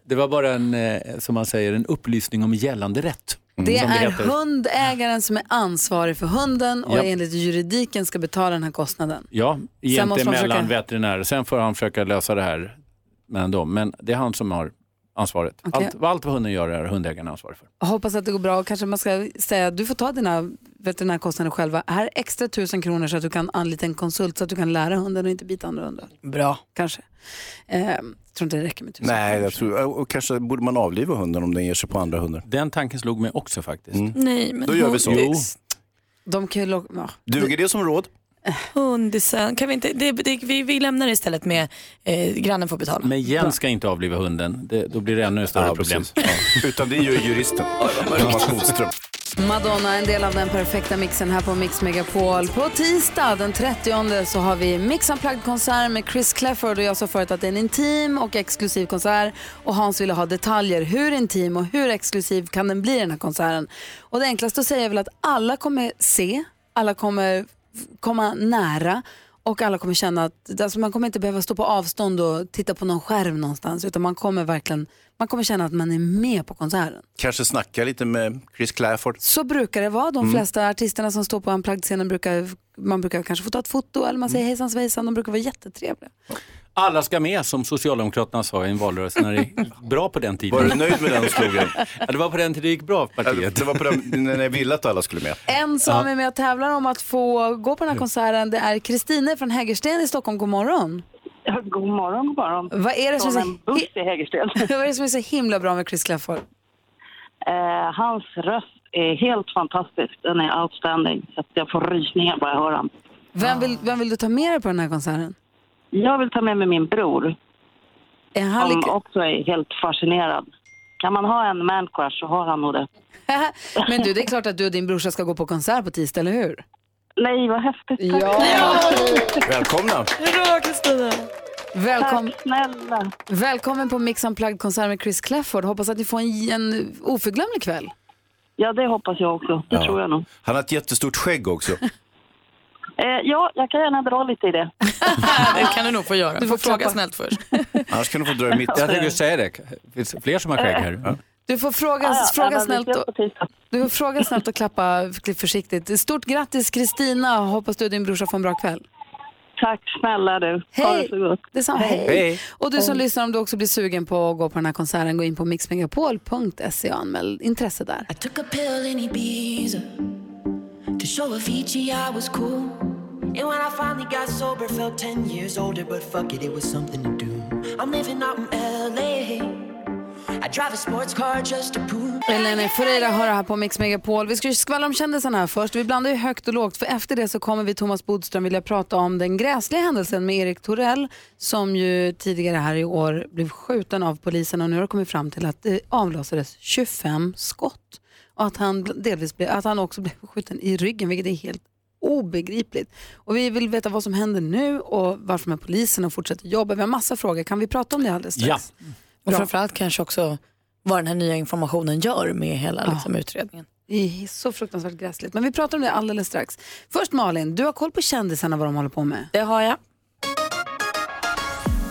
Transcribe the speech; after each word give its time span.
Det 0.04 0.14
var 0.14 0.28
bara 0.28 0.52
en, 0.52 0.74
eh, 0.74 1.00
som 1.18 1.34
man 1.34 1.46
säger, 1.46 1.72
en 1.72 1.86
upplysning 1.86 2.44
om 2.44 2.54
gällande 2.54 3.00
rätt. 3.00 3.38
Det 3.66 3.78
som 3.80 3.90
är 3.90 4.10
hundägaren 4.10 5.22
som 5.22 5.36
är 5.36 5.42
ansvarig 5.48 6.16
för 6.16 6.26
hunden 6.26 6.84
och 6.84 6.98
Ja. 6.98 7.02
enligt 7.02 7.32
juridiken 7.32 8.06
ska 8.06 8.18
betala 8.18 8.50
den 8.50 8.62
här 8.62 8.70
kostnaden. 8.70 9.26
Ja, 9.30 9.54
Sen 9.54 9.68
jämte 9.90 10.06
måste 10.08 10.24
man 10.24 10.32
mellan 10.34 10.58
försöka- 10.58 10.80
veterinärer. 10.80 11.22
Sen 11.22 11.44
får 11.44 11.58
han 11.58 11.74
försöka 11.74 12.04
lösa 12.04 12.34
det 12.34 12.42
här 12.42 12.76
mellan 13.28 13.50
dem. 13.50 13.74
Men 13.74 13.92
det 13.98 14.12
är 14.12 14.16
han 14.16 14.34
som 14.34 14.50
har 14.50 14.72
ansvaret. 15.16 15.54
Okej. 15.64 15.86
Allt, 15.86 16.02
allt 16.02 16.24
vad 16.24 16.34
hunden 16.34 16.52
gör 16.52 16.68
är 16.68 16.84
hundägaren 16.84 17.28
ansvarig 17.28 17.58
för. 17.58 17.68
Jag 17.80 17.86
hoppas 17.86 18.14
att 18.14 18.24
det 18.24 18.32
går 18.32 18.38
bra 18.38 18.58
och 18.58 18.66
kanske 18.66 18.86
man 18.86 18.98
ska 18.98 19.28
säga 19.38 19.66
att 19.66 19.76
du 19.76 19.86
får 19.86 19.94
ta 19.94 20.12
dina 20.12 20.50
veterinärkostnader 20.80 21.50
själva. 21.50 21.82
Här 21.86 22.02
är 22.04 22.10
extra 22.14 22.48
tusen 22.48 22.82
kronor 22.82 23.06
så 23.06 23.16
att 23.16 23.22
du 23.22 23.30
kan 23.30 23.50
anlita 23.52 23.86
en 23.86 23.94
konsult 23.94 24.38
så 24.38 24.44
att 24.44 24.50
du 24.50 24.56
kan 24.56 24.72
lära 24.72 24.96
hunden 24.96 25.24
och 25.24 25.30
inte 25.30 25.44
bita 25.44 25.66
andra 25.66 25.84
hundar. 25.84 26.06
Bra. 26.22 26.58
Kanske. 26.74 27.02
Eh, 27.66 27.90
tror 28.38 28.46
inte 28.46 28.56
det 28.56 28.62
räcker 28.64 28.84
med 28.84 28.94
tusen. 28.94 29.06
Nej, 29.06 29.40
jag 29.40 29.52
tror, 29.52 29.98
och 29.98 30.10
kanske 30.10 30.40
borde 30.40 30.62
man 30.62 30.76
avliva 30.76 31.14
hunden 31.14 31.42
om 31.42 31.54
den 31.54 31.64
ger 31.66 31.74
sig 31.74 31.88
på 31.88 31.98
andra 31.98 32.20
hundar. 32.20 32.42
Den 32.46 32.70
tanken 32.70 33.00
slog 33.00 33.20
mig 33.20 33.30
också 33.34 33.62
faktiskt. 33.62 33.96
Nej 34.14 34.52
men 34.52 34.66
Då 34.66 34.76
gör 34.76 34.90
vi 34.90 34.98
så. 34.98 35.10
hundis. 35.10 35.58
De 36.24 36.46
kan 36.48 36.62
ju 36.62 36.82
ja. 36.94 37.10
Duger 37.24 37.56
det 37.56 37.68
som 37.68 37.84
råd? 37.84 38.08
Hundisen. 38.74 39.56
Kan 39.56 39.68
vi, 39.68 39.74
inte, 39.74 39.92
det, 39.92 40.12
det, 40.12 40.36
vi, 40.42 40.62
vi 40.62 40.80
lämnar 40.80 41.06
det 41.06 41.12
istället 41.12 41.44
med 41.44 41.68
eh, 42.04 42.34
grannen 42.34 42.68
får 42.68 42.76
betala. 42.76 43.06
Men 43.06 43.20
Jens 43.22 43.54
ska 43.54 43.68
inte 43.68 43.88
avliva 43.88 44.16
hunden. 44.16 44.60
Det, 44.70 44.86
då 44.86 45.00
blir 45.00 45.16
det 45.16 45.24
ännu 45.24 45.46
större 45.46 45.66
Ja, 45.66 45.74
problem. 45.74 46.04
precis. 46.14 46.64
Utan 46.64 46.88
det 46.88 46.96
gör 46.96 47.12
juristen, 47.12 47.66
Thomas 48.18 48.50
Bodström. 48.50 48.88
Madonna, 49.46 49.96
en 49.96 50.04
del 50.04 50.24
av 50.24 50.34
den 50.34 50.48
perfekta 50.48 50.96
mixen 50.96 51.30
här 51.30 51.40
på 51.40 51.54
Mix 51.54 51.82
Megapol. 51.82 52.48
På 52.48 52.68
tisdag 52.68 53.36
den 53.36 53.52
30 53.52 54.26
så 54.26 54.38
har 54.38 54.56
vi 54.56 54.78
Mix 54.78 55.10
Unplugged-konsert 55.10 55.90
med 55.90 56.04
Chris 56.08 56.32
Clefford 56.32 56.78
och 56.78 56.84
jag 56.84 56.96
sa 56.96 57.06
förut 57.06 57.30
att 57.30 57.40
det 57.40 57.46
är 57.46 57.48
en 57.48 57.56
intim 57.56 58.18
och 58.18 58.36
exklusiv 58.36 58.86
konsert 58.86 59.34
och 59.64 59.74
Hans 59.74 60.00
ville 60.00 60.12
ha 60.12 60.26
detaljer. 60.26 60.82
Hur 60.82 61.12
intim 61.12 61.56
och 61.56 61.64
hur 61.64 61.88
exklusiv 61.88 62.46
kan 62.46 62.68
den 62.68 62.82
bli 62.82 62.98
den 62.98 63.10
här 63.10 63.18
konserten? 63.18 63.68
Och 64.00 64.20
det 64.20 64.26
enklaste 64.26 64.60
att 64.60 64.66
säga 64.66 64.84
är 64.84 64.88
väl 64.88 64.98
att 64.98 65.08
alla 65.20 65.56
kommer 65.56 65.92
se, 65.98 66.44
alla 66.72 66.94
kommer 66.94 67.44
komma 68.00 68.34
nära 68.34 69.02
och 69.48 69.62
alla 69.62 69.78
kommer 69.78 69.94
känna 69.94 70.24
att 70.24 70.60
alltså 70.60 70.78
man 70.78 70.92
kommer 70.92 71.06
inte 71.06 71.20
behöva 71.20 71.42
stå 71.42 71.54
på 71.54 71.64
avstånd 71.64 72.20
och 72.20 72.52
titta 72.52 72.74
på 72.74 72.84
någon 72.84 73.00
skärm 73.00 73.40
någonstans 73.40 73.84
utan 73.84 74.02
man 74.02 74.14
kommer 74.14 74.44
verkligen 74.44 74.86
man 75.18 75.28
kommer 75.28 75.42
känna 75.44 75.64
att 75.64 75.72
man 75.72 75.90
är 75.92 75.98
med 75.98 76.46
på 76.46 76.54
konserten. 76.54 77.02
Kanske 77.16 77.44
snacka 77.44 77.84
lite 77.84 78.04
med 78.04 78.40
Chris 78.56 78.72
Clafford. 78.72 79.16
Så 79.20 79.44
brukar 79.44 79.82
det 79.82 79.88
vara. 79.88 80.10
De 80.10 80.18
Mm. 80.24 80.32
flesta 80.34 80.68
artisterna 80.68 81.10
som 81.10 81.24
står 81.24 81.40
på 81.40 81.50
Unplugged-scenen 81.50 82.08
brukar 82.08 82.48
man 82.78 83.00
brukar 83.00 83.22
kanske 83.22 83.44
få 83.44 83.50
ta 83.50 83.58
ett 83.58 83.68
foto 83.68 84.04
eller 84.04 84.18
man 84.18 84.28
säger 84.30 84.42
Mm. 84.44 84.48
hejsan 84.48 84.70
svejsan. 84.70 85.04
De 85.04 85.14
brukar 85.14 85.32
vara 85.32 85.42
jättetrevliga. 85.42 86.10
Alla 86.80 87.02
ska 87.02 87.20
med 87.20 87.46
som 87.46 87.64
Socialdemokraterna 87.64 88.42
sa 88.42 88.66
i 88.66 88.70
en 88.70 88.78
valrörelse 88.78 89.20
när 89.20 89.32
det 89.32 89.38
gick 89.38 89.56
bra 89.90 90.08
på 90.08 90.18
den 90.18 90.38
tiden. 90.38 90.58
Var 90.58 90.64
du 90.68 90.74
nöjd 90.74 91.02
med 91.02 91.10
den 91.10 91.28
slogan? 91.28 91.68
Ja, 92.00 92.06
det 92.06 92.18
var 92.18 92.30
på 92.30 92.36
den 92.36 92.54
tiden 92.54 92.62
det 92.62 92.68
gick 92.68 92.82
bra 92.82 93.06
för 93.06 93.22
partiet. 93.24 93.56
Det 93.56 93.64
var 93.64 93.74
på 93.74 93.84
den, 93.84 94.24
när 94.24 94.36
ni 94.36 94.48
ville 94.48 94.74
att 94.74 94.86
alla 94.86 95.02
skulle 95.02 95.22
med. 95.22 95.34
En 95.46 95.78
som 95.78 95.94
Ja. 95.94 96.08
är 96.10 96.16
med 96.16 96.28
och 96.28 96.34
tävlar 96.34 96.70
om 96.70 96.86
att 96.86 97.02
få 97.02 97.54
gå 97.56 97.76
på 97.76 97.84
den 97.84 97.92
här 97.92 97.98
konserten 97.98 98.50
det 98.50 98.58
är 98.58 98.78
Kristine 98.78 99.36
från 99.36 99.50
Hägersten 99.50 100.00
i 100.00 100.08
Stockholm. 100.08 100.38
God 100.38 100.48
morgon. 100.48 101.02
God 101.64 101.88
morgon, 101.88 102.26
god 102.26 102.36
morgon. 102.36 102.68
Vad 102.72 102.92
är 102.96 103.12
det 103.12 103.20
som 103.20 103.32
så, 103.32 103.38
en 103.38 103.58
buss 103.66 103.82
i 103.94 104.00
Hägersten. 104.00 104.48
Vad 104.68 104.70
är 104.82 104.86
det 104.86 104.94
som 104.94 105.04
är 105.04 105.08
så 105.08 105.36
himla 105.36 105.60
bra 105.60 105.74
med 105.74 105.88
Chris 105.88 106.04
Clafford? 106.04 106.38
Eh, 107.46 107.92
hans 107.94 108.24
röst 108.36 108.66
är 108.92 109.14
helt 109.16 109.50
fantastisk. 109.54 110.18
Den 110.22 110.40
är 110.40 110.62
outstanding. 110.62 111.26
Så 111.34 111.40
att 111.40 111.46
jag 111.54 111.70
får 111.70 111.80
rysningar 111.80 112.36
bara 112.40 112.50
jag 112.50 112.58
hör 112.60 112.70
honom. 112.72 112.88
Vem 113.32 113.60
vill, 113.60 113.78
vem 113.82 113.98
vill 113.98 114.08
du 114.08 114.16
ta 114.16 114.28
med 114.28 114.52
dig 114.52 114.60
på 114.60 114.68
den 114.68 114.78
här 114.80 114.88
konserten? 114.88 115.34
Jag 115.90 116.18
vill 116.18 116.30
ta 116.30 116.40
med 116.40 116.56
mig 116.56 116.66
min 116.66 116.86
bror. 116.86 117.34
Är 118.34 118.42
han 118.44 118.68
som 118.68 118.76
lika- 118.78 118.90
också 118.90 119.18
är 119.18 119.44
helt 119.44 119.68
fascinerad. 119.82 120.46
Kan 120.98 121.12
man 121.12 121.24
ha 121.24 121.50
en 121.50 121.66
man 121.66 121.86
crush 121.92 122.16
så 122.20 122.26
har 122.26 122.46
han 122.46 122.60
nog 122.60 122.72
det. 122.72 122.86
Men 123.88 124.02
du, 124.02 124.12
det 124.12 124.20
är 124.22 124.26
klart 124.26 124.46
att 124.46 124.58
du 124.58 124.66
och 124.66 124.72
din 124.72 124.86
brorsa 124.86 125.10
ska 125.10 125.22
gå 125.22 125.34
på 125.34 125.46
konsert 125.46 125.84
på 125.84 125.90
tisdag, 125.90 126.20
eller 126.20 126.32
hur? 126.32 126.64
Nej, 127.16 127.48
vad 127.48 127.60
häftigt. 127.62 128.00
Ja! 128.00 128.42
Välkomna. 129.48 130.04
Bra 130.18 130.60
Kristina! 130.64 131.10
Välkom... 131.74 132.30
Tack. 132.88 133.30
Välkommen 133.30 133.88
på 133.88 133.98
Mix 133.98 134.24
Unplugged-konsert 134.24 134.88
med 134.88 135.00
Chris 135.02 135.20
Clafford. 135.20 135.64
Hoppas 135.64 135.88
att 135.88 135.98
ni 135.98 136.04
får 136.04 136.20
en, 136.20 136.50
en 136.52 136.96
oförglömlig 137.02 137.62
kväll. 137.62 137.88
Ja, 138.56 138.72
det 138.72 138.86
hoppas 138.86 139.20
jag 139.20 139.34
också. 139.34 139.62
Det 139.68 139.76
Ja. 139.76 139.84
tror 139.84 140.00
jag 140.00 140.10
nog. 140.10 140.24
Han 140.42 140.54
har 140.54 140.62
ett 140.62 140.72
jättestort 140.72 141.16
skägg 141.16 141.48
också. 141.48 141.72
Eh, 143.02 143.20
ja, 143.24 143.50
jag 143.54 143.70
kan 143.70 143.80
gärna 143.80 144.02
dra 144.02 144.24
lite 144.24 144.46
i 144.46 144.52
det. 144.52 144.70
Det 145.54 145.68
kan 145.74 145.84
du 145.84 145.90
nog 145.90 146.04
få 146.04 146.14
göra. 146.14 146.40
Du 146.40 146.48
får 146.48 146.56
fråga 146.58 146.88
snällt 146.88 147.14
först. 147.14 147.40
Annars 147.90 148.08
kan 148.08 148.20
du 148.20 148.26
få 148.26 148.32
dra 148.32 148.54
i 148.54 148.56
mitt. 148.56 148.70
Jag 148.76 148.88
tänkte 148.88 149.10
säga 149.10 149.36
det. 149.36 149.50
Det 149.82 149.92
finns 149.94 150.14
fler 150.22 150.38
som 150.38 150.50
har 150.50 150.58
skägg 150.58 150.74
här. 150.74 151.00
Ja. 151.04 151.16
Du 151.46 151.58
får 151.58 151.72
fråga, 151.72 152.02
Ja, 152.02 152.14
ja, 152.14 152.30
fråga 152.34 152.60
snällt 152.60 152.96
och, 152.96 153.14
du 153.70 153.82
får 153.82 153.88
fråga 153.88 154.24
snällt 154.24 154.48
och 154.48 154.54
klappa 154.54 155.02
försiktigt. 155.36 156.00
Stort 156.00 156.24
grattis 156.24 156.70
Kristina. 156.70 157.36
Hoppas 157.36 157.76
du 157.76 157.84
och 157.84 157.90
din 157.90 158.04
brorsa 158.04 158.26
får 158.26 158.38
en 158.38 158.42
bra 158.42 158.54
kväll. 158.54 158.86
Tack 159.60 159.80
snälla 160.00 160.40
du. 160.40 160.52
Ha 160.76 160.92
det 160.92 160.98
Hej. 160.98 161.08
så 161.08 161.18
gott. 161.18 161.40
Detsamma. 161.52 161.78
Hej. 161.78 162.06
Hej. 162.06 162.40
Och 162.50 162.70
du 162.70 162.80
som 162.80 162.96
lyssnar, 162.96 163.24
om 163.24 163.32
du 163.32 163.38
också 163.38 163.56
blir 163.56 163.66
sugen 163.66 164.06
på 164.06 164.30
att 164.30 164.38
gå 164.38 164.48
på 164.48 164.58
den 164.58 164.66
här 164.66 164.72
konserten, 164.72 165.16
gå 165.16 165.24
in 165.24 165.36
på 165.36 165.44
mixmegapol.se 165.44 166.92
och 166.92 166.98
anmäl 166.98 167.38
intresse 167.42 167.84
där. 167.84 168.06
I 171.08 171.10
took 171.10 171.30
a 171.30 171.40
show 171.40 171.52
Avicii 171.52 171.90
I 171.90 172.10
was 172.10 172.28
cool. 172.28 172.70
And 173.22 173.46
when 173.48 173.60
I 173.60 173.70
finally 173.70 174.06
got 174.10 174.28
sober, 174.28 174.68
felt 174.68 174.98
10 174.98 175.30
years 175.30 175.58
older, 175.58 175.84
but 175.84 176.02
fuck 176.02 176.34
it, 176.34 176.44
it 176.44 176.52
was 176.52 176.70
something 176.70 177.02
to 177.02 177.24
do. 177.24 177.32
I'm 177.78 177.90
living 177.90 178.22
out 178.22 178.38
in 178.38 178.94
LA. 178.94 179.42
I 180.44 180.48
drive 180.48 180.72
a 180.72 180.76
sports 180.76 181.14
car 181.14 181.42
just 181.42 181.74
to 181.74 181.80
prove. 181.88 182.20
Elena 182.28 182.68
Ferreira 182.68 183.08
hör 183.08 183.26
här 183.26 183.42
på 183.42 183.56
Mix 183.56 183.78
Megapol. 183.78 184.26
Vi 184.26 184.36
ska 184.36 184.48
ju 184.48 184.54
skvallra 184.54 184.86
om 184.86 184.94
kändisarna 184.94 185.38
här 185.38 185.46
först. 185.46 185.76
Vi 185.76 185.84
blandar 185.84 186.10
ju 186.10 186.16
högt 186.16 186.48
och 186.48 186.54
lågt 186.54 186.76
för 186.76 186.86
efter 186.86 187.16
det 187.16 187.28
så 187.28 187.38
kommer 187.38 187.64
vi 187.64 187.74
Thomas 187.74 188.06
Bodström 188.06 188.44
vilja 188.44 188.62
prata 188.62 188.96
om 188.96 189.18
den 189.18 189.36
gräsliga 189.36 189.80
händelsen 189.80 190.26
med 190.26 190.36
Erik 190.36 190.60
Torell 190.60 191.08
som 191.38 191.76
ju 191.76 192.12
tidigare 192.12 192.56
här 192.56 192.74
i 192.74 192.84
år 192.84 193.26
blev 193.32 193.48
skjuten 193.48 194.02
av 194.02 194.16
polisen 194.16 194.60
och 194.60 194.70
nu 194.70 194.76
har 194.76 194.80
det 194.80 194.88
kommit 194.88 195.10
fram 195.10 195.30
till 195.30 195.46
att 195.46 195.62
det 195.62 195.80
avlossades 195.88 196.56
25 196.60 197.34
skott 197.36 198.00
och 198.38 198.46
att 198.46 198.56
han 198.56 198.84
delvis 198.84 199.36
blev, 199.36 199.50
att 199.50 199.64
han 199.64 199.78
också 199.78 200.00
blev 200.00 200.14
skjuten 200.22 200.60
i 200.60 200.76
ryggen 200.76 201.08
vilket 201.08 201.26
är 201.26 201.34
helt 201.34 201.62
obegripligt. 202.00 202.90
Och 203.14 203.36
vi 203.36 203.50
vill 203.50 203.68
veta 203.68 203.88
vad 203.88 204.02
som 204.02 204.14
händer 204.14 204.40
nu 204.40 204.80
och 204.80 205.18
varför 205.20 205.50
med 205.50 205.60
polisen 205.60 206.04
och 206.04 206.12
fortsätter 206.12 206.48
jobba. 206.48 206.74
Vi 206.74 206.80
har 206.80 206.88
massa 206.88 207.16
frågor. 207.16 207.42
Kan 207.42 207.58
vi 207.58 207.66
prata 207.66 207.96
om 207.96 208.02
det 208.02 208.12
alldeles 208.12 208.34
strax? 208.34 208.72
Och 209.24 209.34
framförallt 209.34 209.72
kanske 209.72 210.02
också 210.02 210.38
vad 210.82 210.98
den 210.98 211.06
här 211.06 211.14
nya 211.14 211.36
informationen 211.36 212.00
gör 212.00 212.32
med 212.32 212.58
hela 212.58 212.92
liksom, 212.92 213.16
utredningen. 213.16 213.66
Det 213.88 214.22
är 214.22 214.26
så 214.26 214.52
fruktansvärt 214.52 214.94
gräsligt. 214.94 215.34
Men 215.34 215.42
vi 215.42 215.52
pratar 215.52 215.78
om 215.78 215.82
det 215.82 215.90
alldeles 215.90 216.26
strax. 216.26 216.58
Först 216.92 217.12
Malin, 217.12 217.54
du 217.54 217.64
har 217.64 217.72
koll 217.72 217.90
på 217.92 218.00
kändisarna 218.00 218.56
vad 218.56 218.66
de 218.66 218.74
håller 218.74 218.88
på 218.88 219.04
med. 219.04 219.28
Det 219.32 219.40
har 219.40 219.62
jag. 219.62 219.76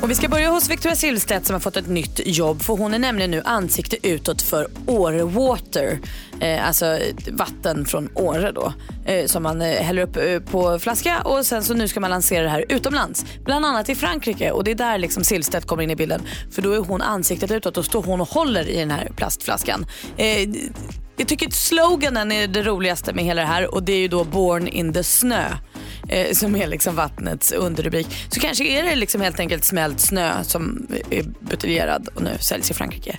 Och 0.01 0.09
vi 0.09 0.15
ska 0.15 0.27
börja 0.27 0.49
hos 0.49 0.69
Victoria 0.69 0.95
Silvstedt 0.95 1.45
som 1.45 1.53
har 1.53 1.59
fått 1.59 1.77
ett 1.77 1.87
nytt 1.87 2.19
jobb 2.25 2.61
för 2.61 2.73
hon 2.73 2.93
är 2.93 2.99
nämligen 2.99 3.31
nu 3.31 3.41
ansikte 3.45 4.07
utåt 4.07 4.41
för 4.41 4.67
Åre 4.85 5.23
Water. 5.23 5.99
Eh, 6.39 6.67
alltså 6.67 6.99
vatten 7.31 7.85
från 7.85 8.09
Åre 8.13 8.51
då. 8.51 8.73
Eh, 9.05 9.25
som 9.25 9.43
man 9.43 9.61
eh, 9.61 9.67
häller 9.67 10.01
upp 10.01 10.17
eh, 10.17 10.39
på 10.39 10.79
flaska 10.79 11.21
och 11.21 11.45
sen 11.45 11.63
så 11.63 11.73
nu 11.73 11.87
ska 11.87 11.99
man 11.99 12.09
lansera 12.09 12.43
det 12.43 12.49
här 12.49 12.65
utomlands. 12.69 13.25
Bland 13.45 13.65
annat 13.65 13.89
i 13.89 13.95
Frankrike 13.95 14.51
och 14.51 14.63
det 14.63 14.71
är 14.71 14.75
där 14.75 14.97
liksom 14.97 15.23
Silvstedt 15.23 15.67
kommer 15.67 15.83
in 15.83 15.91
i 15.91 15.95
bilden. 15.95 16.21
För 16.51 16.61
då 16.61 16.71
är 16.71 16.79
hon 16.79 17.01
ansiktet 17.01 17.51
utåt 17.51 17.77
och 17.77 17.85
står 17.85 18.03
hon 18.03 18.21
och 18.21 18.29
håller 18.29 18.69
i 18.69 18.79
den 18.79 18.91
här 18.91 19.11
plastflaskan. 19.15 19.85
Eh, 20.17 20.49
jag 21.17 21.27
tycker 21.27 21.47
att 21.47 21.53
sloganen 21.53 22.31
är 22.31 22.47
det 22.47 22.63
roligaste 22.63 23.13
med 23.13 23.25
hela 23.25 23.41
det 23.41 23.47
här 23.47 23.73
och 23.75 23.83
det 23.83 23.93
är 23.93 23.99
ju 23.99 24.07
då 24.07 24.23
Born 24.23 24.67
in 24.67 24.93
the 24.93 25.03
snö. 25.03 25.45
Eh, 26.09 26.33
som 26.33 26.55
är 26.55 26.67
liksom 26.67 26.95
vattnets 26.95 27.51
underrubrik. 27.51 28.07
Så 28.29 28.39
kanske 28.39 28.63
är 28.63 28.83
det 28.83 28.95
liksom 28.95 29.21
helt 29.21 29.39
enkelt 29.39 29.63
smält 29.63 29.99
snö 29.99 30.43
som 30.43 30.87
är 31.09 31.23
buteljerad 31.39 32.07
och 32.15 32.21
nu 32.21 32.37
säljs 32.39 32.71
i 32.71 32.73
Frankrike. 32.73 33.17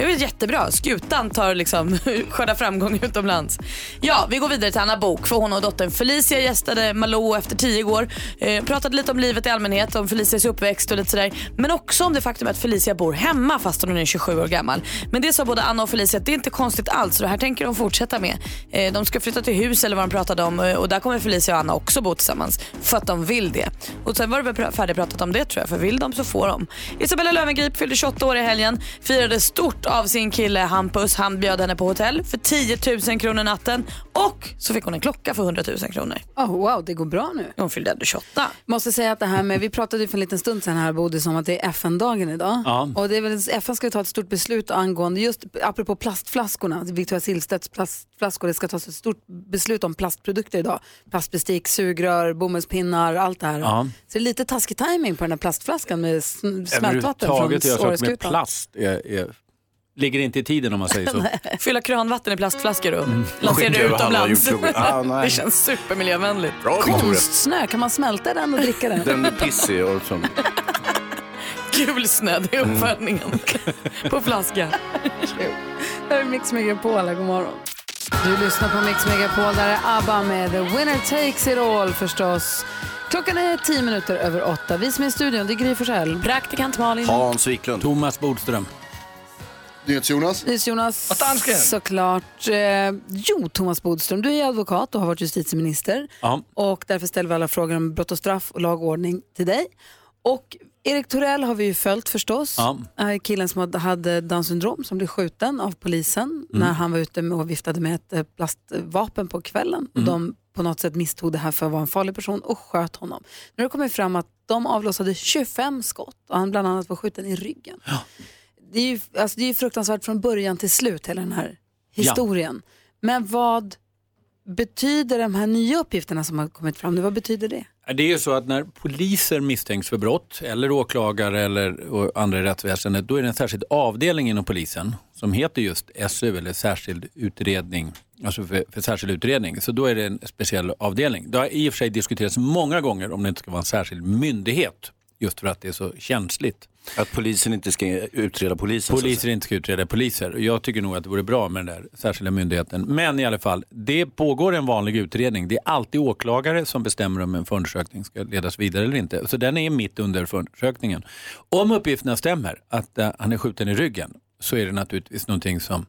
Det 0.00 0.04
är 0.04 0.08
väl 0.08 0.20
jättebra. 0.20 0.70
Skutan 0.70 1.30
tar 1.30 1.54
liksom 1.54 1.98
skördar 2.30 2.54
framgång 2.54 2.98
utomlands. 3.02 3.58
Ja, 4.00 4.26
vi 4.30 4.38
går 4.38 4.48
vidare 4.48 4.70
till 4.70 4.80
Anna 4.80 4.96
Bok 4.96 5.26
för 5.26 5.36
hon 5.36 5.52
och 5.52 5.62
dottern 5.62 5.90
Felicia 5.90 6.40
gästade 6.40 6.94
Malou 6.94 7.36
efter 7.36 7.56
tio 7.56 7.84
år. 7.84 8.08
Eh, 8.38 8.64
pratade 8.64 8.96
lite 8.96 9.12
om 9.12 9.18
livet 9.18 9.46
i 9.46 9.50
allmänhet, 9.50 9.94
om 9.94 10.08
Felicias 10.08 10.44
uppväxt 10.44 10.90
och 10.90 10.96
lite 10.96 11.10
sådär. 11.10 11.32
Men 11.56 11.70
också 11.70 12.04
om 12.04 12.12
det 12.12 12.20
faktum 12.20 12.48
att 12.48 12.58
Felicia 12.58 12.94
bor 12.94 13.12
hemma 13.12 13.58
fast 13.58 13.82
hon 13.82 13.96
är 13.96 14.04
27 14.04 14.40
år 14.40 14.46
gammal. 14.46 14.82
Men 15.12 15.22
det 15.22 15.32
sa 15.32 15.44
både 15.44 15.62
Anna 15.62 15.82
och 15.82 15.90
Felicia 15.90 16.20
att 16.20 16.26
det 16.26 16.32
är 16.32 16.34
inte 16.34 16.50
konstigt 16.50 16.88
alls 16.88 17.16
så 17.16 17.22
det 17.22 17.28
här 17.28 17.38
tänker 17.38 17.64
de 17.64 17.74
fortsätta 17.74 18.18
med. 18.18 18.36
Eh, 18.70 18.92
de 18.92 19.04
ska 19.04 19.20
flytta 19.20 19.42
till 19.42 19.54
hus 19.54 19.84
eller 19.84 19.96
vad 19.96 20.08
de 20.08 20.10
pratade 20.10 20.42
om 20.42 20.60
eh, 20.60 20.76
och 20.76 20.88
där 20.88 21.00
kommer 21.00 21.18
Felicia 21.18 21.54
och 21.54 21.60
Anna 21.60 21.74
också 21.74 22.00
bo 22.00 22.14
tillsammans 22.14 22.60
för 22.82 22.96
att 22.96 23.06
de 23.06 23.24
vill 23.24 23.52
det. 23.52 23.68
Och 24.04 24.16
sen 24.16 24.30
var 24.30 24.42
det 24.42 24.52
väl 24.52 24.72
färdigpratat 24.72 25.20
om 25.20 25.32
det 25.32 25.44
tror 25.44 25.62
jag 25.62 25.68
för 25.68 25.78
vill 25.78 25.98
de 25.98 26.12
så 26.12 26.24
får 26.24 26.48
de. 26.48 26.66
Isabella 26.98 27.32
Löwengrip 27.32 27.76
fyllde 27.76 27.96
28 27.96 28.26
år 28.26 28.36
i 28.36 28.42
helgen, 28.42 28.80
firade 29.02 29.40
stort 29.40 29.86
av 29.90 30.04
sin 30.06 30.30
kille 30.30 30.60
Hampus. 30.60 31.14
Han 31.14 31.40
bjöd 31.40 31.60
henne 31.60 31.76
på 31.76 31.84
hotell 31.86 32.24
för 32.24 32.38
10 32.38 32.78
000 33.08 33.20
kronor 33.20 33.44
natten 33.44 33.84
och 34.12 34.48
så 34.58 34.74
fick 34.74 34.84
hon 34.84 34.94
en 34.94 35.00
klocka 35.00 35.34
för 35.34 35.42
100 35.42 35.62
000 35.66 35.92
kronor. 35.92 36.18
Oh, 36.36 36.46
wow, 36.46 36.84
det 36.84 36.94
går 36.94 37.04
bra 37.04 37.32
nu. 37.34 37.52
Hon 37.56 37.70
fyllde 37.70 37.90
ändå 37.90 38.04
28. 38.04 38.50
Måste 38.66 38.92
säga 38.92 39.12
att 39.12 39.18
det 39.18 39.26
här 39.26 39.42
med, 39.42 39.60
vi 39.60 39.70
pratade 39.70 40.02
ju 40.02 40.08
för 40.08 40.16
en 40.16 40.20
liten 40.20 40.38
stund 40.38 40.64
sedan 40.64 40.76
här 40.76 40.92
Bodis 40.92 41.26
om 41.26 41.36
att 41.36 41.46
det 41.46 41.64
är 41.64 41.68
FN-dagen 41.68 42.28
idag. 42.30 42.62
Ja. 42.64 42.88
Och 42.94 43.08
det 43.08 43.16
är 43.16 43.20
väl, 43.20 43.40
FN 43.50 43.76
ska 43.76 43.86
ju 43.86 43.90
ta 43.90 44.00
ett 44.00 44.08
stort 44.08 44.28
beslut 44.28 44.70
angående, 44.70 45.20
just 45.20 45.44
apropå 45.62 45.96
plastflaskorna, 45.96 46.84
Victoria 46.84 47.20
Silvstedts 47.20 47.68
plastflaskor, 47.68 48.48
det 48.48 48.54
ska 48.54 48.68
tas 48.68 48.88
ett 48.88 48.94
stort 48.94 49.26
beslut 49.52 49.84
om 49.84 49.94
plastprodukter 49.94 50.58
idag. 50.58 50.80
Plastbestick, 51.10 51.68
sugrör, 51.68 52.34
bomullspinnar, 52.34 53.14
allt 53.14 53.40
det 53.40 53.46
här. 53.46 53.58
Ja. 53.58 53.86
Så 54.08 54.18
det 54.18 54.18
är 54.18 54.20
lite 54.20 54.44
taskig 54.44 54.76
timing 54.76 55.16
på 55.16 55.24
den 55.24 55.30
här 55.32 55.38
plastflaskan 55.38 56.00
med 56.00 56.18
sm- 56.18 56.66
smältvatten 56.66 57.26
från 57.26 57.36
Överhuvudtaget 57.36 58.02
är 58.02 58.06
jag 58.06 58.10
med 58.10 58.20
plast 58.20 58.76
är, 58.76 59.06
är, 59.06 59.34
ligger 60.00 60.20
inte 60.20 60.38
i 60.38 60.44
tiden 60.44 60.72
om 60.72 60.78
man 60.80 60.88
säger 60.88 61.10
så. 61.10 61.24
Fylla 61.58 61.80
kranvatten 61.80 62.32
i 62.32 62.36
plastflaskor 62.36 62.92
och 62.94 63.04
Mm. 63.06 63.24
lansera 63.40 63.96
halva 63.98 64.26
utomlands. 64.28 64.76
Ah, 64.78 65.02
det 65.22 65.30
känns 65.30 65.64
supermiljövänligt. 65.64 66.54
Bra. 66.62 66.80
Konstsnö, 66.82 67.66
kan 67.66 67.80
man 67.80 67.90
smälta 67.90 68.34
den 68.34 68.54
och 68.54 68.60
dricka 68.60 68.88
den? 68.88 69.02
Den 69.04 69.24
är 69.26 69.30
pissig 69.30 69.84
och 69.84 70.02
som... 70.08 70.26
Gul 71.72 72.08
snö, 72.08 72.38
det 72.38 72.56
är 72.56 72.62
Mm. 72.62 72.74
uppföljningen 72.76 73.38
på 74.10 74.20
flaska. 74.20 74.68
Det 76.08 76.14
här 76.14 76.20
är 76.20 76.24
Mix 76.24 76.52
Megapol, 76.52 77.14
god 77.14 77.26
morgon. 77.26 77.52
Du 78.24 78.44
lyssnar 78.44 78.68
på 78.68 78.80
Mix 78.86 79.06
Megapol, 79.06 79.54
där 79.54 79.68
är 79.68 79.78
ABBA 79.84 80.22
med 80.22 80.50
The 80.50 80.58
Winner 80.60 80.98
Takes 80.98 81.46
It 81.46 81.58
All 81.58 81.92
förstås. 81.92 82.64
Klockan 83.10 83.38
är 83.38 83.56
tio 83.56 83.82
minuter 83.82 84.16
över 84.16 84.42
åtta. 84.48 84.76
Vi 84.76 84.92
som 84.92 85.04
är 85.04 85.08
i 85.08 85.10
studion, 85.10 85.46
det 85.46 85.52
är 85.52 85.54
Gry 85.54 85.74
Forssell. 85.74 86.22
Praktikant 86.22 86.78
Malin. 86.78 87.06
Hans 87.08 87.46
Wiklund. 87.46 87.82
Thomas 87.82 88.20
Bodström. 88.20 88.66
NyhetsJonas. 89.86 90.46
NyhetsJonas, 90.46 91.18
dansken? 91.20 91.54
såklart. 91.56 92.48
Eh, 92.48 92.56
jo, 93.08 93.48
Thomas 93.48 93.82
Bodström, 93.82 94.22
du 94.22 94.32
är 94.34 94.44
advokat 94.48 94.94
och 94.94 95.00
har 95.00 95.06
varit 95.08 95.20
justitieminister. 95.20 96.08
Ja. 96.22 96.42
Och 96.54 96.84
därför 96.88 97.06
ställer 97.06 97.28
vi 97.28 97.34
alla 97.34 97.48
frågor 97.48 97.76
om 97.76 97.94
brott 97.94 98.12
och 98.12 98.18
straff 98.18 98.50
och 98.50 98.60
lagordning 98.60 99.22
till 99.36 99.46
dig. 99.46 99.66
Och 100.22 100.56
Erik 100.82 101.08
Torell 101.08 101.44
har 101.44 101.54
vi 101.54 101.64
ju 101.64 101.74
följt 101.74 102.08
förstås. 102.08 102.54
Ja. 102.58 102.78
Eh, 102.98 103.18
Killen 103.18 103.48
som 103.48 103.72
hade- 103.74 104.20
Downs 104.20 104.46
syndrom 104.48 104.84
som 104.84 104.98
blev 104.98 105.06
skjuten 105.08 105.60
av 105.60 105.72
polisen 105.74 106.22
Mm. 106.22 106.46
när 106.66 106.72
han 106.72 106.90
var 106.92 106.98
ute 106.98 107.20
och 107.20 107.50
viftade 107.50 107.80
med 107.80 107.94
ett 107.94 108.12
eh, 108.12 108.22
plastvapen 108.22 109.28
på 109.28 109.40
kvällen. 109.40 109.86
Och 109.94 109.96
Mm. 110.00 110.06
de 110.06 110.34
på 110.54 110.62
något 110.62 110.80
sätt 110.80 110.94
misstog 110.94 111.32
det 111.32 111.38
här 111.38 111.50
för 111.50 111.66
att 111.66 111.72
vara 111.72 111.82
en 111.82 111.88
farlig 111.88 112.14
person 112.14 112.40
och 112.40 112.58
sköt 112.58 112.96
honom. 112.96 113.22
Nu 113.56 113.62
har 113.62 113.68
det 113.68 113.72
kommit 113.72 113.92
fram 113.92 114.16
att 114.16 114.26
de 114.46 114.66
avlossade 114.66 115.14
25 115.14 115.82
skott 115.82 116.16
och 116.28 116.38
han 116.38 116.50
bland 116.50 116.68
annat 116.68 116.88
var 116.88 116.96
skjuten 116.96 117.26
i 117.26 117.36
ryggen. 117.36 117.80
Det, 118.72 118.80
är 118.80 118.86
ju, 118.86 119.00
alltså 119.18 119.38
det 119.38 119.44
är 119.44 119.48
ju 119.48 119.54
fruktansvärt 119.54 120.04
från 120.04 120.20
början 120.20 120.56
till 120.56 120.70
slut 120.70 121.06
hela 121.06 121.20
den 121.20 121.32
här 121.32 121.58
historien. 121.94 122.62
Men 123.00 123.26
vad 123.26 123.76
betyder 124.56 125.18
de 125.18 125.34
här 125.34 125.46
nya 125.46 125.78
uppgifterna 125.78 126.24
som 126.24 126.38
har 126.38 126.48
kommit 126.48 126.76
fram 126.76 126.94
nu? 126.94 127.00
Vad 127.00 127.12
betyder 127.12 127.48
det? 127.48 127.64
Det 127.94 128.02
är 128.02 128.06
ju 128.06 128.18
så 128.18 128.32
att 128.32 128.46
när 128.46 128.64
poliser 128.64 129.40
misstänks 129.40 129.88
för 129.88 129.98
brott, 129.98 130.42
eller 130.44 130.70
åklagare 130.70 131.40
eller 131.40 131.76
andra 132.18 132.38
i 132.38 132.42
rättsväsendet, 132.42 133.08
då 133.08 133.16
är 133.16 133.22
det 133.22 133.28
en 133.28 133.34
särskild 133.34 133.64
avdelning 133.70 134.30
inom 134.30 134.44
polisen 134.44 134.96
som 135.14 135.32
heter 135.32 135.62
just 135.62 135.90
SU, 136.08 136.38
eller 136.38 136.52
särskild 136.52 137.06
utredning, 137.14 137.92
alltså 138.24 138.44
för, 138.44 138.64
för 138.68 138.80
särskild 138.80 139.12
utredning. 139.12 139.60
Så 139.60 139.72
då 139.72 139.86
är 139.86 139.94
det 139.94 140.04
en 140.04 140.18
speciell 140.22 140.70
avdelning. 140.78 141.30
Det 141.30 141.38
har 141.38 141.46
i 141.46 141.68
och 141.68 141.72
för 141.72 141.78
sig 141.78 141.90
diskuterats 141.90 142.38
många 142.38 142.80
gånger 142.80 143.12
om 143.12 143.22
det 143.22 143.28
inte 143.28 143.38
ska 143.38 143.50
vara 143.50 143.60
en 143.60 143.64
särskild 143.64 144.02
myndighet, 144.02 144.92
just 145.18 145.40
för 145.40 145.46
att 145.46 145.60
det 145.60 145.68
är 145.68 145.72
så 145.72 145.92
känsligt. 145.98 146.68
Att 146.96 147.12
polisen 147.12 147.54
inte 147.54 147.72
ska 147.72 147.86
utreda 148.12 148.52
att 148.52 148.58
Poliser 148.58 149.28
inte 149.28 149.44
ska 149.44 149.54
utreda 149.54 149.86
poliser. 149.86 150.36
Jag 150.38 150.62
tycker 150.62 150.82
nog 150.82 150.96
att 150.96 151.02
det 151.02 151.10
vore 151.10 151.22
bra 151.22 151.48
med 151.48 151.66
den 151.66 151.76
där 151.76 151.88
särskilda 151.94 152.30
myndigheten. 152.30 152.82
Men 152.82 153.20
i 153.20 153.24
alla 153.24 153.38
fall, 153.38 153.64
det 153.70 154.06
pågår 154.06 154.54
en 154.54 154.66
vanlig 154.66 154.96
utredning. 154.96 155.48
Det 155.48 155.54
är 155.54 155.60
alltid 155.64 156.00
åklagare 156.00 156.66
som 156.66 156.82
bestämmer 156.82 157.20
om 157.20 157.34
en 157.34 157.44
förundersökning 157.44 158.04
ska 158.04 158.22
ledas 158.22 158.58
vidare 158.58 158.84
eller 158.84 158.96
inte. 158.96 159.28
Så 159.28 159.36
den 159.36 159.56
är 159.56 159.70
mitt 159.70 159.98
under 159.98 160.26
förundersökningen. 160.26 161.04
Om 161.48 161.70
uppgifterna 161.70 162.16
stämmer, 162.16 162.62
att 162.68 162.98
eh, 162.98 163.10
han 163.18 163.32
är 163.32 163.38
skjuten 163.38 163.68
i 163.68 163.74
ryggen, 163.74 164.14
så 164.40 164.56
är 164.56 164.66
det 164.66 164.72
naturligtvis 164.72 165.28
någonting 165.28 165.60
som 165.60 165.86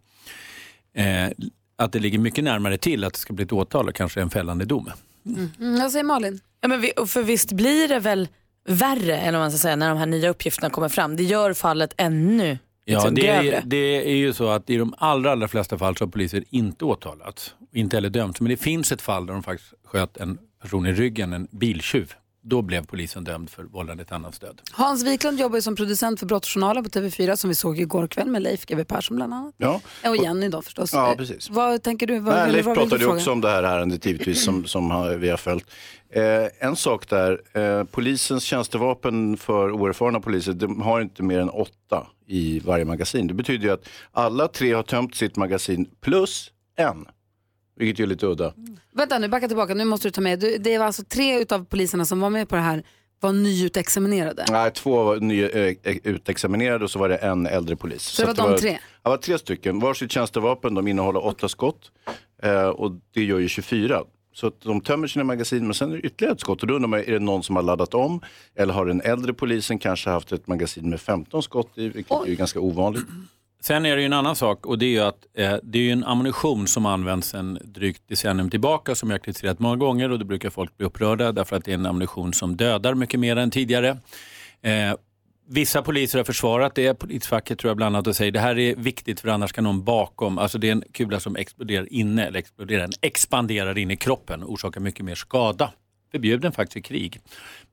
eh, 0.93 1.29
att 1.75 1.91
det 1.91 1.99
ligger 1.99 2.19
mycket 2.19 2.43
närmare 2.43 2.77
till 2.77 3.03
att 3.03 3.13
det 3.13 3.19
ska 3.19 3.33
bli 3.33 3.45
ett 3.45 3.53
åtal 3.53 3.87
och 3.87 3.95
kanske 3.95 4.21
en 4.21 4.29
fällande 4.29 4.65
dom. 4.65 4.89
Mm, 5.25 5.79
vad 5.79 5.91
säger 5.91 6.03
Malin? 6.03 6.39
Ja, 6.61 6.67
men 6.67 6.81
vi, 6.81 6.91
för 7.07 7.23
visst 7.23 7.51
blir 7.51 7.87
det 7.87 7.99
väl 7.99 8.27
värre 8.65 9.17
än 9.17 9.35
om 9.35 9.41
man 9.41 9.51
ska 9.51 9.57
säga, 9.57 9.75
när 9.75 9.89
de 9.89 9.97
här 9.97 10.05
nya 10.05 10.29
uppgifterna 10.29 10.69
kommer 10.69 10.89
fram. 10.89 11.15
Det 11.15 11.23
gör 11.23 11.53
fallet 11.53 11.93
ännu 11.97 12.57
Ja, 12.85 12.97
liksom, 12.97 13.15
det 13.15 13.27
är, 13.27 13.61
det 13.65 14.11
är 14.11 14.15
ju 14.15 14.33
så 14.33 14.49
att 14.49 14.69
i 14.69 14.77
de 14.77 14.93
allra, 14.97 15.31
allra 15.31 15.47
flesta 15.47 15.77
fall 15.77 15.97
så 15.97 16.05
har 16.05 16.09
poliser 16.09 16.43
inte 16.49 16.85
åtalats, 16.85 17.55
inte 17.73 17.97
heller 17.97 18.09
dömts. 18.09 18.41
Men 18.41 18.49
det 18.49 18.57
finns 18.57 18.91
ett 18.91 19.01
fall 19.01 19.25
där 19.25 19.33
de 19.33 19.43
faktiskt 19.43 19.73
sköt 19.85 20.17
en 20.17 20.37
person 20.61 20.85
i 20.85 20.93
ryggen, 20.93 21.33
en 21.33 21.47
biltjuv. 21.51 22.13
Då 22.43 22.61
blev 22.61 22.85
polisen 22.85 23.23
dömd 23.23 23.49
för 23.49 23.63
vållande 23.63 24.05
till 24.05 24.13
annans 24.13 24.39
död. 24.39 24.61
Hans 24.71 25.03
Wiklund 25.05 25.39
jobbar 25.39 25.55
ju 25.57 25.61
som 25.61 25.75
producent 25.75 26.19
för 26.19 26.25
Brottsjournalen 26.25 26.83
på 26.83 26.89
TV4 26.89 27.35
som 27.35 27.47
vi 27.49 27.55
såg 27.55 27.79
igår 27.79 28.07
kväll 28.07 28.27
med 28.27 28.41
Leif 28.41 28.65
GW 28.65 28.83
Persson 28.83 29.15
bland 29.17 29.33
annat. 29.33 29.53
Ja. 29.57 29.81
Och 30.05 30.17
Jenny 30.17 30.47
då 30.49 30.61
förstås. 30.61 30.93
Ja, 30.93 31.11
Eh, 31.11 31.17
precis. 31.17 31.49
Vad 31.49 31.83
tänker 31.83 32.07
du? 32.07 32.19
Vad 32.19 32.35
Nej, 32.35 32.51
Leif 32.51 32.65
vad 32.65 32.75
pratade 32.75 33.03
ju 33.03 33.09
också 33.11 33.31
om 33.31 33.41
det 33.41 33.49
här 33.49 33.63
ärendet 33.63 34.05
givetvis 34.05 34.43
som, 34.45 34.65
som 34.65 34.91
har- 34.91 35.15
vi 35.15 35.29
har 35.29 35.37
följt. 35.37 35.65
Eh, 36.09 36.23
en 36.67 36.75
sak 36.75 37.09
där, 37.09 37.41
eh, 37.53 37.83
polisens 37.83 38.43
tjänstevapen 38.43 39.37
för 39.37 39.71
oerfarna 39.71 40.19
poliser, 40.19 40.53
de 40.53 40.81
har 40.81 41.01
inte 41.01 41.23
mer 41.23 41.39
än 41.39 41.49
åtta 41.49 42.07
i 42.27 42.59
varje 42.59 42.85
magasin. 42.85 43.27
Det 43.27 43.33
betyder 43.33 43.65
ju 43.67 43.73
att 43.73 43.87
alla 44.11 44.47
tre 44.47 44.73
har 44.73 44.83
tömt 44.83 45.15
sitt 45.15 45.35
magasin 45.35 45.89
plus 46.01 46.51
en. 46.77 47.05
Vilket 47.81 47.99
ju 47.99 48.03
är 48.03 48.07
lite 48.07 48.25
udda. 48.25 48.53
Vänta 48.93 49.19
nu, 49.19 49.27
backa 49.27 49.47
tillbaka. 49.47 49.73
Nu 49.73 49.85
måste 49.85 50.07
du 50.07 50.11
ta 50.11 50.21
med. 50.21 50.39
Du, 50.39 50.57
det 50.57 50.77
var 50.77 50.85
alltså 50.85 51.03
tre 51.03 51.41
utav 51.41 51.65
poliserna 51.65 52.05
som 52.05 52.19
var 52.19 52.29
med 52.29 52.49
på 52.49 52.55
det 52.55 52.61
här 52.61 52.83
var 53.19 53.33
nyutexaminerade. 53.33 54.45
Nej, 54.49 54.71
två 54.71 55.03
var 55.03 55.17
nya, 55.17 55.49
eh, 55.49 55.75
utexaminerade 56.03 56.83
och 56.83 56.91
så 56.91 56.99
var 56.99 57.09
det 57.09 57.15
en 57.15 57.47
äldre 57.47 57.75
polis. 57.75 58.01
Så 58.01 58.21
det 58.21 58.27
var 58.27 58.49
de 58.49 58.57
tre? 58.57 58.71
Det 59.03 59.09
var 59.09 59.17
tre 59.17 59.37
stycken. 59.37 59.79
Varsitt 59.79 60.11
tjänstevapen, 60.11 60.73
de 60.73 60.87
innehåller 60.87 61.25
åtta 61.25 61.49
skott 61.49 61.91
eh, 62.43 62.67
och 62.67 62.91
det 63.13 63.23
gör 63.23 63.39
ju 63.39 63.47
24. 63.47 64.03
Så 64.33 64.47
att 64.47 64.61
de 64.61 64.81
tömmer 64.81 65.07
sina 65.07 65.23
magasin 65.23 65.65
men 65.65 65.73
sen 65.73 65.91
är 65.91 65.95
det 65.95 66.01
ytterligare 66.01 66.33
ett 66.33 66.39
skott. 66.39 66.61
Och 66.61 66.67
då 66.67 66.73
undrar 66.73 66.87
man, 66.87 66.99
är 66.99 67.11
det 67.11 67.19
någon 67.19 67.43
som 67.43 67.55
har 67.55 67.63
laddat 67.63 67.93
om? 67.93 68.21
Eller 68.55 68.73
har 68.73 68.85
den 68.85 69.01
äldre 69.01 69.33
polisen 69.33 69.79
kanske 69.79 70.09
haft 70.09 70.31
ett 70.31 70.47
magasin 70.47 70.89
med 70.89 71.01
15 71.01 71.43
skott 71.43 71.71
i, 71.75 71.89
vilket 71.89 72.11
är 72.11 72.27
ju 72.27 72.35
ganska 72.35 72.59
ovanligt. 72.59 73.05
Sen 73.61 73.85
är 73.85 73.95
det 73.95 74.01
ju 74.01 74.05
en 74.05 74.13
annan 74.13 74.35
sak 74.35 74.65
och 74.65 74.77
det 74.77 74.85
är 74.85 74.89
ju 74.89 74.99
att 74.99 75.25
eh, 75.33 75.55
det 75.63 75.79
är 75.79 75.83
ju 75.83 75.91
en 75.91 76.03
ammunition 76.03 76.67
som 76.67 76.85
används 76.85 77.27
sedan 77.27 77.59
drygt 77.63 78.07
decennium 78.07 78.49
tillbaka 78.49 78.95
som 78.95 79.09
jag 79.09 79.13
har 79.13 79.23
kritiserat 79.23 79.59
många 79.59 79.75
gånger 79.75 80.11
och 80.11 80.19
då 80.19 80.25
brukar 80.25 80.49
folk 80.49 80.77
bli 80.77 80.85
upprörda 80.85 81.31
därför 81.31 81.55
att 81.55 81.65
det 81.65 81.71
är 81.71 81.75
en 81.75 81.85
ammunition 81.85 82.33
som 82.33 82.57
dödar 82.57 82.93
mycket 82.93 83.19
mer 83.19 83.35
än 83.35 83.51
tidigare. 83.51 83.97
Eh, 84.61 84.93
Vissa 85.53 85.81
poliser 85.81 86.19
har 86.19 86.23
försvarat 86.23 86.75
det, 86.75 86.93
polisfacket 86.93 87.59
tror 87.59 87.69
jag 87.69 87.77
bland 87.77 87.95
annat 87.95 88.07
och 88.07 88.15
säger 88.15 88.31
det 88.31 88.39
här 88.39 88.59
är 88.59 88.75
viktigt 88.75 89.19
för 89.19 89.29
annars 89.29 89.53
kan 89.53 89.63
någon 89.63 89.83
bakom, 89.83 90.37
alltså 90.37 90.57
det 90.57 90.67
är 90.67 90.71
en 90.71 90.83
kula 90.91 91.19
som 91.19 91.35
exploderar 91.35 91.93
inne, 91.93 92.25
eller 92.25 92.39
exploderar, 92.39 92.81
den 92.81 92.91
expanderar 93.01 93.77
in 93.77 93.91
i 93.91 93.97
kroppen 93.97 94.43
och 94.43 94.51
orsakar 94.51 94.81
mycket 94.81 95.05
mer 95.05 95.15
skada. 95.15 95.71
Förbjuden 96.11 96.51
faktiskt 96.51 96.77
i 96.77 96.81
krig. 96.81 97.19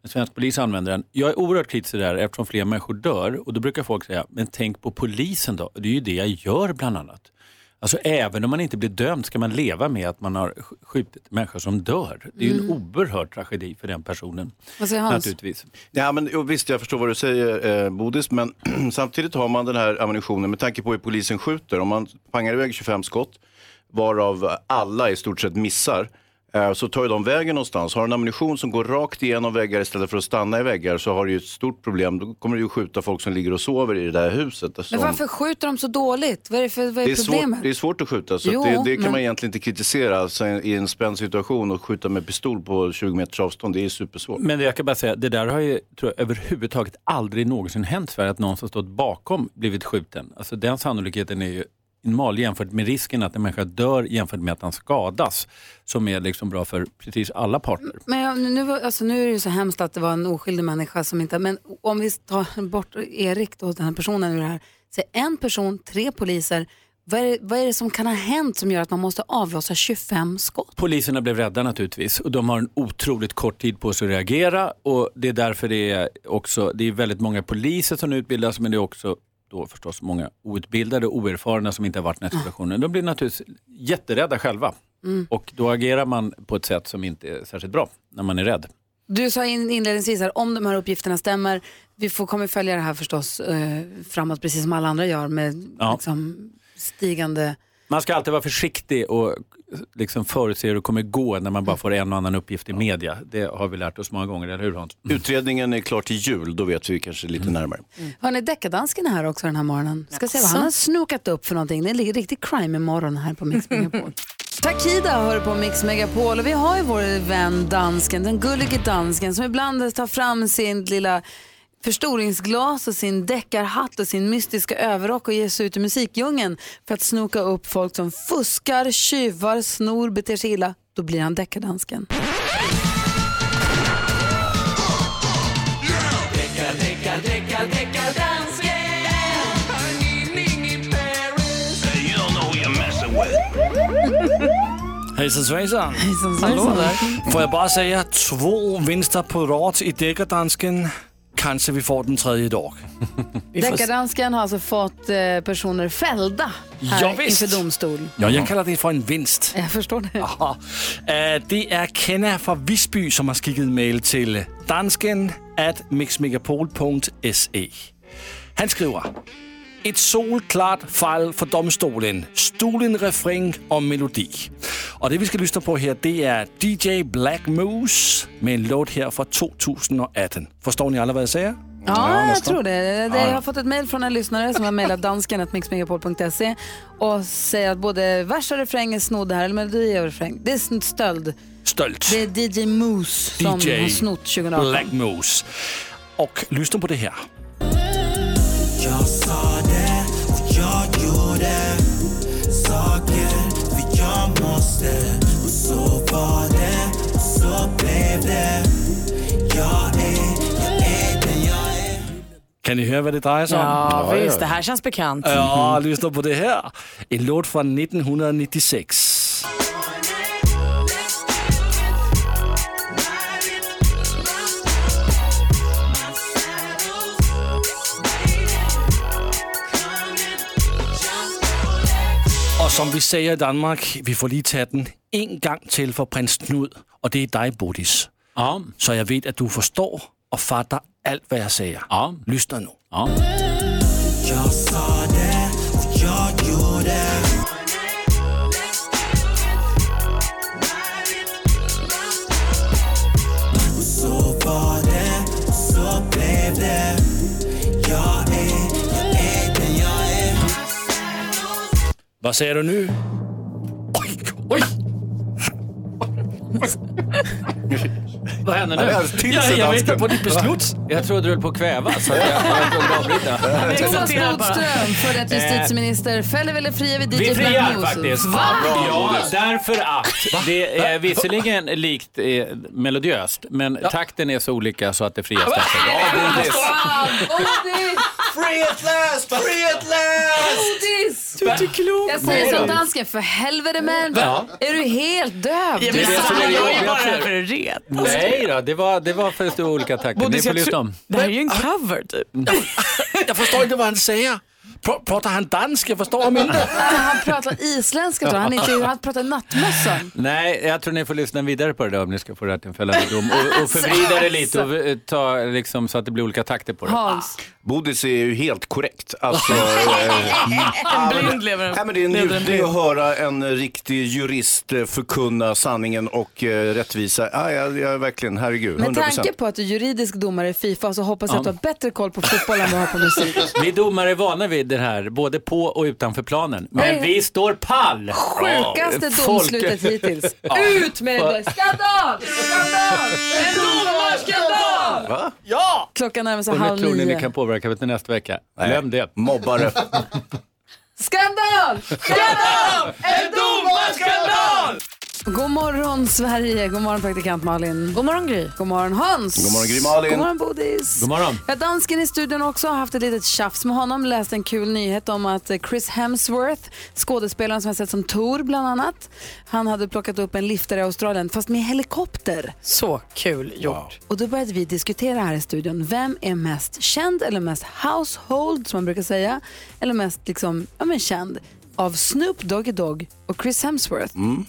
Men 0.02 0.08
svensk 0.08 0.34
polis 0.34 0.58
använder 0.58 0.92
den. 0.92 1.04
Jag 1.12 1.30
är 1.30 1.38
oerhört 1.38 1.66
kritisk 1.66 1.90
till 1.90 2.00
det 2.00 2.06
här 2.06 2.14
eftersom 2.14 2.46
fler 2.46 2.64
människor 2.64 2.94
dör 2.94 3.48
och 3.48 3.52
då 3.52 3.60
brukar 3.60 3.82
folk 3.82 4.04
säga, 4.04 4.26
men 4.28 4.46
tänk 4.46 4.80
på 4.82 4.90
polisen 4.90 5.56
då, 5.56 5.70
det 5.74 5.88
är 5.88 5.92
ju 5.92 6.00
det 6.00 6.14
jag 6.14 6.28
gör 6.28 6.72
bland 6.72 6.96
annat. 6.96 7.20
Alltså 7.80 7.96
även 7.98 8.44
om 8.44 8.50
man 8.50 8.60
inte 8.60 8.76
blir 8.76 8.88
dömd 8.90 9.26
ska 9.26 9.38
man 9.38 9.50
leva 9.50 9.88
med 9.88 10.08
att 10.08 10.20
man 10.20 10.36
har 10.36 10.48
sk- 10.50 10.76
skjutit 10.82 11.30
människor 11.30 11.58
som 11.58 11.82
dör. 11.82 12.30
Det 12.34 12.44
är 12.44 12.48
ju 12.48 12.54
en 12.54 12.64
Mm. 12.64 12.70
oerhörd 12.96 13.34
tragedi 13.34 13.74
för 13.80 13.88
den 13.88 14.02
personen. 14.02 14.50
Vad 14.80 14.88
säger 14.88 15.02
Hans? 15.02 15.14
Naturligtvis. 15.14 15.66
Ja, 15.90 16.12
men, 16.12 16.46
visst, 16.46 16.68
jag 16.68 16.80
förstår 16.80 16.98
vad 16.98 17.08
du 17.08 17.14
säger, 17.14 17.84
eh, 17.84 17.90
Bodis, 17.90 18.30
men 18.30 18.54
samtidigt 18.92 19.34
har 19.34 19.48
man 19.48 19.64
den 19.64 19.76
här 19.76 20.02
ammunitionen 20.02 20.50
med 20.50 20.58
tanke 20.58 20.82
på 20.82 20.90
hur 20.90 20.98
polisen 20.98 21.38
skjuter. 21.38 21.80
Om 21.80 21.88
man 21.88 22.06
pangar 22.30 22.52
iväg 22.52 22.74
25 22.74 23.02
skott, 23.02 23.38
varav 23.92 24.50
alla 24.66 25.10
i 25.10 25.16
stort 25.16 25.40
sett 25.40 25.56
missar, 25.56 26.08
så 26.74 26.88
tar 26.88 27.02
ju 27.02 27.08
de 27.08 27.24
vägen 27.24 27.54
någonstans. 27.54 27.94
Har 27.94 28.02
du 28.02 28.04
en 28.06 28.12
ammunition 28.12 28.58
som 28.58 28.70
går 28.70 28.84
rakt 28.84 29.22
igenom 29.22 29.52
väggar 29.54 29.80
istället 29.80 30.10
för 30.10 30.16
att 30.16 30.24
stanna 30.24 30.60
i 30.60 30.62
väggar 30.62 30.98
så 30.98 31.12
har 31.14 31.26
du 31.26 31.30
ju 31.32 31.36
ett 31.36 31.44
stort 31.44 31.82
problem. 31.84 32.18
Då 32.18 32.34
kommer 32.34 32.56
du 32.56 32.62
ju 32.62 32.68
skjuta 32.68 33.02
folk 33.02 33.20
som 33.20 33.32
ligger 33.32 33.52
och 33.52 33.60
sover 33.60 33.94
i 33.94 34.04
det 34.04 34.10
där 34.10 34.30
huset. 34.30 34.76
Men 34.76 34.84
Som- 34.84 34.98
varför 34.98 35.26
skjuter 35.28 35.66
de 35.66 35.78
så 35.78 35.86
dåligt? 35.86 36.50
Vad 36.50 36.58
är, 36.58 36.62
det 36.62 36.68
för, 36.68 36.90
vad 36.90 37.02
är, 37.02 37.06
det, 37.06 37.12
är 37.12 37.16
svårt, 37.16 37.26
problemet? 37.34 37.58
det 37.62 37.68
är 37.68 37.72
svårt 37.74 38.00
att 38.00 38.08
skjuta, 38.08 38.38
så 38.38 38.50
Jo, 38.52 38.60
att 38.62 38.84
det, 38.84 38.90
det 38.90 38.94
kan 38.96 39.02
men- 39.02 39.12
man 39.12 39.20
egentligen 39.20 39.48
inte 39.48 39.58
kritisera. 39.58 40.18
Alltså, 40.20 40.46
I 40.46 40.74
en 40.74 40.88
spänd 40.88 41.18
situation 41.18 41.70
och 41.70 41.82
skjuta 41.84 42.08
med 42.08 42.26
pistol 42.26 42.62
på 42.62 42.92
20 42.92 43.14
meters 43.14 43.40
avstånd, 43.40 43.74
det 43.74 43.84
är 43.84 43.88
supersvårt. 43.88 44.38
Men 44.40 44.60
jag 44.60 44.76
kan 44.76 44.86
bara 44.86 44.94
säga, 44.96 45.16
det 45.16 45.28
där 45.28 45.46
har 45.46 45.60
ju 45.60 45.80
tror 46.00 46.12
jag, 46.16 46.22
överhuvudtaget 46.22 46.96
aldrig 47.04 47.46
någonsin 47.46 47.84
hänt 47.84 48.10
i 48.10 48.12
Sverige, 48.12 48.30
att 48.30 48.38
någon 48.38 48.56
som 48.56 48.68
stått 48.68 48.86
bakom 48.88 49.48
blivit 49.54 49.84
skjuten. 49.84 50.32
Alltså 50.36 50.56
den 50.56 50.78
sannolikheten 50.78 51.42
är 51.42 51.46
ju 51.50 51.64
minimal 52.02 52.38
jämfört 52.38 52.72
med 52.72 52.86
risken 52.86 53.22
att 53.22 53.36
en 53.36 53.42
människa 53.42 53.64
dör 53.64 54.02
jämfört 54.02 54.40
med 54.40 54.52
att 54.52 54.62
han 54.62 54.72
skadas, 54.72 55.48
som 55.84 56.08
är 56.08 56.20
liksom 56.20 56.50
bra 56.50 56.64
för 56.64 56.86
precis 56.98 57.30
alla 57.30 57.60
parter. 57.60 57.92
Men 58.06 58.54
nu, 58.54 58.72
alltså, 58.72 59.04
nu 59.04 59.22
är 59.22 59.26
det 59.26 59.32
ju 59.32 59.40
så 59.40 59.50
hemskt 59.50 59.80
att 59.80 59.92
det 59.92 60.00
var 60.00 60.12
en 60.12 60.26
oskyldig 60.26 60.64
människa 60.64 61.04
som 61.04 61.20
inte, 61.20 61.38
men 61.38 61.58
om 61.82 62.00
vi 62.00 62.10
tar 62.10 62.62
bort 62.62 62.96
Erik 62.96 63.58
då, 63.58 63.72
den 63.72 63.86
här 63.86 63.92
personen 63.92 64.32
ur 64.32 64.40
det 64.40 64.46
här. 64.46 64.60
Så 64.94 65.02
en 65.12 65.36
person, 65.36 65.78
tre 65.78 66.12
poliser, 66.12 66.66
vad 67.10 67.20
är, 67.20 67.24
det, 67.24 67.38
vad 67.40 67.58
är 67.58 67.66
det 67.66 67.72
som 67.72 67.90
kan 67.90 68.06
ha 68.06 68.14
hänt 68.14 68.56
som 68.56 68.70
gör 68.70 68.82
att 68.82 68.90
man 68.90 69.00
måste 69.00 69.22
avlossa 69.28 69.74
25 69.74 70.38
skott? 70.38 70.76
Poliserna 70.76 71.20
blev 71.20 71.36
rädda 71.36 71.62
naturligtvis 71.62 72.20
och 72.20 72.30
de 72.30 72.48
har 72.48 72.58
en 72.58 72.68
otroligt 72.74 73.32
kort 73.32 73.60
tid 73.60 73.80
på 73.80 73.92
sig 73.92 74.06
att 74.06 74.10
reagera 74.10 74.72
och 74.82 75.10
det 75.14 75.28
är 75.28 75.32
därför 75.32 75.68
det 75.68 75.90
är 75.90 76.08
också, 76.24 76.72
det 76.74 76.84
är 76.84 76.92
väldigt 76.92 77.20
många 77.20 77.42
poliser 77.42 77.96
som 77.96 78.12
utbildas 78.12 78.60
men 78.60 78.70
det 78.70 78.76
är 78.76 78.78
också 78.78 79.16
då 79.48 79.66
förstås 79.66 80.02
många 80.02 80.30
outbildade 80.42 81.06
och 81.06 81.16
oerfarna 81.16 81.72
som 81.72 81.84
inte 81.84 81.98
har 81.98 82.04
varit 82.04 82.16
i 82.16 82.20
den 82.20 82.30
här 82.30 82.38
situationen. 82.38 82.80
De 82.80 82.92
blir 82.92 83.02
naturligtvis 83.02 83.56
jätterädda 83.66 84.38
själva 84.38 84.74
Mm. 85.04 85.26
och 85.30 85.52
då 85.56 85.70
agerar 85.70 86.06
man 86.06 86.32
på 86.46 86.56
ett 86.56 86.64
sätt 86.64 86.86
som 86.86 87.04
inte 87.04 87.28
är 87.28 87.44
särskilt 87.44 87.72
bra 87.72 87.88
när 88.12 88.22
man 88.22 88.38
är 88.38 88.44
rädd. 88.44 88.66
Du 89.06 89.30
sa 89.30 89.44
in, 89.46 89.70
inledningsvis 89.70 90.20
här, 90.20 90.38
om 90.38 90.54
de 90.54 90.66
här 90.66 90.74
uppgifterna 90.74 91.18
stämmer, 91.18 91.60
vi 91.96 92.10
får, 92.10 92.26
kommer 92.26 92.46
följa 92.46 92.74
det 92.74 92.80
här 92.80 92.94
förstås 92.94 93.40
eh, 93.40 93.82
framåt 94.08 94.40
precis 94.40 94.62
som 94.62 94.72
alla 94.72 94.88
andra 94.88 95.06
gör 95.06 95.28
med 95.28 95.68
Ja. 95.78 95.92
liksom, 95.92 96.50
stigande... 96.76 97.56
Man 97.88 98.02
ska 98.02 98.14
alltid 98.14 98.32
vara 98.32 98.42
försiktig 98.42 99.10
och 99.10 99.36
liksom 99.94 100.24
förutse 100.24 100.68
hur 100.68 100.74
det 100.74 100.80
kommer 100.80 101.02
gå 101.02 101.38
när 101.38 101.50
man 101.50 101.64
bara 101.64 101.76
får 101.76 101.92
en 101.94 102.12
och 102.12 102.18
annan 102.18 102.34
uppgift 102.34 102.68
i 102.68 102.72
media. 102.72 103.18
Det 103.26 103.42
har 103.42 103.68
vi 103.68 103.76
lärt 103.76 103.98
oss 103.98 104.12
många 104.12 104.26
gånger, 104.26 104.48
eller 104.48 104.64
hur 104.64 104.72
Hans? 104.72 104.96
Utredningen 105.08 105.72
är 105.72 105.80
klar 105.80 106.02
till 106.02 106.16
jul, 106.16 106.56
då 106.56 106.64
vet 106.64 106.90
vi 106.90 107.00
kanske 107.00 107.26
lite 107.26 107.50
närmare. 107.50 107.80
Hörni, 108.20 108.40
deckardansken 108.40 109.06
är 109.06 109.10
här 109.10 109.24
också 109.24 109.46
den 109.46 109.56
här 109.56 109.62
morgonen. 109.62 110.06
Ska 110.10 110.28
se 110.28 110.40
vad 110.40 110.50
han 110.50 110.62
har 110.62 110.70
snokat 110.70 111.28
upp 111.28 111.46
för 111.46 111.54
någonting. 111.54 111.82
Det 111.82 111.94
ligger 111.94 112.12
riktigt 112.12 112.40
crime 112.40 112.76
i 112.76 112.80
morgon 112.80 113.16
här 113.16 113.34
på 113.34 113.44
Mix 113.44 113.70
Megapol. 113.70 114.12
Takida 114.62 115.20
hör 115.20 115.40
på 115.40 115.54
Mix 115.54 115.84
Megapol 115.84 116.38
och 116.38 116.46
vi 116.46 116.52
har 116.52 116.76
ju 116.76 116.82
vår 116.82 117.28
vän 117.28 117.68
dansken, 117.68 118.22
den 118.22 118.40
gullige 118.40 118.80
dansken 118.84 119.34
som 119.34 119.44
ibland 119.44 119.94
tar 119.94 120.06
fram 120.06 120.48
sin 120.48 120.84
lilla 120.84 121.22
förstoringsglas 121.84 122.88
och 122.88 122.94
sin 122.94 123.26
deckarhatt 123.26 124.00
och 124.00 124.08
sin 124.08 124.30
mystiska 124.30 124.76
överrock 124.76 125.28
och 125.28 125.34
ger 125.34 125.48
sig 125.48 125.66
ut 125.66 125.76
i 125.76 125.80
musikdjungeln 125.80 126.56
för 126.88 126.94
att 126.94 127.02
snoka 127.02 127.40
upp 127.40 127.66
folk 127.66 127.96
som 127.96 128.12
fuskar, 128.12 128.90
tjuvar, 128.90 129.62
snor, 129.62 130.10
beter 130.10 130.36
sig 130.36 130.50
illa. 130.50 130.74
Då 130.92 131.02
blir 131.02 131.20
han 131.20 131.34
deckardansken. 131.34 132.06
Hejsan 145.18 145.44
svejsan. 145.44 145.94
Hejsan 145.94 146.38
svejsan. 146.38 146.76
Får 147.32 147.40
jag 147.40 147.50
bara 147.50 147.68
säga 147.68 148.04
två 148.04 148.78
vinster 148.78 149.22
på 149.22 149.46
rad 149.46 149.82
i 149.82 149.92
deckardansken. 149.92 150.88
Kanske 151.38 151.72
vi 151.72 151.82
får 151.82 152.04
den 152.04 152.16
tredje 152.16 152.44
idag. 152.44 152.74
Deckardansken 153.52 154.34
har 154.34 154.40
alltså 154.40 154.58
fått 154.58 155.08
eh, 155.08 155.40
personer 155.44 155.88
fällda 155.88 156.52
här 156.80 157.02
Ja, 157.02 157.14
visst. 157.18 157.42
inför 157.42 157.56
domstol. 157.56 158.08
Ja, 158.16 158.30
jag 158.30 158.48
kallar 158.48 158.64
det 158.64 158.76
för 158.76 158.90
en 158.90 159.00
vinst. 159.00 159.54
Jag 159.56 159.70
förstår 159.70 160.00
det. 160.00 160.08
Ja. 160.18 160.56
Eh, 160.98 161.42
Det 161.48 161.72
är 161.72 161.86
Kenna 161.86 162.38
från 162.38 162.64
Visby 162.64 163.10
som 163.10 163.28
har 163.28 163.34
skickat 163.34 163.64
mail 163.68 164.00
till 164.00 164.44
dansken 164.66 165.32
at 165.56 165.90
mixmegapol.se. 165.90 167.70
Han 168.54 168.68
skriver 168.68 169.02
ett 169.82 169.96
solklart 169.96 170.90
fall 170.90 171.32
för 171.32 171.46
domstolen. 171.46 172.24
Stulen 172.34 172.98
refräng 172.98 173.54
och 173.68 173.82
melodi. 173.82 174.30
Och 174.98 175.10
det 175.10 175.18
vi 175.18 175.26
ska 175.26 175.38
lyssna 175.38 175.60
på 175.60 175.76
här 175.76 175.96
det 176.00 176.24
är 176.24 176.48
DJ 176.60 177.02
Black 177.02 177.46
Moose 177.46 178.26
med 178.38 178.54
en 178.54 178.62
låt 178.62 178.90
här 178.90 179.10
från 179.10 179.26
2018. 179.26 180.46
Förstår 180.64 180.90
ni 180.90 180.98
alla 180.98 181.12
vad 181.12 181.22
jag 181.22 181.28
säger? 181.28 181.54
Ja, 181.86 182.28
jag 182.28 182.44
tror 182.44 182.62
det. 182.62 182.70
det 182.70 183.18
Ja. 183.18 183.26
Jag 183.26 183.34
har 183.34 183.40
fått 183.40 183.56
ett 183.56 183.66
mejl 183.66 183.86
från 183.86 184.02
en 184.02 184.12
lyssnare 184.12 184.54
som 184.54 184.64
har 184.64 184.72
mejlat 184.72 185.02
dansken 185.02 185.40
mixmegapol.se 185.52 186.54
och 186.98 187.24
säger 187.24 187.70
att 187.70 187.78
både 187.78 188.24
vers 188.24 188.52
och 188.52 188.58
refräng 188.58 188.94
är 188.94 189.00
snodda 189.00 189.34
här, 189.34 189.44
eller 189.44 189.54
melodi 189.54 189.98
och 189.98 190.04
refräng. 190.04 190.40
Det 190.44 190.52
är 190.52 190.58
stöld. 190.84 191.34
Stöld. 191.64 192.04
Det 192.10 192.22
är 192.22 192.58
DJ 192.58 192.66
Moose 192.66 193.42
som 193.42 193.60
DJ 193.60 193.80
har 193.80 193.88
snott 193.88 194.24
2018. 194.24 194.70
Black 194.70 194.92
Moose. 194.92 195.44
Och 196.16 196.44
lyssna 196.48 196.80
på 196.80 196.86
det 196.86 196.94
här. 196.94 197.14
Jag 198.84 199.08
måste 204.78 205.18
och 205.44 205.50
så 205.50 205.74
var 206.14 206.48
det 206.48 207.14
och 207.14 207.20
så 207.20 207.68
blev 207.78 208.22
det 208.22 208.62
Jag 209.56 209.94
är, 209.96 210.18
jag 210.56 210.72
är 210.72 211.20
den 211.26 211.44
jag 211.44 211.78
är 211.78 212.00
Kan 212.62 212.76
ni 212.76 212.84
höra 212.84 213.02
vad 213.02 213.14
det 213.14 213.20
drejer 213.20 213.46
sig 213.46 213.58
om? 213.58 213.64
Ja, 213.64 214.10
visst. 214.14 214.40
Det 214.40 214.46
här 214.46 214.62
känns 214.62 214.82
bekant. 214.82 215.26
Ja, 215.28 215.78
lyssna 215.78 216.10
på 216.10 216.22
det 216.22 216.34
här. 216.34 216.70
En 217.08 217.24
låt 217.26 217.46
från 217.46 217.78
1996. 217.78 219.44
Som 232.78 232.94
vi 232.94 233.00
säger 233.00 233.32
i 233.32 233.36
Danmark, 233.36 233.96
vi 234.04 234.14
får 234.14 234.28
lige 234.28 234.42
tage 234.42 234.64
den 234.64 234.88
en 235.12 235.40
gang 235.40 235.70
til 235.70 235.92
for 235.92 236.04
prins 236.04 236.36
Knud, 236.36 236.68
og 237.02 237.12
det 237.12 237.22
er 237.22 237.26
dig, 237.26 237.58
Bodis. 237.58 238.10
Ja. 238.38 238.58
Så 238.78 238.92
jeg 238.92 239.08
ved, 239.08 239.26
at 239.26 239.38
du 239.38 239.48
forstår 239.48 240.14
og 240.30 240.40
fatter 240.40 240.78
alt, 241.04 241.22
hvad 241.28 241.38
jeg 241.38 241.50
siger. 241.50 241.80
Ja. 241.92 242.32
Lyssna 242.32 242.58
nu. 242.58 242.70
Ja. 242.92 242.98
Jag 244.28 244.52
sa 244.52 245.06
det 245.16 245.50
och 245.74 245.96
jag 246.04 246.28
gjorde 246.48 247.00
Och 253.76 253.84
så 253.84 254.38
var 254.44 254.82
det 254.82 255.48
och 255.48 255.54
så 255.54 256.02
blev 256.10 256.54
det 256.54 257.07
Hvad 262.20 262.32
sagde 262.34 262.54
du 262.54 262.62
nu? 262.62 262.88
Vad 268.44 268.56
händer 268.56 268.76
nu? 268.76 268.82
Ja, 268.92 269.02
sig, 269.42 269.58
jag 269.58 269.68
dansken. 269.68 269.70
väntar 269.70 269.96
på 269.98 270.06
ditt 270.06 270.24
beslut. 270.24 270.76
Jag 270.88 271.06
trodde 271.06 271.22
du 271.22 271.28
höll 271.28 271.40
på 271.40 271.48
att 271.48 271.56
kvävas. 271.58 272.08
jag- 272.08 272.18
jag. 272.18 273.78
Thomas 273.78 274.14
Bodström, 274.14 274.94
för 274.94 275.14
rätt 275.14 275.32
justitieminister. 275.32 276.22
Fäller 276.22 276.54
eller 276.54 276.72
friar 276.72 276.98
vi 276.98 277.04
DJ 277.04 277.28
Vi 277.28 277.34
friar 277.34 277.80
faktiskt. 277.82 278.24
Va? 278.26 278.40
Ja, 278.88 279.16
därför 279.30 279.72
att 279.72 280.46
det 280.46 280.78
är 280.78 280.98
visserligen 280.98 281.64
likt 281.66 282.18
eh, 282.18 282.24
melodiöst, 282.70 283.44
men 283.50 283.78
takten 283.92 284.30
är 284.30 284.38
så 284.38 284.52
olika 284.52 284.92
så 284.92 285.04
att 285.04 285.14
det 285.14 285.22
frias 285.22 285.44
därför. 285.44 285.88
Ja, 285.88 286.34
Bodis. 286.36 286.52
Free 288.44 288.62
at 288.62 288.82
last! 288.82 289.28
Free 289.28 289.64
at 289.64 289.84
last! 289.88 291.38
Du 291.38 291.48
är 291.48 291.52
inte 291.62 291.66
klok. 291.66 292.10
Jag 292.12 292.20
säger 292.20 292.56
som 292.56 292.68
dansken, 292.68 293.06
för 293.06 293.18
helvete 293.18 293.82
man. 293.82 294.14
Ja. 294.16 294.46
Är 294.60 294.72
du 294.72 294.82
helt 294.82 295.42
döv? 295.42 295.52
Ja, 295.54 295.78
Det 295.80 295.88
är 295.88 295.92
men 295.92 296.02
det 296.10 296.16
är 296.16 296.20
Sanna, 296.22 296.50
jag 296.50 296.72
är 296.72 296.86
bara 296.86 296.96
här 296.96 297.20
för 297.20 297.30
att. 297.76 297.82
Nej 297.88 298.44
då, 298.48 298.60
det 298.60 298.74
var, 298.74 299.00
det 299.00 299.12
var 299.12 299.30
för 299.30 299.62
olika 299.64 299.96
takter. 299.98 300.28
Ni 300.28 300.42
får 300.42 300.52
lyssna 300.54 300.78
om. 300.78 300.94
Det 301.06 301.18
här 301.18 301.24
är 301.28 301.32
ju 301.32 301.40
en 301.40 301.48
cover 301.50 302.02
typ. 302.08 302.28
Jag 303.26 303.36
förstår 303.36 303.62
inte 303.62 303.76
vad 303.76 303.86
han 303.86 303.96
säger. 303.96 304.38
Pr- 304.82 305.04
Pratar 305.04 305.30
han 305.30 305.48
dansk? 305.48 305.90
Jag 305.90 305.98
förstår 305.98 306.18
honom 306.24 306.36
inte. 306.42 306.68
Han 306.80 307.16
pratar 307.24 307.62
isländska 307.62 308.26
tror 308.26 308.36
jag. 308.36 308.42
Han, 308.42 308.52
inte, 308.52 308.86
han 308.86 308.98
pratar 308.98 309.22
nattmössan. 309.22 310.10
Nej, 310.14 310.60
jag 310.64 310.82
tror 310.82 310.94
ni 310.94 311.04
får 311.04 311.14
lyssna 311.14 311.42
vidare 311.42 311.74
på 311.74 311.84
det 311.84 311.90
där 311.90 312.02
om 312.02 312.10
ni 312.10 312.18
ska 312.18 312.34
få 312.34 312.46
rätt 312.46 312.60
till 312.62 312.68
en 312.68 312.74
fällande 312.74 313.06
dom. 313.10 313.30
Och, 313.30 313.62
och 313.62 313.70
förvrida 313.70 314.20
det 314.20 314.30
lite 314.30 314.62
och 314.62 314.74
eh, 314.76 314.96
ta 315.06 315.36
liksom 315.36 315.88
så 315.88 315.98
att 315.98 316.04
det 316.04 316.10
blir 316.10 316.24
olika 316.24 316.44
takter 316.44 316.72
på 316.72 316.86
det. 316.86 316.92
Hans. 316.92 317.36
Bodis 317.68 318.04
är 318.04 318.08
ju 318.08 318.34
helt 318.34 318.66
korrekt. 318.66 319.14
Alltså, 319.28 319.52
eh, 319.52 321.02
En 321.02 321.08
blind 321.08 321.44
lever 321.44 321.64
en, 321.64 321.74
Nej, 321.74 321.86
men 321.86 321.94
det 321.94 322.00
är 322.00 322.04
en 322.04 322.12
njutning 322.12 322.60
att 322.60 322.72
höra 322.72 323.16
en 323.16 323.56
riktig 323.56 324.06
jurist 324.06 324.72
eh, 324.72 324.84
förkunna 324.84 325.54
sanningen 325.54 326.08
och 326.08 326.44
eh, 326.44 326.74
rättvisa. 326.74 327.28
Ja, 327.32 327.52
jag, 327.52 327.78
jag, 327.78 327.98
verkligen, 327.98 328.38
herregud, 328.38 328.76
Med 328.78 328.84
100 328.84 329.02
tanke 329.02 329.32
på 329.32 329.46
att 329.46 329.54
du 329.54 329.62
är 329.62 329.66
juridisk 329.66 330.14
domare 330.14 330.48
i 330.48 330.54
Fifa 330.54 330.94
så 330.94 331.02
hoppas 331.02 331.30
jag 331.30 331.38
att 331.38 331.44
du 331.44 331.50
har 331.50 331.58
bättre 331.62 331.90
koll 331.90 332.10
på 332.10 332.22
fotboll 332.22 332.60
än 332.60 332.70
vad 332.70 332.70
du 332.70 332.76
har 332.76 332.86
på 332.86 332.98
musik. 332.98 333.36
Vi 333.62 333.70
domare 333.70 334.10
är 334.10 334.14
vana 334.14 334.46
vid 334.46 334.66
det 334.66 334.78
här, 334.78 335.10
både 335.10 335.40
på 335.40 335.64
och 335.64 335.82
utanför 335.82 336.22
planen. 336.22 336.68
Men 336.70 337.02
vi 337.02 337.22
står 337.22 337.54
pall! 337.54 338.12
Sjukaste 338.12 339.10
domslutet 339.26 339.82
hittills. 339.82 340.24
Ut 340.84 341.00
med 341.00 341.20
det! 341.20 341.50
Skandal! 341.50 342.22
Skandal! 342.22 343.10
En 343.38 343.54
domarskandal! 343.54 345.32
Ja! 345.44 345.90
Klockan 345.94 346.24
närmar 346.24 346.42
sig 346.42 346.56
halv 346.56 346.78
tror 346.78 346.94
nio. 347.58 347.62
kan 347.62 347.68
påverka 347.70 347.78
till 347.78 347.88
nästa 347.88 348.12
vecka? 348.12 348.40
Glöm 348.56 348.90
det. 348.90 349.10
Mobbare. 349.16 349.70
Skandal! 351.00 351.82
Skandal! 351.82 352.94
En 353.02 353.30
domarskandal! 353.32 354.80
God 355.34 355.50
morgon 355.50 356.06
Sverige, 356.06 356.68
god 356.68 356.82
morgon 356.82 357.00
praktikant 357.00 357.44
Malin. 357.44 357.92
God 357.94 358.04
morgon 358.04 358.26
Gry. 358.26 358.50
God 358.58 358.66
morgon 358.66 358.92
Hans. 358.92 359.44
God 359.44 359.52
morgon, 359.52 359.68
Gry 359.68 359.80
Malin. 359.80 360.10
God 360.10 360.18
morgon 360.18 360.38
Bodis. 360.38 361.00
God 361.00 361.08
morgon. 361.08 361.38
Ja, 361.46 361.56
dansken 361.56 362.00
i 362.00 362.06
studion 362.06 362.42
också 362.42 362.68
har 362.68 362.74
haft 362.74 362.94
ett 362.94 363.02
litet 363.02 363.24
tjafs 363.24 363.64
med 363.64 363.76
honom. 363.76 364.04
Läst 364.04 364.32
en 364.32 364.42
kul 364.42 364.72
nyhet 364.72 365.08
om 365.08 365.26
att 365.26 365.50
Chris 365.68 365.88
Hemsworth, 365.88 366.62
skådespelaren 366.94 367.62
som 367.62 367.68
har 367.68 367.74
sett 367.74 367.90
som 367.90 368.04
Thor 368.04 368.42
bland 368.42 368.66
annat, 368.66 369.10
han 369.46 369.66
hade 369.66 369.88
plockat 369.88 370.18
upp 370.18 370.34
en 370.34 370.46
liftare 370.46 370.80
i 370.80 370.82
Australien 370.82 371.28
fast 371.28 371.48
med 371.48 371.64
helikopter. 371.64 372.54
Så 372.62 373.00
kul 373.14 373.52
gjort. 373.56 373.98
Och 374.08 374.16
då 374.16 374.26
började 374.26 374.52
vi 374.52 374.64
diskutera 374.64 375.20
här 375.20 375.34
i 375.34 375.40
studion, 375.40 375.84
vem 375.84 376.16
är 376.20 376.34
mest 376.34 376.82
känd 376.82 377.22
eller 377.22 377.40
mest 377.40 377.64
household 377.82 378.68
som 378.68 378.76
man 378.76 378.84
brukar 378.84 379.02
säga, 379.02 379.40
eller 379.80 379.94
mest 379.94 380.20
liksom, 380.24 380.66
ja 380.78 380.84
men 380.84 380.98
känd 380.98 381.38
av 381.76 381.92
Snoop 381.92 382.42
Doggy 382.42 382.72
Dogg 382.72 383.08
och 383.26 383.42
Chris 383.42 383.62
Hemsworth. 383.62 384.16
Mm. 384.16 384.44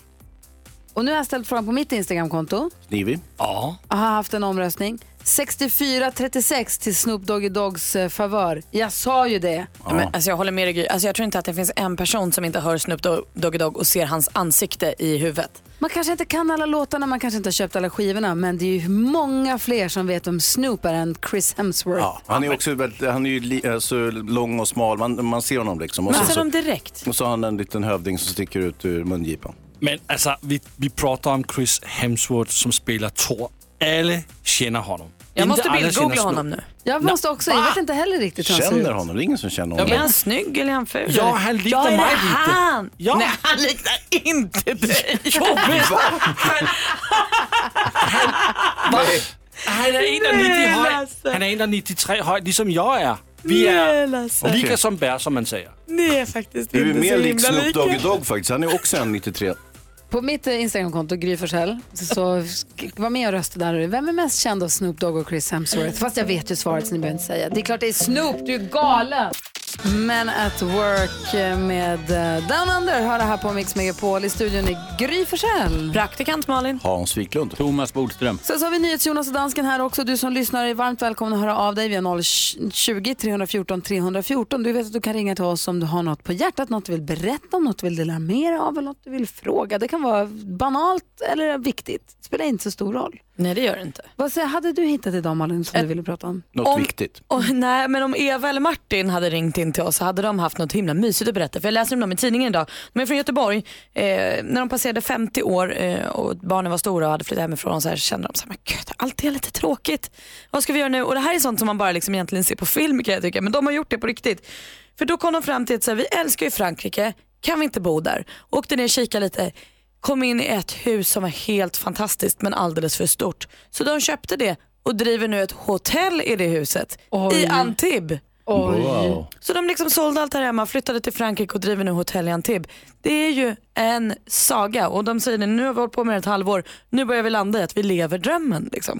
Och 0.93 1.05
nu 1.05 1.11
har 1.11 1.17
jag 1.17 1.25
ställt 1.25 1.47
frågan 1.47 1.65
på 1.65 1.71
mitt 1.71 1.91
Instagramkonto. 1.91 2.69
Knivig. 2.87 3.19
Ja. 3.37 3.75
Jag 3.89 3.97
har 3.97 4.07
haft 4.09 4.33
en 4.33 4.43
omröstning. 4.43 4.99
64-36 5.23 6.81
till 6.81 6.95
Snoop 6.95 7.21
Doggy 7.23 7.49
Doggs 7.49 7.95
eh, 7.95 8.09
favör. 8.09 8.61
Jag 8.71 8.91
sa 8.91 9.27
ju 9.27 9.39
det. 9.39 9.67
Ja. 9.85 9.93
Men, 9.93 10.07
alltså, 10.13 10.29
jag 10.29 10.37
håller 10.37 10.51
med 10.51 10.67
dig 10.67 10.73
Gry. 10.73 10.87
Alltså, 10.87 11.07
jag 11.07 11.15
tror 11.15 11.23
inte 11.23 11.39
att 11.39 11.45
det 11.45 11.53
finns 11.53 11.71
en 11.75 11.97
person 11.97 12.31
som 12.31 12.45
inte 12.45 12.59
hör 12.59 12.77
Snoop 12.77 13.01
Dogg- 13.01 13.25
Doggy 13.33 13.57
Dogg 13.57 13.77
och 13.77 13.87
ser 13.87 14.05
hans 14.05 14.29
ansikte 14.33 14.95
i 14.99 15.17
huvudet. 15.17 15.63
Man 15.79 15.89
kanske 15.89 16.11
inte 16.11 16.25
kan 16.25 16.51
alla 16.51 16.65
låtarna, 16.65 17.05
man 17.05 17.19
kanske 17.19 17.37
inte 17.37 17.47
har 17.47 17.51
köpt 17.51 17.75
alla 17.75 17.89
skivorna, 17.89 18.35
men 18.35 18.57
det 18.57 18.65
är 18.65 18.79
ju 18.79 18.89
många 18.89 19.57
fler 19.59 19.87
som 19.89 20.07
vet 20.07 20.27
om 20.27 20.39
Snoop 20.39 20.85
är 20.85 20.93
än 20.93 21.15
Chris 21.29 21.55
Hemsworth. 21.57 22.01
Ja, 22.01 22.21
han 22.25 22.43
är 22.43 22.53
också 22.53 22.73
väldigt, 22.73 23.07
han 23.09 23.25
är 23.25 23.29
ju 23.29 23.39
li, 23.39 23.67
alltså, 23.67 23.95
lång 24.11 24.59
och 24.59 24.67
smal, 24.67 24.97
man, 24.97 25.25
man 25.25 25.41
ser 25.41 25.57
honom 25.57 25.79
liksom. 25.79 26.07
Och 26.07 26.13
Man 26.13 26.21
så, 26.25 26.27
ser 26.31 26.35
dem 26.39 26.51
direkt. 26.51 27.07
och 27.07 27.15
så 27.15 27.23
har 27.23 27.29
han 27.29 27.43
en 27.43 27.57
liten 27.57 27.83
hövding 27.83 28.17
som 28.17 28.33
sticker 28.33 28.59
ut 28.59 28.85
ur 28.85 29.03
mungipan. 29.03 29.53
Men 29.79 29.99
alltså, 30.07 30.35
vi, 30.41 30.61
vi 30.75 30.89
pratar 30.89 31.31
om 31.31 31.43
Chris 31.55 31.81
Hemsworth 31.83 32.51
som 32.51 32.71
spelar 32.71 33.09
Thor. 33.09 33.49
Alla 33.81 34.19
känner 34.43 34.79
honom. 34.79 35.09
Jag 35.33 35.43
Inte 35.43 35.47
måste 35.49 35.69
bildgoogla 35.69 36.15
känner 36.15 36.23
honom 36.25 36.49
nu. 36.49 36.61
Jag 36.83 37.03
måste 37.03 37.29
också, 37.29 37.51
jag 37.51 37.63
vet 37.63 37.77
inte 37.77 37.93
heller 37.93 38.17
riktigt 38.17 38.49
hur 38.49 38.53
han 38.53 38.61
ser 38.63 38.69
Känner 38.69 38.89
ut. 38.89 38.95
honom, 38.95 39.15
det 39.15 39.21
är 39.21 39.23
ingen 39.23 39.37
som 39.37 39.49
känner 39.49 39.75
Ja, 39.75 39.81
honom. 39.81 39.95
är 39.95 39.99
han 39.99 40.09
snygg 40.09 40.57
eller 40.57 40.71
är 40.71 40.75
han 40.75 40.85
ful? 40.85 41.15
Ja, 41.17 41.31
han 41.35 41.57
liknar 41.57 41.91
ja, 41.91 41.97
mig 41.97 42.15
lite. 42.15 42.25
Han? 42.35 42.89
Ja. 42.97 43.15
Nej, 43.15 43.29
han 43.41 43.57
liknar 43.61 43.93
inte 44.11 44.73
dig. 44.73 45.19
Han 49.65 49.85
är 49.91 50.01
1,90 50.01 50.67
hög. 51.23 51.33
Han 51.33 51.43
är 51.43 51.55
1,93 51.67 52.23
hög, 52.23 52.45
liksom 52.47 52.71
jag 52.71 53.01
är. 53.01 53.15
Vi 53.41 53.67
är 53.67 54.53
lika 54.53 54.77
som 54.77 54.97
bär 54.97 55.17
som 55.17 55.33
man 55.33 55.45
säger. 55.45 55.71
Ni 55.87 56.15
är 56.15 56.25
faktiskt 56.25 56.71
Du 56.71 56.81
är 56.81 56.85
inte 56.87 56.99
mer 56.99 57.09
så 57.09 57.17
lik 57.17 57.25
himla 57.27 57.61
Snoop. 57.61 57.73
Doggy 57.73 57.97
Dogg 57.97 58.25
faktiskt, 58.25 58.49
han 58.49 58.63
är 58.63 58.75
också 58.75 58.97
en 58.97 59.11
93. 59.11 59.53
På 60.09 60.21
mitt 60.21 60.47
eh, 60.47 60.61
Instagramkonto, 60.61 61.15
Gry 61.15 61.37
Forssell, 61.37 61.79
så, 61.93 62.43
var 62.95 63.09
med 63.09 63.27
och 63.27 63.33
rösta 63.33 63.59
där. 63.59 63.87
Vem 63.87 64.09
är 64.09 64.13
mest 64.13 64.39
känd 64.39 64.63
av 64.63 64.67
Snoop 64.67 64.99
Dogg 64.99 65.15
och 65.15 65.29
Chris 65.29 65.51
Hemsworth? 65.51 65.99
Fast 65.99 66.17
jag 66.17 66.25
vet 66.25 66.51
ju 66.51 66.55
svaret 66.55 66.87
så 66.87 66.93
ni 66.93 66.99
behöver 66.99 67.13
inte 67.13 67.25
säga. 67.25 67.49
Det 67.49 67.59
är 67.59 67.65
klart 67.65 67.79
det 67.79 67.87
är 67.87 67.93
Snoop, 67.93 68.45
du 68.45 68.53
är 68.53 68.59
galen! 68.59 69.33
Men 70.07 70.29
at 70.29 70.61
work 70.61 71.59
med 71.59 71.99
eh, 72.11 72.47
Down 72.47 72.77
Under 72.77 73.01
har 73.01 73.17
det 73.17 73.23
här 73.23 73.37
på 73.37 73.53
Mix 73.53 73.75
Megapol 73.75 74.25
i 74.25 74.29
studion 74.29 74.67
i 74.67 74.77
Gry 74.99 75.25
Forssell. 75.25 75.93
Praktikant 75.93 76.47
Malin. 76.47 76.79
Hans 76.83 77.17
Wiklund. 77.17 77.57
Thomas 77.57 77.93
Bodström. 77.93 78.39
Sen 78.43 78.59
så 78.59 78.65
har 78.65 78.71
vi 78.71 78.79
NyhetsJonas 78.79 79.27
och 79.27 79.33
dansken 79.33 79.65
här 79.65 79.81
också. 79.81 80.03
Du 80.03 80.17
som 80.17 80.33
lyssnar 80.33 80.65
är 80.65 80.73
varmt 80.73 81.01
välkommen 81.01 81.33
att 81.33 81.39
höra 81.39 81.57
av 81.57 81.75
dig 81.75 81.89
via 81.89 82.01
020-314 82.01 83.81
314. 83.81 84.63
Du 84.63 84.71
vet 84.71 84.85
att 84.85 84.93
du 84.93 85.01
kan 85.01 85.13
ringa 85.13 85.35
till 85.35 85.43
oss 85.45 85.67
om 85.67 85.79
du 85.79 85.85
har 85.85 86.03
något 86.03 86.23
på 86.23 86.33
hjärtat, 86.33 86.69
något 86.69 86.85
du 86.85 86.91
vill 86.91 87.01
berätta 87.01 87.57
om, 87.57 87.63
något 87.63 87.77
du 87.77 87.87
vill 87.87 87.95
dela 87.95 88.19
med 88.19 88.53
dig 88.53 88.59
av 88.59 88.77
eller 88.77 88.87
något 88.87 89.03
du 89.03 89.11
vill 89.11 89.27
fråga. 89.27 89.79
Det 89.79 89.87
kan 89.87 90.01
vara 90.01 90.25
banalt 90.43 91.21
eller 91.31 91.57
viktigt. 91.57 92.15
Det 92.19 92.25
spelar 92.25 92.45
inte 92.45 92.63
så 92.63 92.71
stor 92.71 92.93
roll. 92.93 93.19
Nej, 93.39 93.55
det 93.55 93.61
gör 93.61 93.75
det 93.75 93.81
inte. 93.81 94.01
Vad 94.15 94.31
säger, 94.31 94.47
hade 94.47 94.71
du 94.73 94.83
hittat 94.85 95.13
idag 95.13 95.37
Malin 95.37 95.65
som 95.65 95.81
du 95.81 95.87
ville 95.87 96.03
prata 96.03 96.27
om? 96.27 96.43
Något 96.51 96.67
Om- 96.67 96.81
viktigt. 96.81 97.21
Och, 97.27 97.49
nej, 97.49 97.87
men 97.87 98.03
om 98.03 98.15
Eva 98.17 98.49
eller 98.49 98.59
Martin 98.61 99.09
hade 99.09 99.29
ringt 99.29 99.57
in 99.57 99.73
till 99.73 99.83
oss 99.83 99.95
så 99.95 100.05
hade 100.05 100.21
de 100.21 100.39
haft 100.39 100.57
något 100.57 100.71
himla 100.73 100.93
mysigt 100.93 101.27
att 101.27 101.33
berätta. 101.33 101.59
För 101.61 101.67
jag 101.67 101.73
läste 101.73 101.95
om 101.95 102.01
dem 102.01 102.11
i 102.11 102.15
tidningen 102.15 102.47
idag. 102.49 102.69
De 102.93 102.99
är 102.99 103.05
från 103.05 103.17
Göteborg. 103.17 103.57
Eh, 103.93 104.03
när 104.43 104.59
de 104.59 104.69
passerade 104.69 105.01
50 105.01 105.43
år 105.43 105.77
eh, 105.77 106.05
och 106.09 106.37
barnen 106.37 106.71
var 106.71 106.77
stora 106.77 107.05
och 107.05 107.11
hade 107.11 107.23
flyttat 107.23 107.41
hemifrån 107.41 107.81
så 107.81 107.89
här, 107.89 107.95
kände 107.95 108.27
de 108.27 108.33
så 108.33 108.43
här, 108.43 108.47
men 108.49 108.57
gud, 108.63 108.91
allt 108.97 109.23
är 109.23 109.31
lite 109.31 109.51
tråkigt. 109.51 110.11
Vad 110.51 110.63
ska 110.63 110.73
vi 110.73 110.79
göra 110.79 110.89
nu? 110.89 111.03
Och 111.03 111.13
det 111.13 111.19
här 111.19 111.35
är 111.35 111.39
sånt 111.39 111.59
som 111.59 111.65
man 111.65 111.77
bara 111.77 111.91
liksom 111.91 112.15
egentligen 112.15 112.43
ser 112.43 112.55
på 112.55 112.65
film 112.65 113.03
kan 113.03 113.13
jag 113.13 113.23
tycka. 113.23 113.41
Men 113.41 113.51
de 113.51 113.65
har 113.65 113.73
gjort 113.73 113.89
det 113.89 113.97
på 113.97 114.07
riktigt. 114.07 114.47
För 114.97 115.05
då 115.05 115.17
kom 115.17 115.33
de 115.33 115.41
fram 115.43 115.65
till 115.65 115.75
att 115.75 115.83
så 115.83 115.91
här, 115.91 115.95
vi 115.95 116.05
älskar 116.05 116.45
ju 116.45 116.51
Frankrike, 116.51 117.13
kan 117.41 117.59
vi 117.59 117.65
inte 117.65 117.81
bo 117.81 117.99
där? 117.99 118.25
Åkte 118.49 118.75
ner 118.75 118.83
och 118.83 118.89
kikade 118.89 119.25
lite. 119.25 119.51
Kom 120.01 120.23
in 120.23 120.41
i 120.41 120.45
ett 120.45 120.71
hus 120.71 121.09
som 121.09 121.23
var 121.23 121.29
helt 121.29 121.77
fantastiskt 121.77 122.41
men 122.41 122.53
alldeles 122.53 122.97
för 122.97 123.05
stort. 123.05 123.47
Så 123.69 123.83
de 123.83 123.99
köpte 124.01 124.35
det 124.35 124.55
och 124.83 124.95
driver 124.95 125.27
nu 125.27 125.41
ett 125.41 125.51
hotell 125.51 126.21
i 126.21 126.35
det 126.35 126.47
huset. 126.47 126.99
Oj. 127.09 127.35
I 127.35 127.45
Antibes. 127.45 128.19
Oj. 128.45 128.81
Wow. 128.81 129.27
Så 129.39 129.53
de 129.53 129.67
liksom 129.67 129.89
sålde 129.89 130.21
allt 130.21 130.33
här 130.33 130.41
hemma, 130.41 130.65
flyttade 130.65 130.99
till 130.99 131.13
Frankrike 131.13 131.53
och 131.53 131.59
driver 131.59 131.83
nu 131.83 131.91
hotell 131.91 132.27
i 132.27 132.31
Antibes. 132.31 132.71
Det 133.01 133.13
är 133.13 133.31
ju 133.31 133.55
en 133.73 134.13
saga 134.27 134.87
och 134.87 135.03
de 135.03 135.19
säger 135.19 135.37
det, 135.37 135.45
nu 135.45 135.65
har 135.65 135.73
vi 135.73 135.79
hållit 135.79 135.93
på 135.93 136.03
med 136.03 136.15
det 136.15 136.19
ett 136.19 136.25
halvår, 136.25 136.63
nu 136.89 137.05
börjar 137.05 137.23
vi 137.23 137.29
landa 137.29 137.59
i 137.59 137.63
att 137.63 137.77
vi 137.77 137.83
lever 137.83 138.17
drömmen. 138.17 138.69
Liksom. 138.73 138.99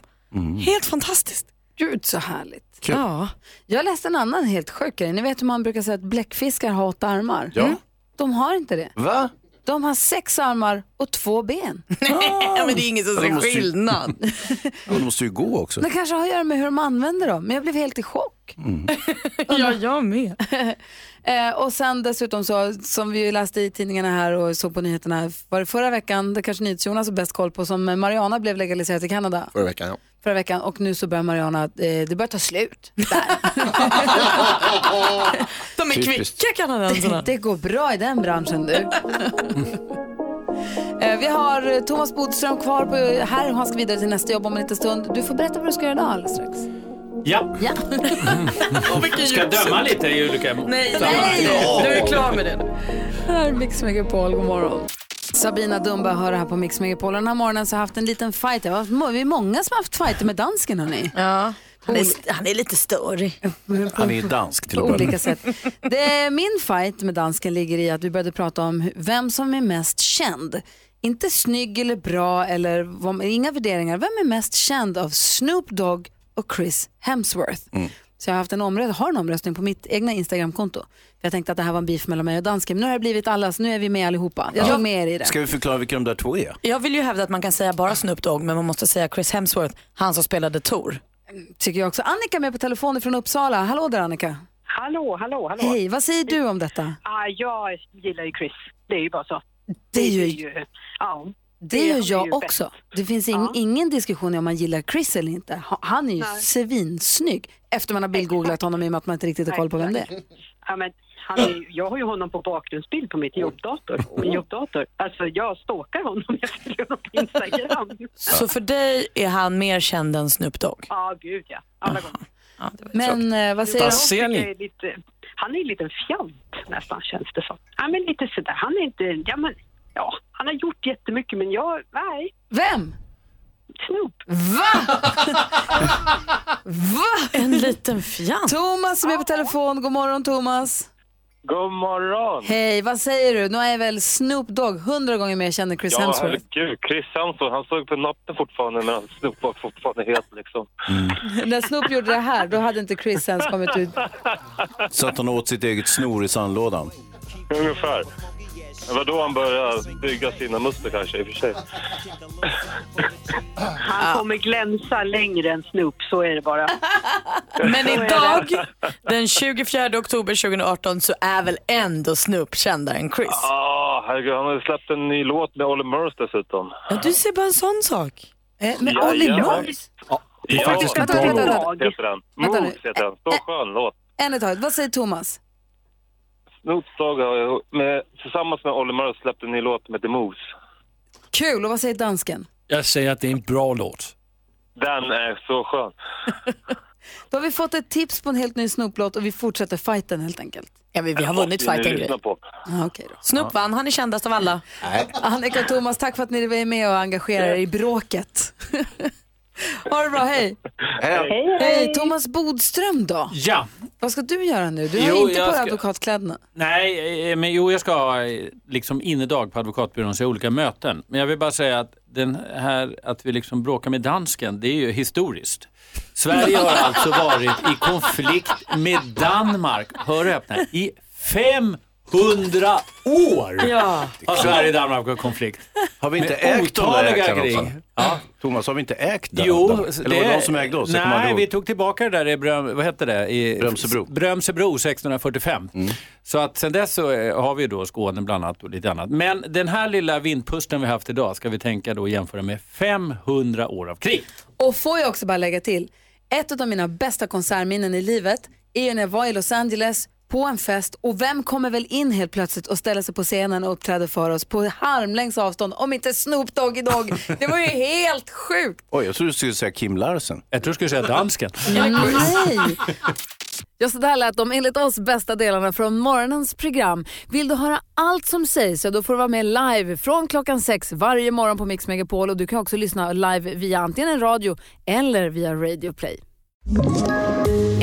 Helt 0.66 0.86
fantastiskt. 0.86 1.48
Gud 1.76 2.06
så 2.06 2.18
härligt. 2.18 2.80
Kul. 2.80 2.96
Ja. 2.96 3.28
Jag 3.66 3.86
läste 3.86 4.08
en 4.08 4.16
annan 4.16 4.46
helt 4.46 4.70
sjuk 4.70 4.96
grej. 4.96 5.14
Ni 5.14 5.22
vet 5.22 5.42
hur 5.42 5.46
man 5.46 5.64
brukar 5.64 5.82
säga 5.82 5.96
att 5.96 6.02
bläckfiskar 6.02 6.70
har 6.70 6.86
åtta 6.86 7.08
armar? 7.08 7.52
Ja. 7.56 7.76
De 8.16 8.34
har 8.34 8.56
inte 8.56 8.76
det. 8.76 8.90
Va? 8.96 9.30
De 9.70 9.84
har 9.84 9.96
sex 9.96 10.40
armar 10.40 10.84
och 10.98 11.12
två 11.12 11.44
ben. 11.44 11.84
Ja, 12.00 12.64
men 12.66 12.76
det 12.76 12.82
är 12.82 12.90
ingen 12.90 13.06
som 13.06 13.16
ser 13.16 13.32
måste 13.32 13.48
ju- 13.50 13.56
skillnad. 13.56 14.16
Ja, 14.64 14.94
de 14.94 15.02
måste 15.02 15.24
ju 15.24 15.32
gå 15.32 15.60
också. 15.60 15.82
Det 15.82 15.90
kanske 15.90 16.16
har 16.16 16.22
att 16.22 16.30
göra 16.30 16.44
med 16.44 16.58
hur 16.58 16.66
de 16.66 16.80
använder 16.80 17.28
dem, 17.28 17.44
men 17.44 17.54
jag 17.56 17.64
blev 17.64 17.76
helt 17.76 18.00
i 18.00 18.04
chock. 18.04 18.56
ja, 19.48 19.74
jag 19.74 20.06
med. 20.06 20.36
Eh, 21.24 21.50
och 21.56 21.74
sen 21.74 22.04
dessutom 22.04 22.44
så, 22.44 22.74
som 22.74 23.12
vi 23.12 23.32
läste 23.32 23.62
i 23.62 23.72
tidningarna 23.72 24.10
här 24.12 24.32
och 24.32 24.58
såg 24.58 24.74
på 24.74 24.82
nyheterna, 24.82 25.32
var 25.50 25.60
det 25.60 25.66
förra 25.66 25.90
veckan, 25.90 26.34
det 26.34 26.42
kanske 26.42 26.64
NyhetsJonas 26.64 27.08
har 27.08 27.14
bäst 27.14 27.32
koll 27.32 27.52
på, 27.52 27.66
som 27.66 28.00
Mariana 28.00 28.40
blev 28.40 28.58
legaliserat 28.58 29.04
i 29.04 29.10
Kanada 29.10 29.50
Förra 29.54 29.64
veckan, 29.66 29.88
ja. 29.88 29.98
Förra 30.24 30.34
veckan 30.34 30.62
och 30.62 30.80
nu 30.82 30.96
så 30.96 31.08
börjar 31.08 31.24
Mariana, 31.24 31.64
eh, 31.64 31.70
det 32.08 32.16
börjar 32.16 32.28
ta 32.28 32.40
slut. 32.40 32.92
De 35.78 35.92
är 35.92 35.96
Typiskt. 35.96 36.42
kvicka 36.42 36.54
kanadensarna. 36.56 37.22
Det 37.22 37.38
går 37.38 37.58
bra 37.58 37.94
i 37.94 37.98
den 37.98 38.22
branschen 38.22 38.66
du. 38.66 38.90
Eh, 41.02 41.20
Vi 41.20 41.28
har 41.28 41.72
eh, 41.72 41.80
Thomas 41.80 42.16
Bodström 42.16 42.58
kvar 42.58 42.86
på, 42.86 42.96
här. 43.26 43.52
Han 43.54 43.66
ska 43.68 43.78
vidare 43.78 44.00
till 44.00 44.08
nästa 44.08 44.34
jobb 44.34 44.46
om 44.46 44.54
en 44.58 44.62
liten 44.62 44.78
stund. 44.78 45.08
Du 45.14 45.24
får 45.24 45.36
berätta 45.36 45.60
vad 45.60 45.68
du 45.68 45.72
ska 45.72 45.82
göra 45.84 45.92
idag 45.94 46.06
alldeles 46.12 46.34
strax. 46.34 46.58
Ja. 47.24 47.58
Ja. 47.62 47.72
Ska 49.26 49.40
jag 49.40 49.50
döma 49.52 49.82
lite 49.82 50.08
i 50.08 50.30
olika 50.30 50.54
Nej, 50.54 50.92
sammanhang? 50.94 51.30
nej, 51.34 51.80
nu 51.84 51.90
är 51.90 52.02
du 52.02 52.08
klar 52.08 52.32
med 52.32 52.46
det. 52.46 52.76
Här 53.28 53.48
är 53.48 53.52
Mix 53.52 53.84
Megapol, 53.84 54.32
god 54.36 54.46
morgon. 54.46 54.88
Sabina 55.40 55.80
Dumba 55.80 56.14
hör 56.14 56.34
här 56.34 56.46
på 56.46 56.56
Mix 56.56 56.80
Megapol. 56.80 57.14
Den 57.14 57.28
här 57.28 57.36
morgonen 57.36 57.66
så 57.66 57.76
har 57.76 57.78
jag 57.80 57.84
haft 57.84 57.98
en 57.98 58.06
liten 58.06 58.34
fight. 58.34 58.66
Vi 58.66 58.70
är 58.70 59.26
många 59.26 59.64
som 59.64 59.76
har 59.76 59.78
haft 59.78 59.96
fighter 59.96 60.26
med 60.26 60.36
dansken 60.36 60.80
hörni. 60.80 61.12
Ja. 61.16 61.54
Han 61.86 61.96
är, 61.96 62.32
han 62.32 62.48
är 62.48 62.56
lite 62.56 62.76
störig. 62.76 63.40
Han 63.94 64.12
är 64.12 64.30
dansk 64.30 64.68
till 64.68 64.80
På 64.80 64.86
att 64.86 64.92
börja 64.92 64.96
olika 64.96 65.12
med. 65.12 65.22
sätt. 65.22 65.40
Det, 65.82 66.30
min 66.32 66.60
fight 66.62 67.02
med 67.02 67.14
dansken 67.14 67.54
ligger 67.54 67.78
i 67.78 67.90
att 67.90 68.04
vi 68.04 68.10
började 68.10 68.32
prata 68.32 68.62
om 68.64 68.92
vem 68.96 69.32
som 69.32 69.54
är 69.54 69.62
mest 69.62 70.00
känd. 70.00 70.62
Inte 71.02 71.30
snygg 71.30 71.80
eller 71.80 71.96
bra 71.96 72.46
eller 72.46 72.84
vad, 72.84 73.24
inga 73.24 73.52
värderingar. 73.52 73.98
Vem 73.98 74.10
är 74.22 74.26
mest 74.26 74.54
känd 74.54 74.98
av 74.98 75.10
Snoop 75.10 75.70
Dogg 75.70 76.10
och 76.34 76.54
Chris 76.56 76.90
Hemsworth? 77.00 77.62
Så 78.18 78.30
jag 78.30 78.34
har 78.34 78.38
haft 78.38 78.54
en 78.54 78.62
omröstning, 78.62 78.94
har 78.94 79.10
en 79.10 79.18
omröstning 79.18 79.56
på 79.56 79.62
mitt 79.62 79.88
egna 79.88 80.12
Instagramkonto. 80.12 80.84
För 81.22 81.26
Jag 81.26 81.32
tänkte 81.32 81.52
att 81.52 81.58
det 81.58 81.64
här 81.64 81.72
var 81.72 81.78
en 81.78 81.86
beef 81.86 82.08
mellan 82.08 82.26
mig 82.26 82.38
och 82.38 82.44
dansken. 82.44 82.78
Men 82.78 82.82
nu 82.82 82.88
har 82.88 82.94
det 82.94 83.00
blivit 83.00 83.28
alla, 83.28 83.52
så 83.52 83.64
nu 83.64 83.74
är 83.74 83.80
vi 83.80 83.90
med 83.90 84.08
allihopa. 84.08 84.52
Jag 84.56 84.68
Ja. 84.68 84.78
med 84.78 85.04
er 85.04 85.08
i 85.08 85.18
det. 85.18 85.26
Ska 85.26 85.40
vi 85.40 85.48
förklara 85.48 85.78
vilka 85.78 85.96
de 85.96 86.04
där 86.04 86.16
två 86.16 86.38
är? 86.38 86.56
Jag 86.62 86.80
vill 86.80 86.96
ju 86.96 87.02
hävda 87.02 87.24
att 87.24 87.30
man 87.30 87.42
kan 87.42 87.52
säga 87.52 87.74
bara 87.74 87.96
Snoop 87.96 88.22
Dogg 88.24 88.42
men 88.44 88.56
man 88.56 88.66
måste 88.66 88.88
säga 88.88 89.08
Chris 89.08 89.32
Hemsworth, 89.34 89.76
han 89.94 90.14
som 90.14 90.24
spelade 90.24 90.60
Tor. 90.60 91.00
Tycker 91.58 91.80
jag 91.80 91.88
också. 91.88 92.02
Annika 92.02 92.38
är 92.38 92.40
med 92.40 92.54
på 92.54 92.60
telefon 92.60 93.02
från 93.02 93.16
Uppsala. 93.16 93.64
Hallå 93.64 93.88
där 93.88 94.00
Annika. 94.02 94.36
Hallå, 94.64 95.18
hallå, 95.20 95.48
hallå. 95.50 95.62
Hej, 95.64 95.88
vad 95.90 96.04
säger 96.04 96.24
du 96.24 96.48
om 96.50 96.60
detta? 96.60 96.94
Ah, 97.04 97.28
jag 97.38 97.78
gillar 98.04 98.24
ju 98.24 98.32
Chris. 98.32 98.52
Det 98.88 98.96
är 98.96 99.00
ju 99.00 99.10
bara 99.10 99.24
så. 99.24 99.42
Det 99.94 100.02
är 100.02 100.10
ju- 100.12 100.26
ju 100.26 100.66
ja, 101.00 101.28
Det 101.60 101.88
gör 101.88 101.98
är 101.98 102.04
jag 102.12 102.34
också. 102.34 102.72
Det 102.96 103.06
finns 103.06 103.30
ing, 103.30 103.48
ingen 103.54 103.90
diskussion 103.90 104.36
om 104.36 104.44
man 104.44 104.56
gillar 104.56 104.82
Chris 104.82 105.16
eller 105.16 105.32
inte. 105.32 105.56
Ha- 105.56 105.80
Han 105.82 106.10
är 106.10 106.14
ju 106.14 106.20
Nej. 106.20 106.42
svinsnygg 106.42 107.50
efter 107.70 107.94
man 107.94 108.04
har 108.04 108.10
bildgooglat 108.10 108.62
honom 108.62 108.84
i 108.84 108.88
och 108.88 108.92
med 108.92 108.98
att 108.98 109.06
man 109.06 109.14
inte 109.14 109.28
riktigt 109.28 109.50
har 109.50 109.56
koll 109.56 109.70
på 109.70 109.78
vem 109.78 109.94
det 109.94 110.00
är. 110.00 110.08
Ja, 110.68 110.76
men 110.76 110.92
han 111.30 111.40
är, 111.40 111.66
jag 111.70 111.90
har 111.90 111.98
ju 111.98 112.04
honom 112.04 112.30
på 112.30 112.42
bakgrundsbild 112.42 113.10
på 113.10 113.18
mitt 113.18 113.38
jobbdator. 113.38 114.22
Min 114.22 114.32
jobbdator. 114.32 114.86
Alltså 114.98 115.28
jag 115.28 115.58
stalkar 115.58 116.04
honom. 116.04 116.38
Jag 116.42 116.50
följer 116.50 116.86
honom 116.86 116.98
på 117.04 117.10
Instagram. 117.12 117.90
Så 118.16 118.48
för 118.48 118.60
dig 118.60 119.08
är 119.16 119.28
han 119.28 119.58
mer 119.58 119.80
känd 119.80 120.16
än 120.16 120.30
Snoop 120.30 120.60
Dogg? 120.60 120.86
Ja, 120.90 121.16
gud 121.22 121.46
ja. 121.48 121.60
Alla 121.80 122.00
gånger. 122.00 122.28
Men 122.94 123.34
eh, 123.34 123.56
vad 123.56 123.70
säger 123.70 123.92
tycker 124.10 124.30
det 124.30 124.52
är 124.52 124.56
Lite, 124.56 124.96
han 125.36 125.56
är 125.56 125.60
en 125.62 125.68
liten 125.68 125.90
fjant 126.08 126.70
nästan 126.70 127.02
känns 127.02 127.28
det 127.36 127.42
som. 127.42 127.58
Ja, 127.78 127.88
men 127.88 128.02
lite 128.02 128.28
sådär. 128.36 128.54
Han 128.56 128.74
är 128.74 128.82
inte, 128.82 129.04
ja 129.04 129.38
men, 129.38 129.54
ja, 129.94 130.14
han 130.32 130.48
har 130.48 130.54
gjort 130.54 130.86
jättemycket 130.86 131.38
men 131.38 131.52
jag, 131.52 131.82
nej. 131.92 132.30
Vem? 132.50 132.96
Snoop. 133.88 134.14
Va? 134.28 134.98
Va? 136.64 137.30
En 137.32 137.58
liten 137.58 138.02
fjant. 138.02 138.52
Thomas 138.52 139.02
som 139.02 139.12
är 139.12 139.18
på 139.18 139.24
telefon. 139.24 139.82
God 139.82 139.92
morgon 139.92 140.24
Thomas. 140.24 140.89
God 141.44 141.72
morgon! 141.72 142.44
Hej, 142.46 142.82
vad 142.82 143.00
säger 143.00 143.34
du? 143.34 143.50
Nu 143.50 143.58
är 143.58 143.78
väl 143.78 144.02
Snoop 144.02 144.48
Dogg 144.48 144.80
hundra 144.80 145.18
gånger 145.18 145.36
mer 145.36 145.52
känd 145.52 145.72
än 145.72 145.78
Chris 145.78 145.94
ja, 145.94 146.00
Hemsworth. 146.00 146.44
herregud. 146.54 146.80
Chris 146.88 147.06
Hemsworth, 147.14 147.54
han 147.54 147.64
såg 147.64 147.88
på 147.88 147.96
natten 147.96 148.36
fortfarande 148.36 148.82
medan 148.82 149.02
Snoop 149.20 149.36
var 149.44 149.54
fortfarande 149.62 150.04
het 150.04 150.26
liksom. 150.36 150.68
När 151.46 151.62
Snoop 151.62 151.92
gjorde 151.92 152.12
det 152.12 152.20
här, 152.20 152.48
då 152.48 152.58
hade 152.58 152.80
inte 152.80 152.96
Chris 152.96 153.30
ens 153.30 153.46
kommit 153.46 153.78
ut. 153.78 153.90
Så 154.92 155.08
att 155.08 155.18
han 155.18 155.30
åt 155.30 155.48
sitt 155.48 155.64
eget 155.64 155.88
snor 155.88 156.24
i 156.24 156.28
sandlådan. 156.28 156.92
Ungefär. 157.60 158.04
Det 158.90 158.96
var 158.96 159.06
då 159.06 159.22
han 159.22 159.34
började 159.34 159.96
bygga 160.02 160.32
sina 160.32 160.60
muskler 160.60 160.90
kanske 160.92 161.18
i 161.18 161.22
och 161.24 161.28
för 161.28 161.34
sig. 161.34 161.56
Han 163.78 164.18
kommer 164.18 164.36
glänsa 164.36 165.04
längre 165.04 165.52
än 165.52 165.64
Snoop, 165.64 165.96
så 166.10 166.22
är 166.22 166.36
det 166.36 166.42
bara. 166.42 166.68
Men 167.64 167.88
idag, 167.88 168.66
den 169.02 169.28
24 169.28 169.86
oktober 170.00 170.42
2018, 170.42 171.02
så 171.02 171.14
är 171.22 171.44
väl 171.44 171.58
ändå 171.68 172.16
Snoop 172.16 172.56
kändare 172.56 172.98
än 172.98 173.12
Chris? 173.12 173.44
Ah, 173.44 174.04
herregud, 174.08 174.34
han 174.34 174.46
har 174.46 174.54
ju 174.54 174.62
släppt 174.62 174.90
en 174.90 175.08
ny 175.08 175.24
låt 175.24 175.56
med 175.56 175.68
Olly 175.68 175.84
Murs 175.84 176.14
dessutom. 176.18 176.72
Ja, 176.90 177.00
du 177.04 177.14
ser 177.14 177.32
bara 177.32 177.46
en 177.46 177.54
sån 177.54 177.82
sak. 177.84 178.14
Eh, 178.60 178.76
men 178.80 178.98
Olly 178.98 179.26
Jajamän. 179.26 179.66
Murs? 179.66 179.90
Låt. 180.10 180.22
Heter 180.48 182.04
den. 182.04 182.22
Vänta 182.36 182.60
nu. 182.60 182.60
Moves 182.62 182.76
heter 182.86 183.04
den. 183.04 183.14
Så 183.24 183.32
skön 183.32 183.74
låt. 183.74 183.94
En 184.18 184.34
i 184.34 184.40
taget. 184.40 184.60
Vad 184.60 184.74
säger 184.74 184.90
Thomas? 184.90 185.40
Dogg 186.98 187.20
har 187.20 187.36
ju 187.36 187.78
med, 187.78 188.04
tillsammans 188.22 188.64
med 188.64 188.74
Olly 188.74 188.94
Murs 188.94 189.18
släppt 189.22 189.44
en 189.44 189.52
ny 189.52 189.62
låt 189.62 189.86
som 189.86 189.96
heter 189.96 190.08
Moves. 190.08 190.38
Kul. 191.32 191.64
Och 191.66 191.70
vad 191.70 191.80
säger 191.80 191.96
dansken? 191.96 192.48
Jag 192.68 192.86
säger 192.86 193.12
att 193.12 193.22
det 193.22 193.28
är 193.28 193.32
en 193.32 193.42
bra 193.42 193.74
låt. 193.74 194.16
Den 194.74 195.04
är 195.04 195.44
så 195.48 195.64
skön. 195.64 195.92
Då 197.30 197.38
har 197.38 197.42
vi 197.42 197.52
fått 197.52 197.74
ett 197.74 197.90
tips 197.90 198.22
på 198.22 198.30
en 198.30 198.36
helt 198.36 198.56
ny 198.56 198.70
Snoop-låt 198.70 199.16
och 199.16 199.26
vi 199.26 199.32
fortsätter 199.32 199.78
fighten 199.78 200.22
helt 200.22 200.40
enkelt. 200.40 200.72
Ja, 200.92 201.02
vi, 201.02 201.14
vi 201.14 201.24
har 201.24 201.34
vunnit 201.34 201.62
måste 201.62 201.72
ni 201.72 201.78
fighten 201.78 202.00
lyssna 202.00 202.16
grej. 202.16 202.22
på. 202.22 202.38
Ja, 202.66 202.86
okej 202.86 203.06
då. 203.10 203.16
Snoop 203.22 203.54
vann, 203.54 203.74
han 203.74 203.88
är 203.88 203.92
kändast 203.92 204.26
av 204.26 204.34
alla. 204.34 204.62
Annika 205.22 205.60
och 205.60 205.68
Thomas, 205.68 205.98
tack 205.98 206.16
för 206.16 206.24
att 206.24 206.30
ni 206.30 206.44
är 206.44 206.66
med 206.66 206.90
och 206.90 206.98
engagerar 206.98 207.48
er 207.48 207.56
i 207.56 207.68
bråket. 207.68 208.54
ha 209.92 210.04
det 210.04 210.10
bra, 210.10 210.20
hej. 210.20 210.56
Hej. 211.02 211.58
Hej, 211.60 211.94
Thomas 211.94 212.28
Bodström 212.28 213.06
då? 213.08 213.30
Ja. 213.34 213.68
Vad 214.00 214.12
ska 214.12 214.22
du 214.22 214.46
göra 214.46 214.70
nu? 214.70 214.88
Du 214.88 215.02
har 215.02 215.08
Jo, 215.10 215.30
inte 215.30 215.46
på 215.46 215.52
ska- 215.52 215.62
advokatkläderna. 215.62 216.38
Nej, 216.54 217.32
eh, 217.32 217.36
men 217.36 217.54
jo, 217.54 217.72
jag 217.72 217.82
ska 217.82 217.94
ha 217.94 218.24
eh, 218.24 218.46
liksom 218.70 219.02
innedag 219.02 219.54
på 219.54 219.60
advokatbyrån, 219.60 220.16
så 220.16 220.26
olika 220.26 220.50
möten. 220.50 221.04
Men 221.08 221.20
jag 221.20 221.28
vill 221.28 221.38
bara 221.38 221.52
säga 221.52 221.80
att 221.80 221.94
den 222.12 222.38
här, 222.56 222.96
att 223.04 223.26
vi 223.26 223.32
liksom 223.32 223.64
bråkar 223.64 223.90
med 223.90 224.02
dansken, 224.02 224.60
det 224.60 224.68
är 224.68 224.74
ju 224.74 224.92
historiskt. 224.92 225.68
Sverige 226.14 226.58
har 226.58 226.72
alltså 226.76 227.10
varit 227.10 227.52
i 227.72 227.76
konflikt 227.80 228.52
med 228.78 229.00
Danmark, 229.06 229.88
hör 229.98 230.26
och 230.28 230.32
öppna, 230.34 230.58
i 230.72 230.92
500 232.12 232.80
år 233.06 233.62
Ja. 233.70 234.08
har 234.28 234.36
Sverige 234.36 234.68
och 234.68 234.74
Danmark 234.74 235.08
haft 235.08 235.22
konflikt. 235.22 235.60
Har 236.00 236.10
vi 236.10 236.18
inte 236.18 236.38
Med 236.44 236.64
ägt 236.64 236.76
de 236.76 236.92
där 236.94 237.18
jäklarna 237.18 237.42
också? 237.42 237.72
Ja. 237.96 238.20
Thomas, 238.42 238.68
har 238.68 238.74
vi 238.74 238.80
inte 238.80 238.94
ägt 238.94 239.30
den? 239.32 239.46
Jo? 239.46 239.66
Eller 239.66 240.16
var 240.16 240.24
det 240.24 240.34
de 240.34 240.42
som 240.42 240.56
ägde 240.56 240.78
oss? 240.78 240.94
Nej, 240.94 241.34
vi 241.36 241.48
tog 241.48 241.66
tillbaka 241.66 242.04
det 242.04 242.10
där 242.10 242.28
i 242.28 242.38
Bröm, 242.38 242.76
vad 242.76 242.86
hette 242.86 243.06
det? 243.06 243.28
I 243.28 243.60
Brömsebro. 243.60 244.06
Brömsebro 244.06 244.76
1645. 244.76 245.70
Mm. 245.74 245.90
Så 246.24 246.38
att 246.38 246.58
sen 246.58 246.72
dess 246.72 246.94
så 246.94 247.12
eh, 247.12 247.42
har 247.42 247.56
vi 247.56 247.68
då 247.68 247.86
Skåne 247.86 248.22
bland 248.22 248.46
annat 248.46 248.64
och 248.64 248.70
lite 248.70 248.92
annat. 248.92 249.10
Men 249.10 249.46
den 249.50 249.68
här 249.68 249.90
lilla 249.90 250.20
vindpusten 250.20 250.82
vi 250.82 250.88
haft 250.88 251.10
idag 251.10 251.36
ska 251.36 251.50
vi 251.50 251.60
tänka 251.60 251.94
då 251.94 252.08
jämföra 252.08 252.42
med 252.42 252.62
500 252.62 253.68
år 253.68 253.90
av 253.90 253.96
krig. 253.96 254.24
Och 254.58 254.76
får 254.76 255.00
jag 255.00 255.10
också 255.10 255.26
bara 255.26 255.38
lägga 255.38 255.62
till, 255.62 255.90
ett 256.30 256.62
av 256.62 256.68
mina 256.68 256.88
bästa 256.88 257.28
konsertminnen 257.28 257.94
i 257.94 258.02
livet 258.02 258.40
är 258.74 258.94
när 258.96 259.02
jag 259.02 259.08
var 259.08 259.26
i 259.26 259.34
Los 259.34 259.52
Angeles 259.52 260.10
på 260.30 260.46
en 260.46 260.58
fest 260.58 260.96
och 261.02 261.22
vem 261.22 261.44
kommer 261.44 261.70
väl 261.70 261.86
in 261.90 262.12
helt 262.12 262.32
plötsligt 262.32 262.68
och 262.68 262.78
ställer 262.78 263.02
sig 263.02 263.16
på 263.16 263.24
scenen 263.24 263.64
och 263.64 263.72
uppträder 263.72 264.08
för 264.08 264.30
oss 264.30 264.46
på 264.46 264.72
armlängds 264.80 265.38
avstånd 265.38 265.74
om 265.78 265.94
inte 265.94 266.14
Snoop 266.14 266.56
Doggy 266.56 266.82
Dogg. 266.82 267.14
Det 267.40 267.48
var 267.48 267.58
ju 267.58 267.66
helt 267.66 268.30
sjukt. 268.30 268.86
Oj, 268.92 269.06
jag 269.06 269.16
trodde 269.16 269.30
du 269.30 269.34
skulle 269.34 269.54
säga 269.54 269.72
Kim 269.72 269.98
Larsen. 269.98 270.42
Jag 270.50 270.64
tror 270.64 270.72
du 270.72 270.76
skulle 270.76 270.90
säga 270.90 271.02
dansken. 271.02 271.50
Nej. 271.74 271.94
Ja, 273.78 273.90
så 273.90 273.98
där 273.98 274.16
lät 274.18 274.38
de 274.38 274.52
enligt 274.52 274.78
oss 274.78 275.00
bästa 275.00 275.36
delarna 275.36 275.74
från 275.74 275.98
morgonens 275.98 276.54
program. 276.54 277.06
Vill 277.32 277.48
du 277.48 277.56
höra 277.56 277.80
allt 277.94 278.26
som 278.26 278.46
sägs 278.46 278.82
så 278.82 278.90
då 278.90 279.04
får 279.04 279.14
du 279.14 279.18
vara 279.18 279.28
med 279.28 279.46
live 279.46 279.98
från 279.98 280.28
klockan 280.28 280.62
sex 280.62 280.92
varje 280.92 281.32
morgon 281.32 281.58
på 281.58 281.66
Mix 281.66 281.88
Megapol 281.88 282.30
och 282.30 282.38
du 282.38 282.48
kan 282.48 282.60
också 282.60 282.78
lyssna 282.78 283.14
live 283.14 283.56
via 283.56 283.80
antingen 283.80 284.10
en 284.10 284.20
radio 284.20 284.58
eller 284.86 285.30
via 285.30 285.54
Radio 285.54 285.94
Play. 285.94 286.20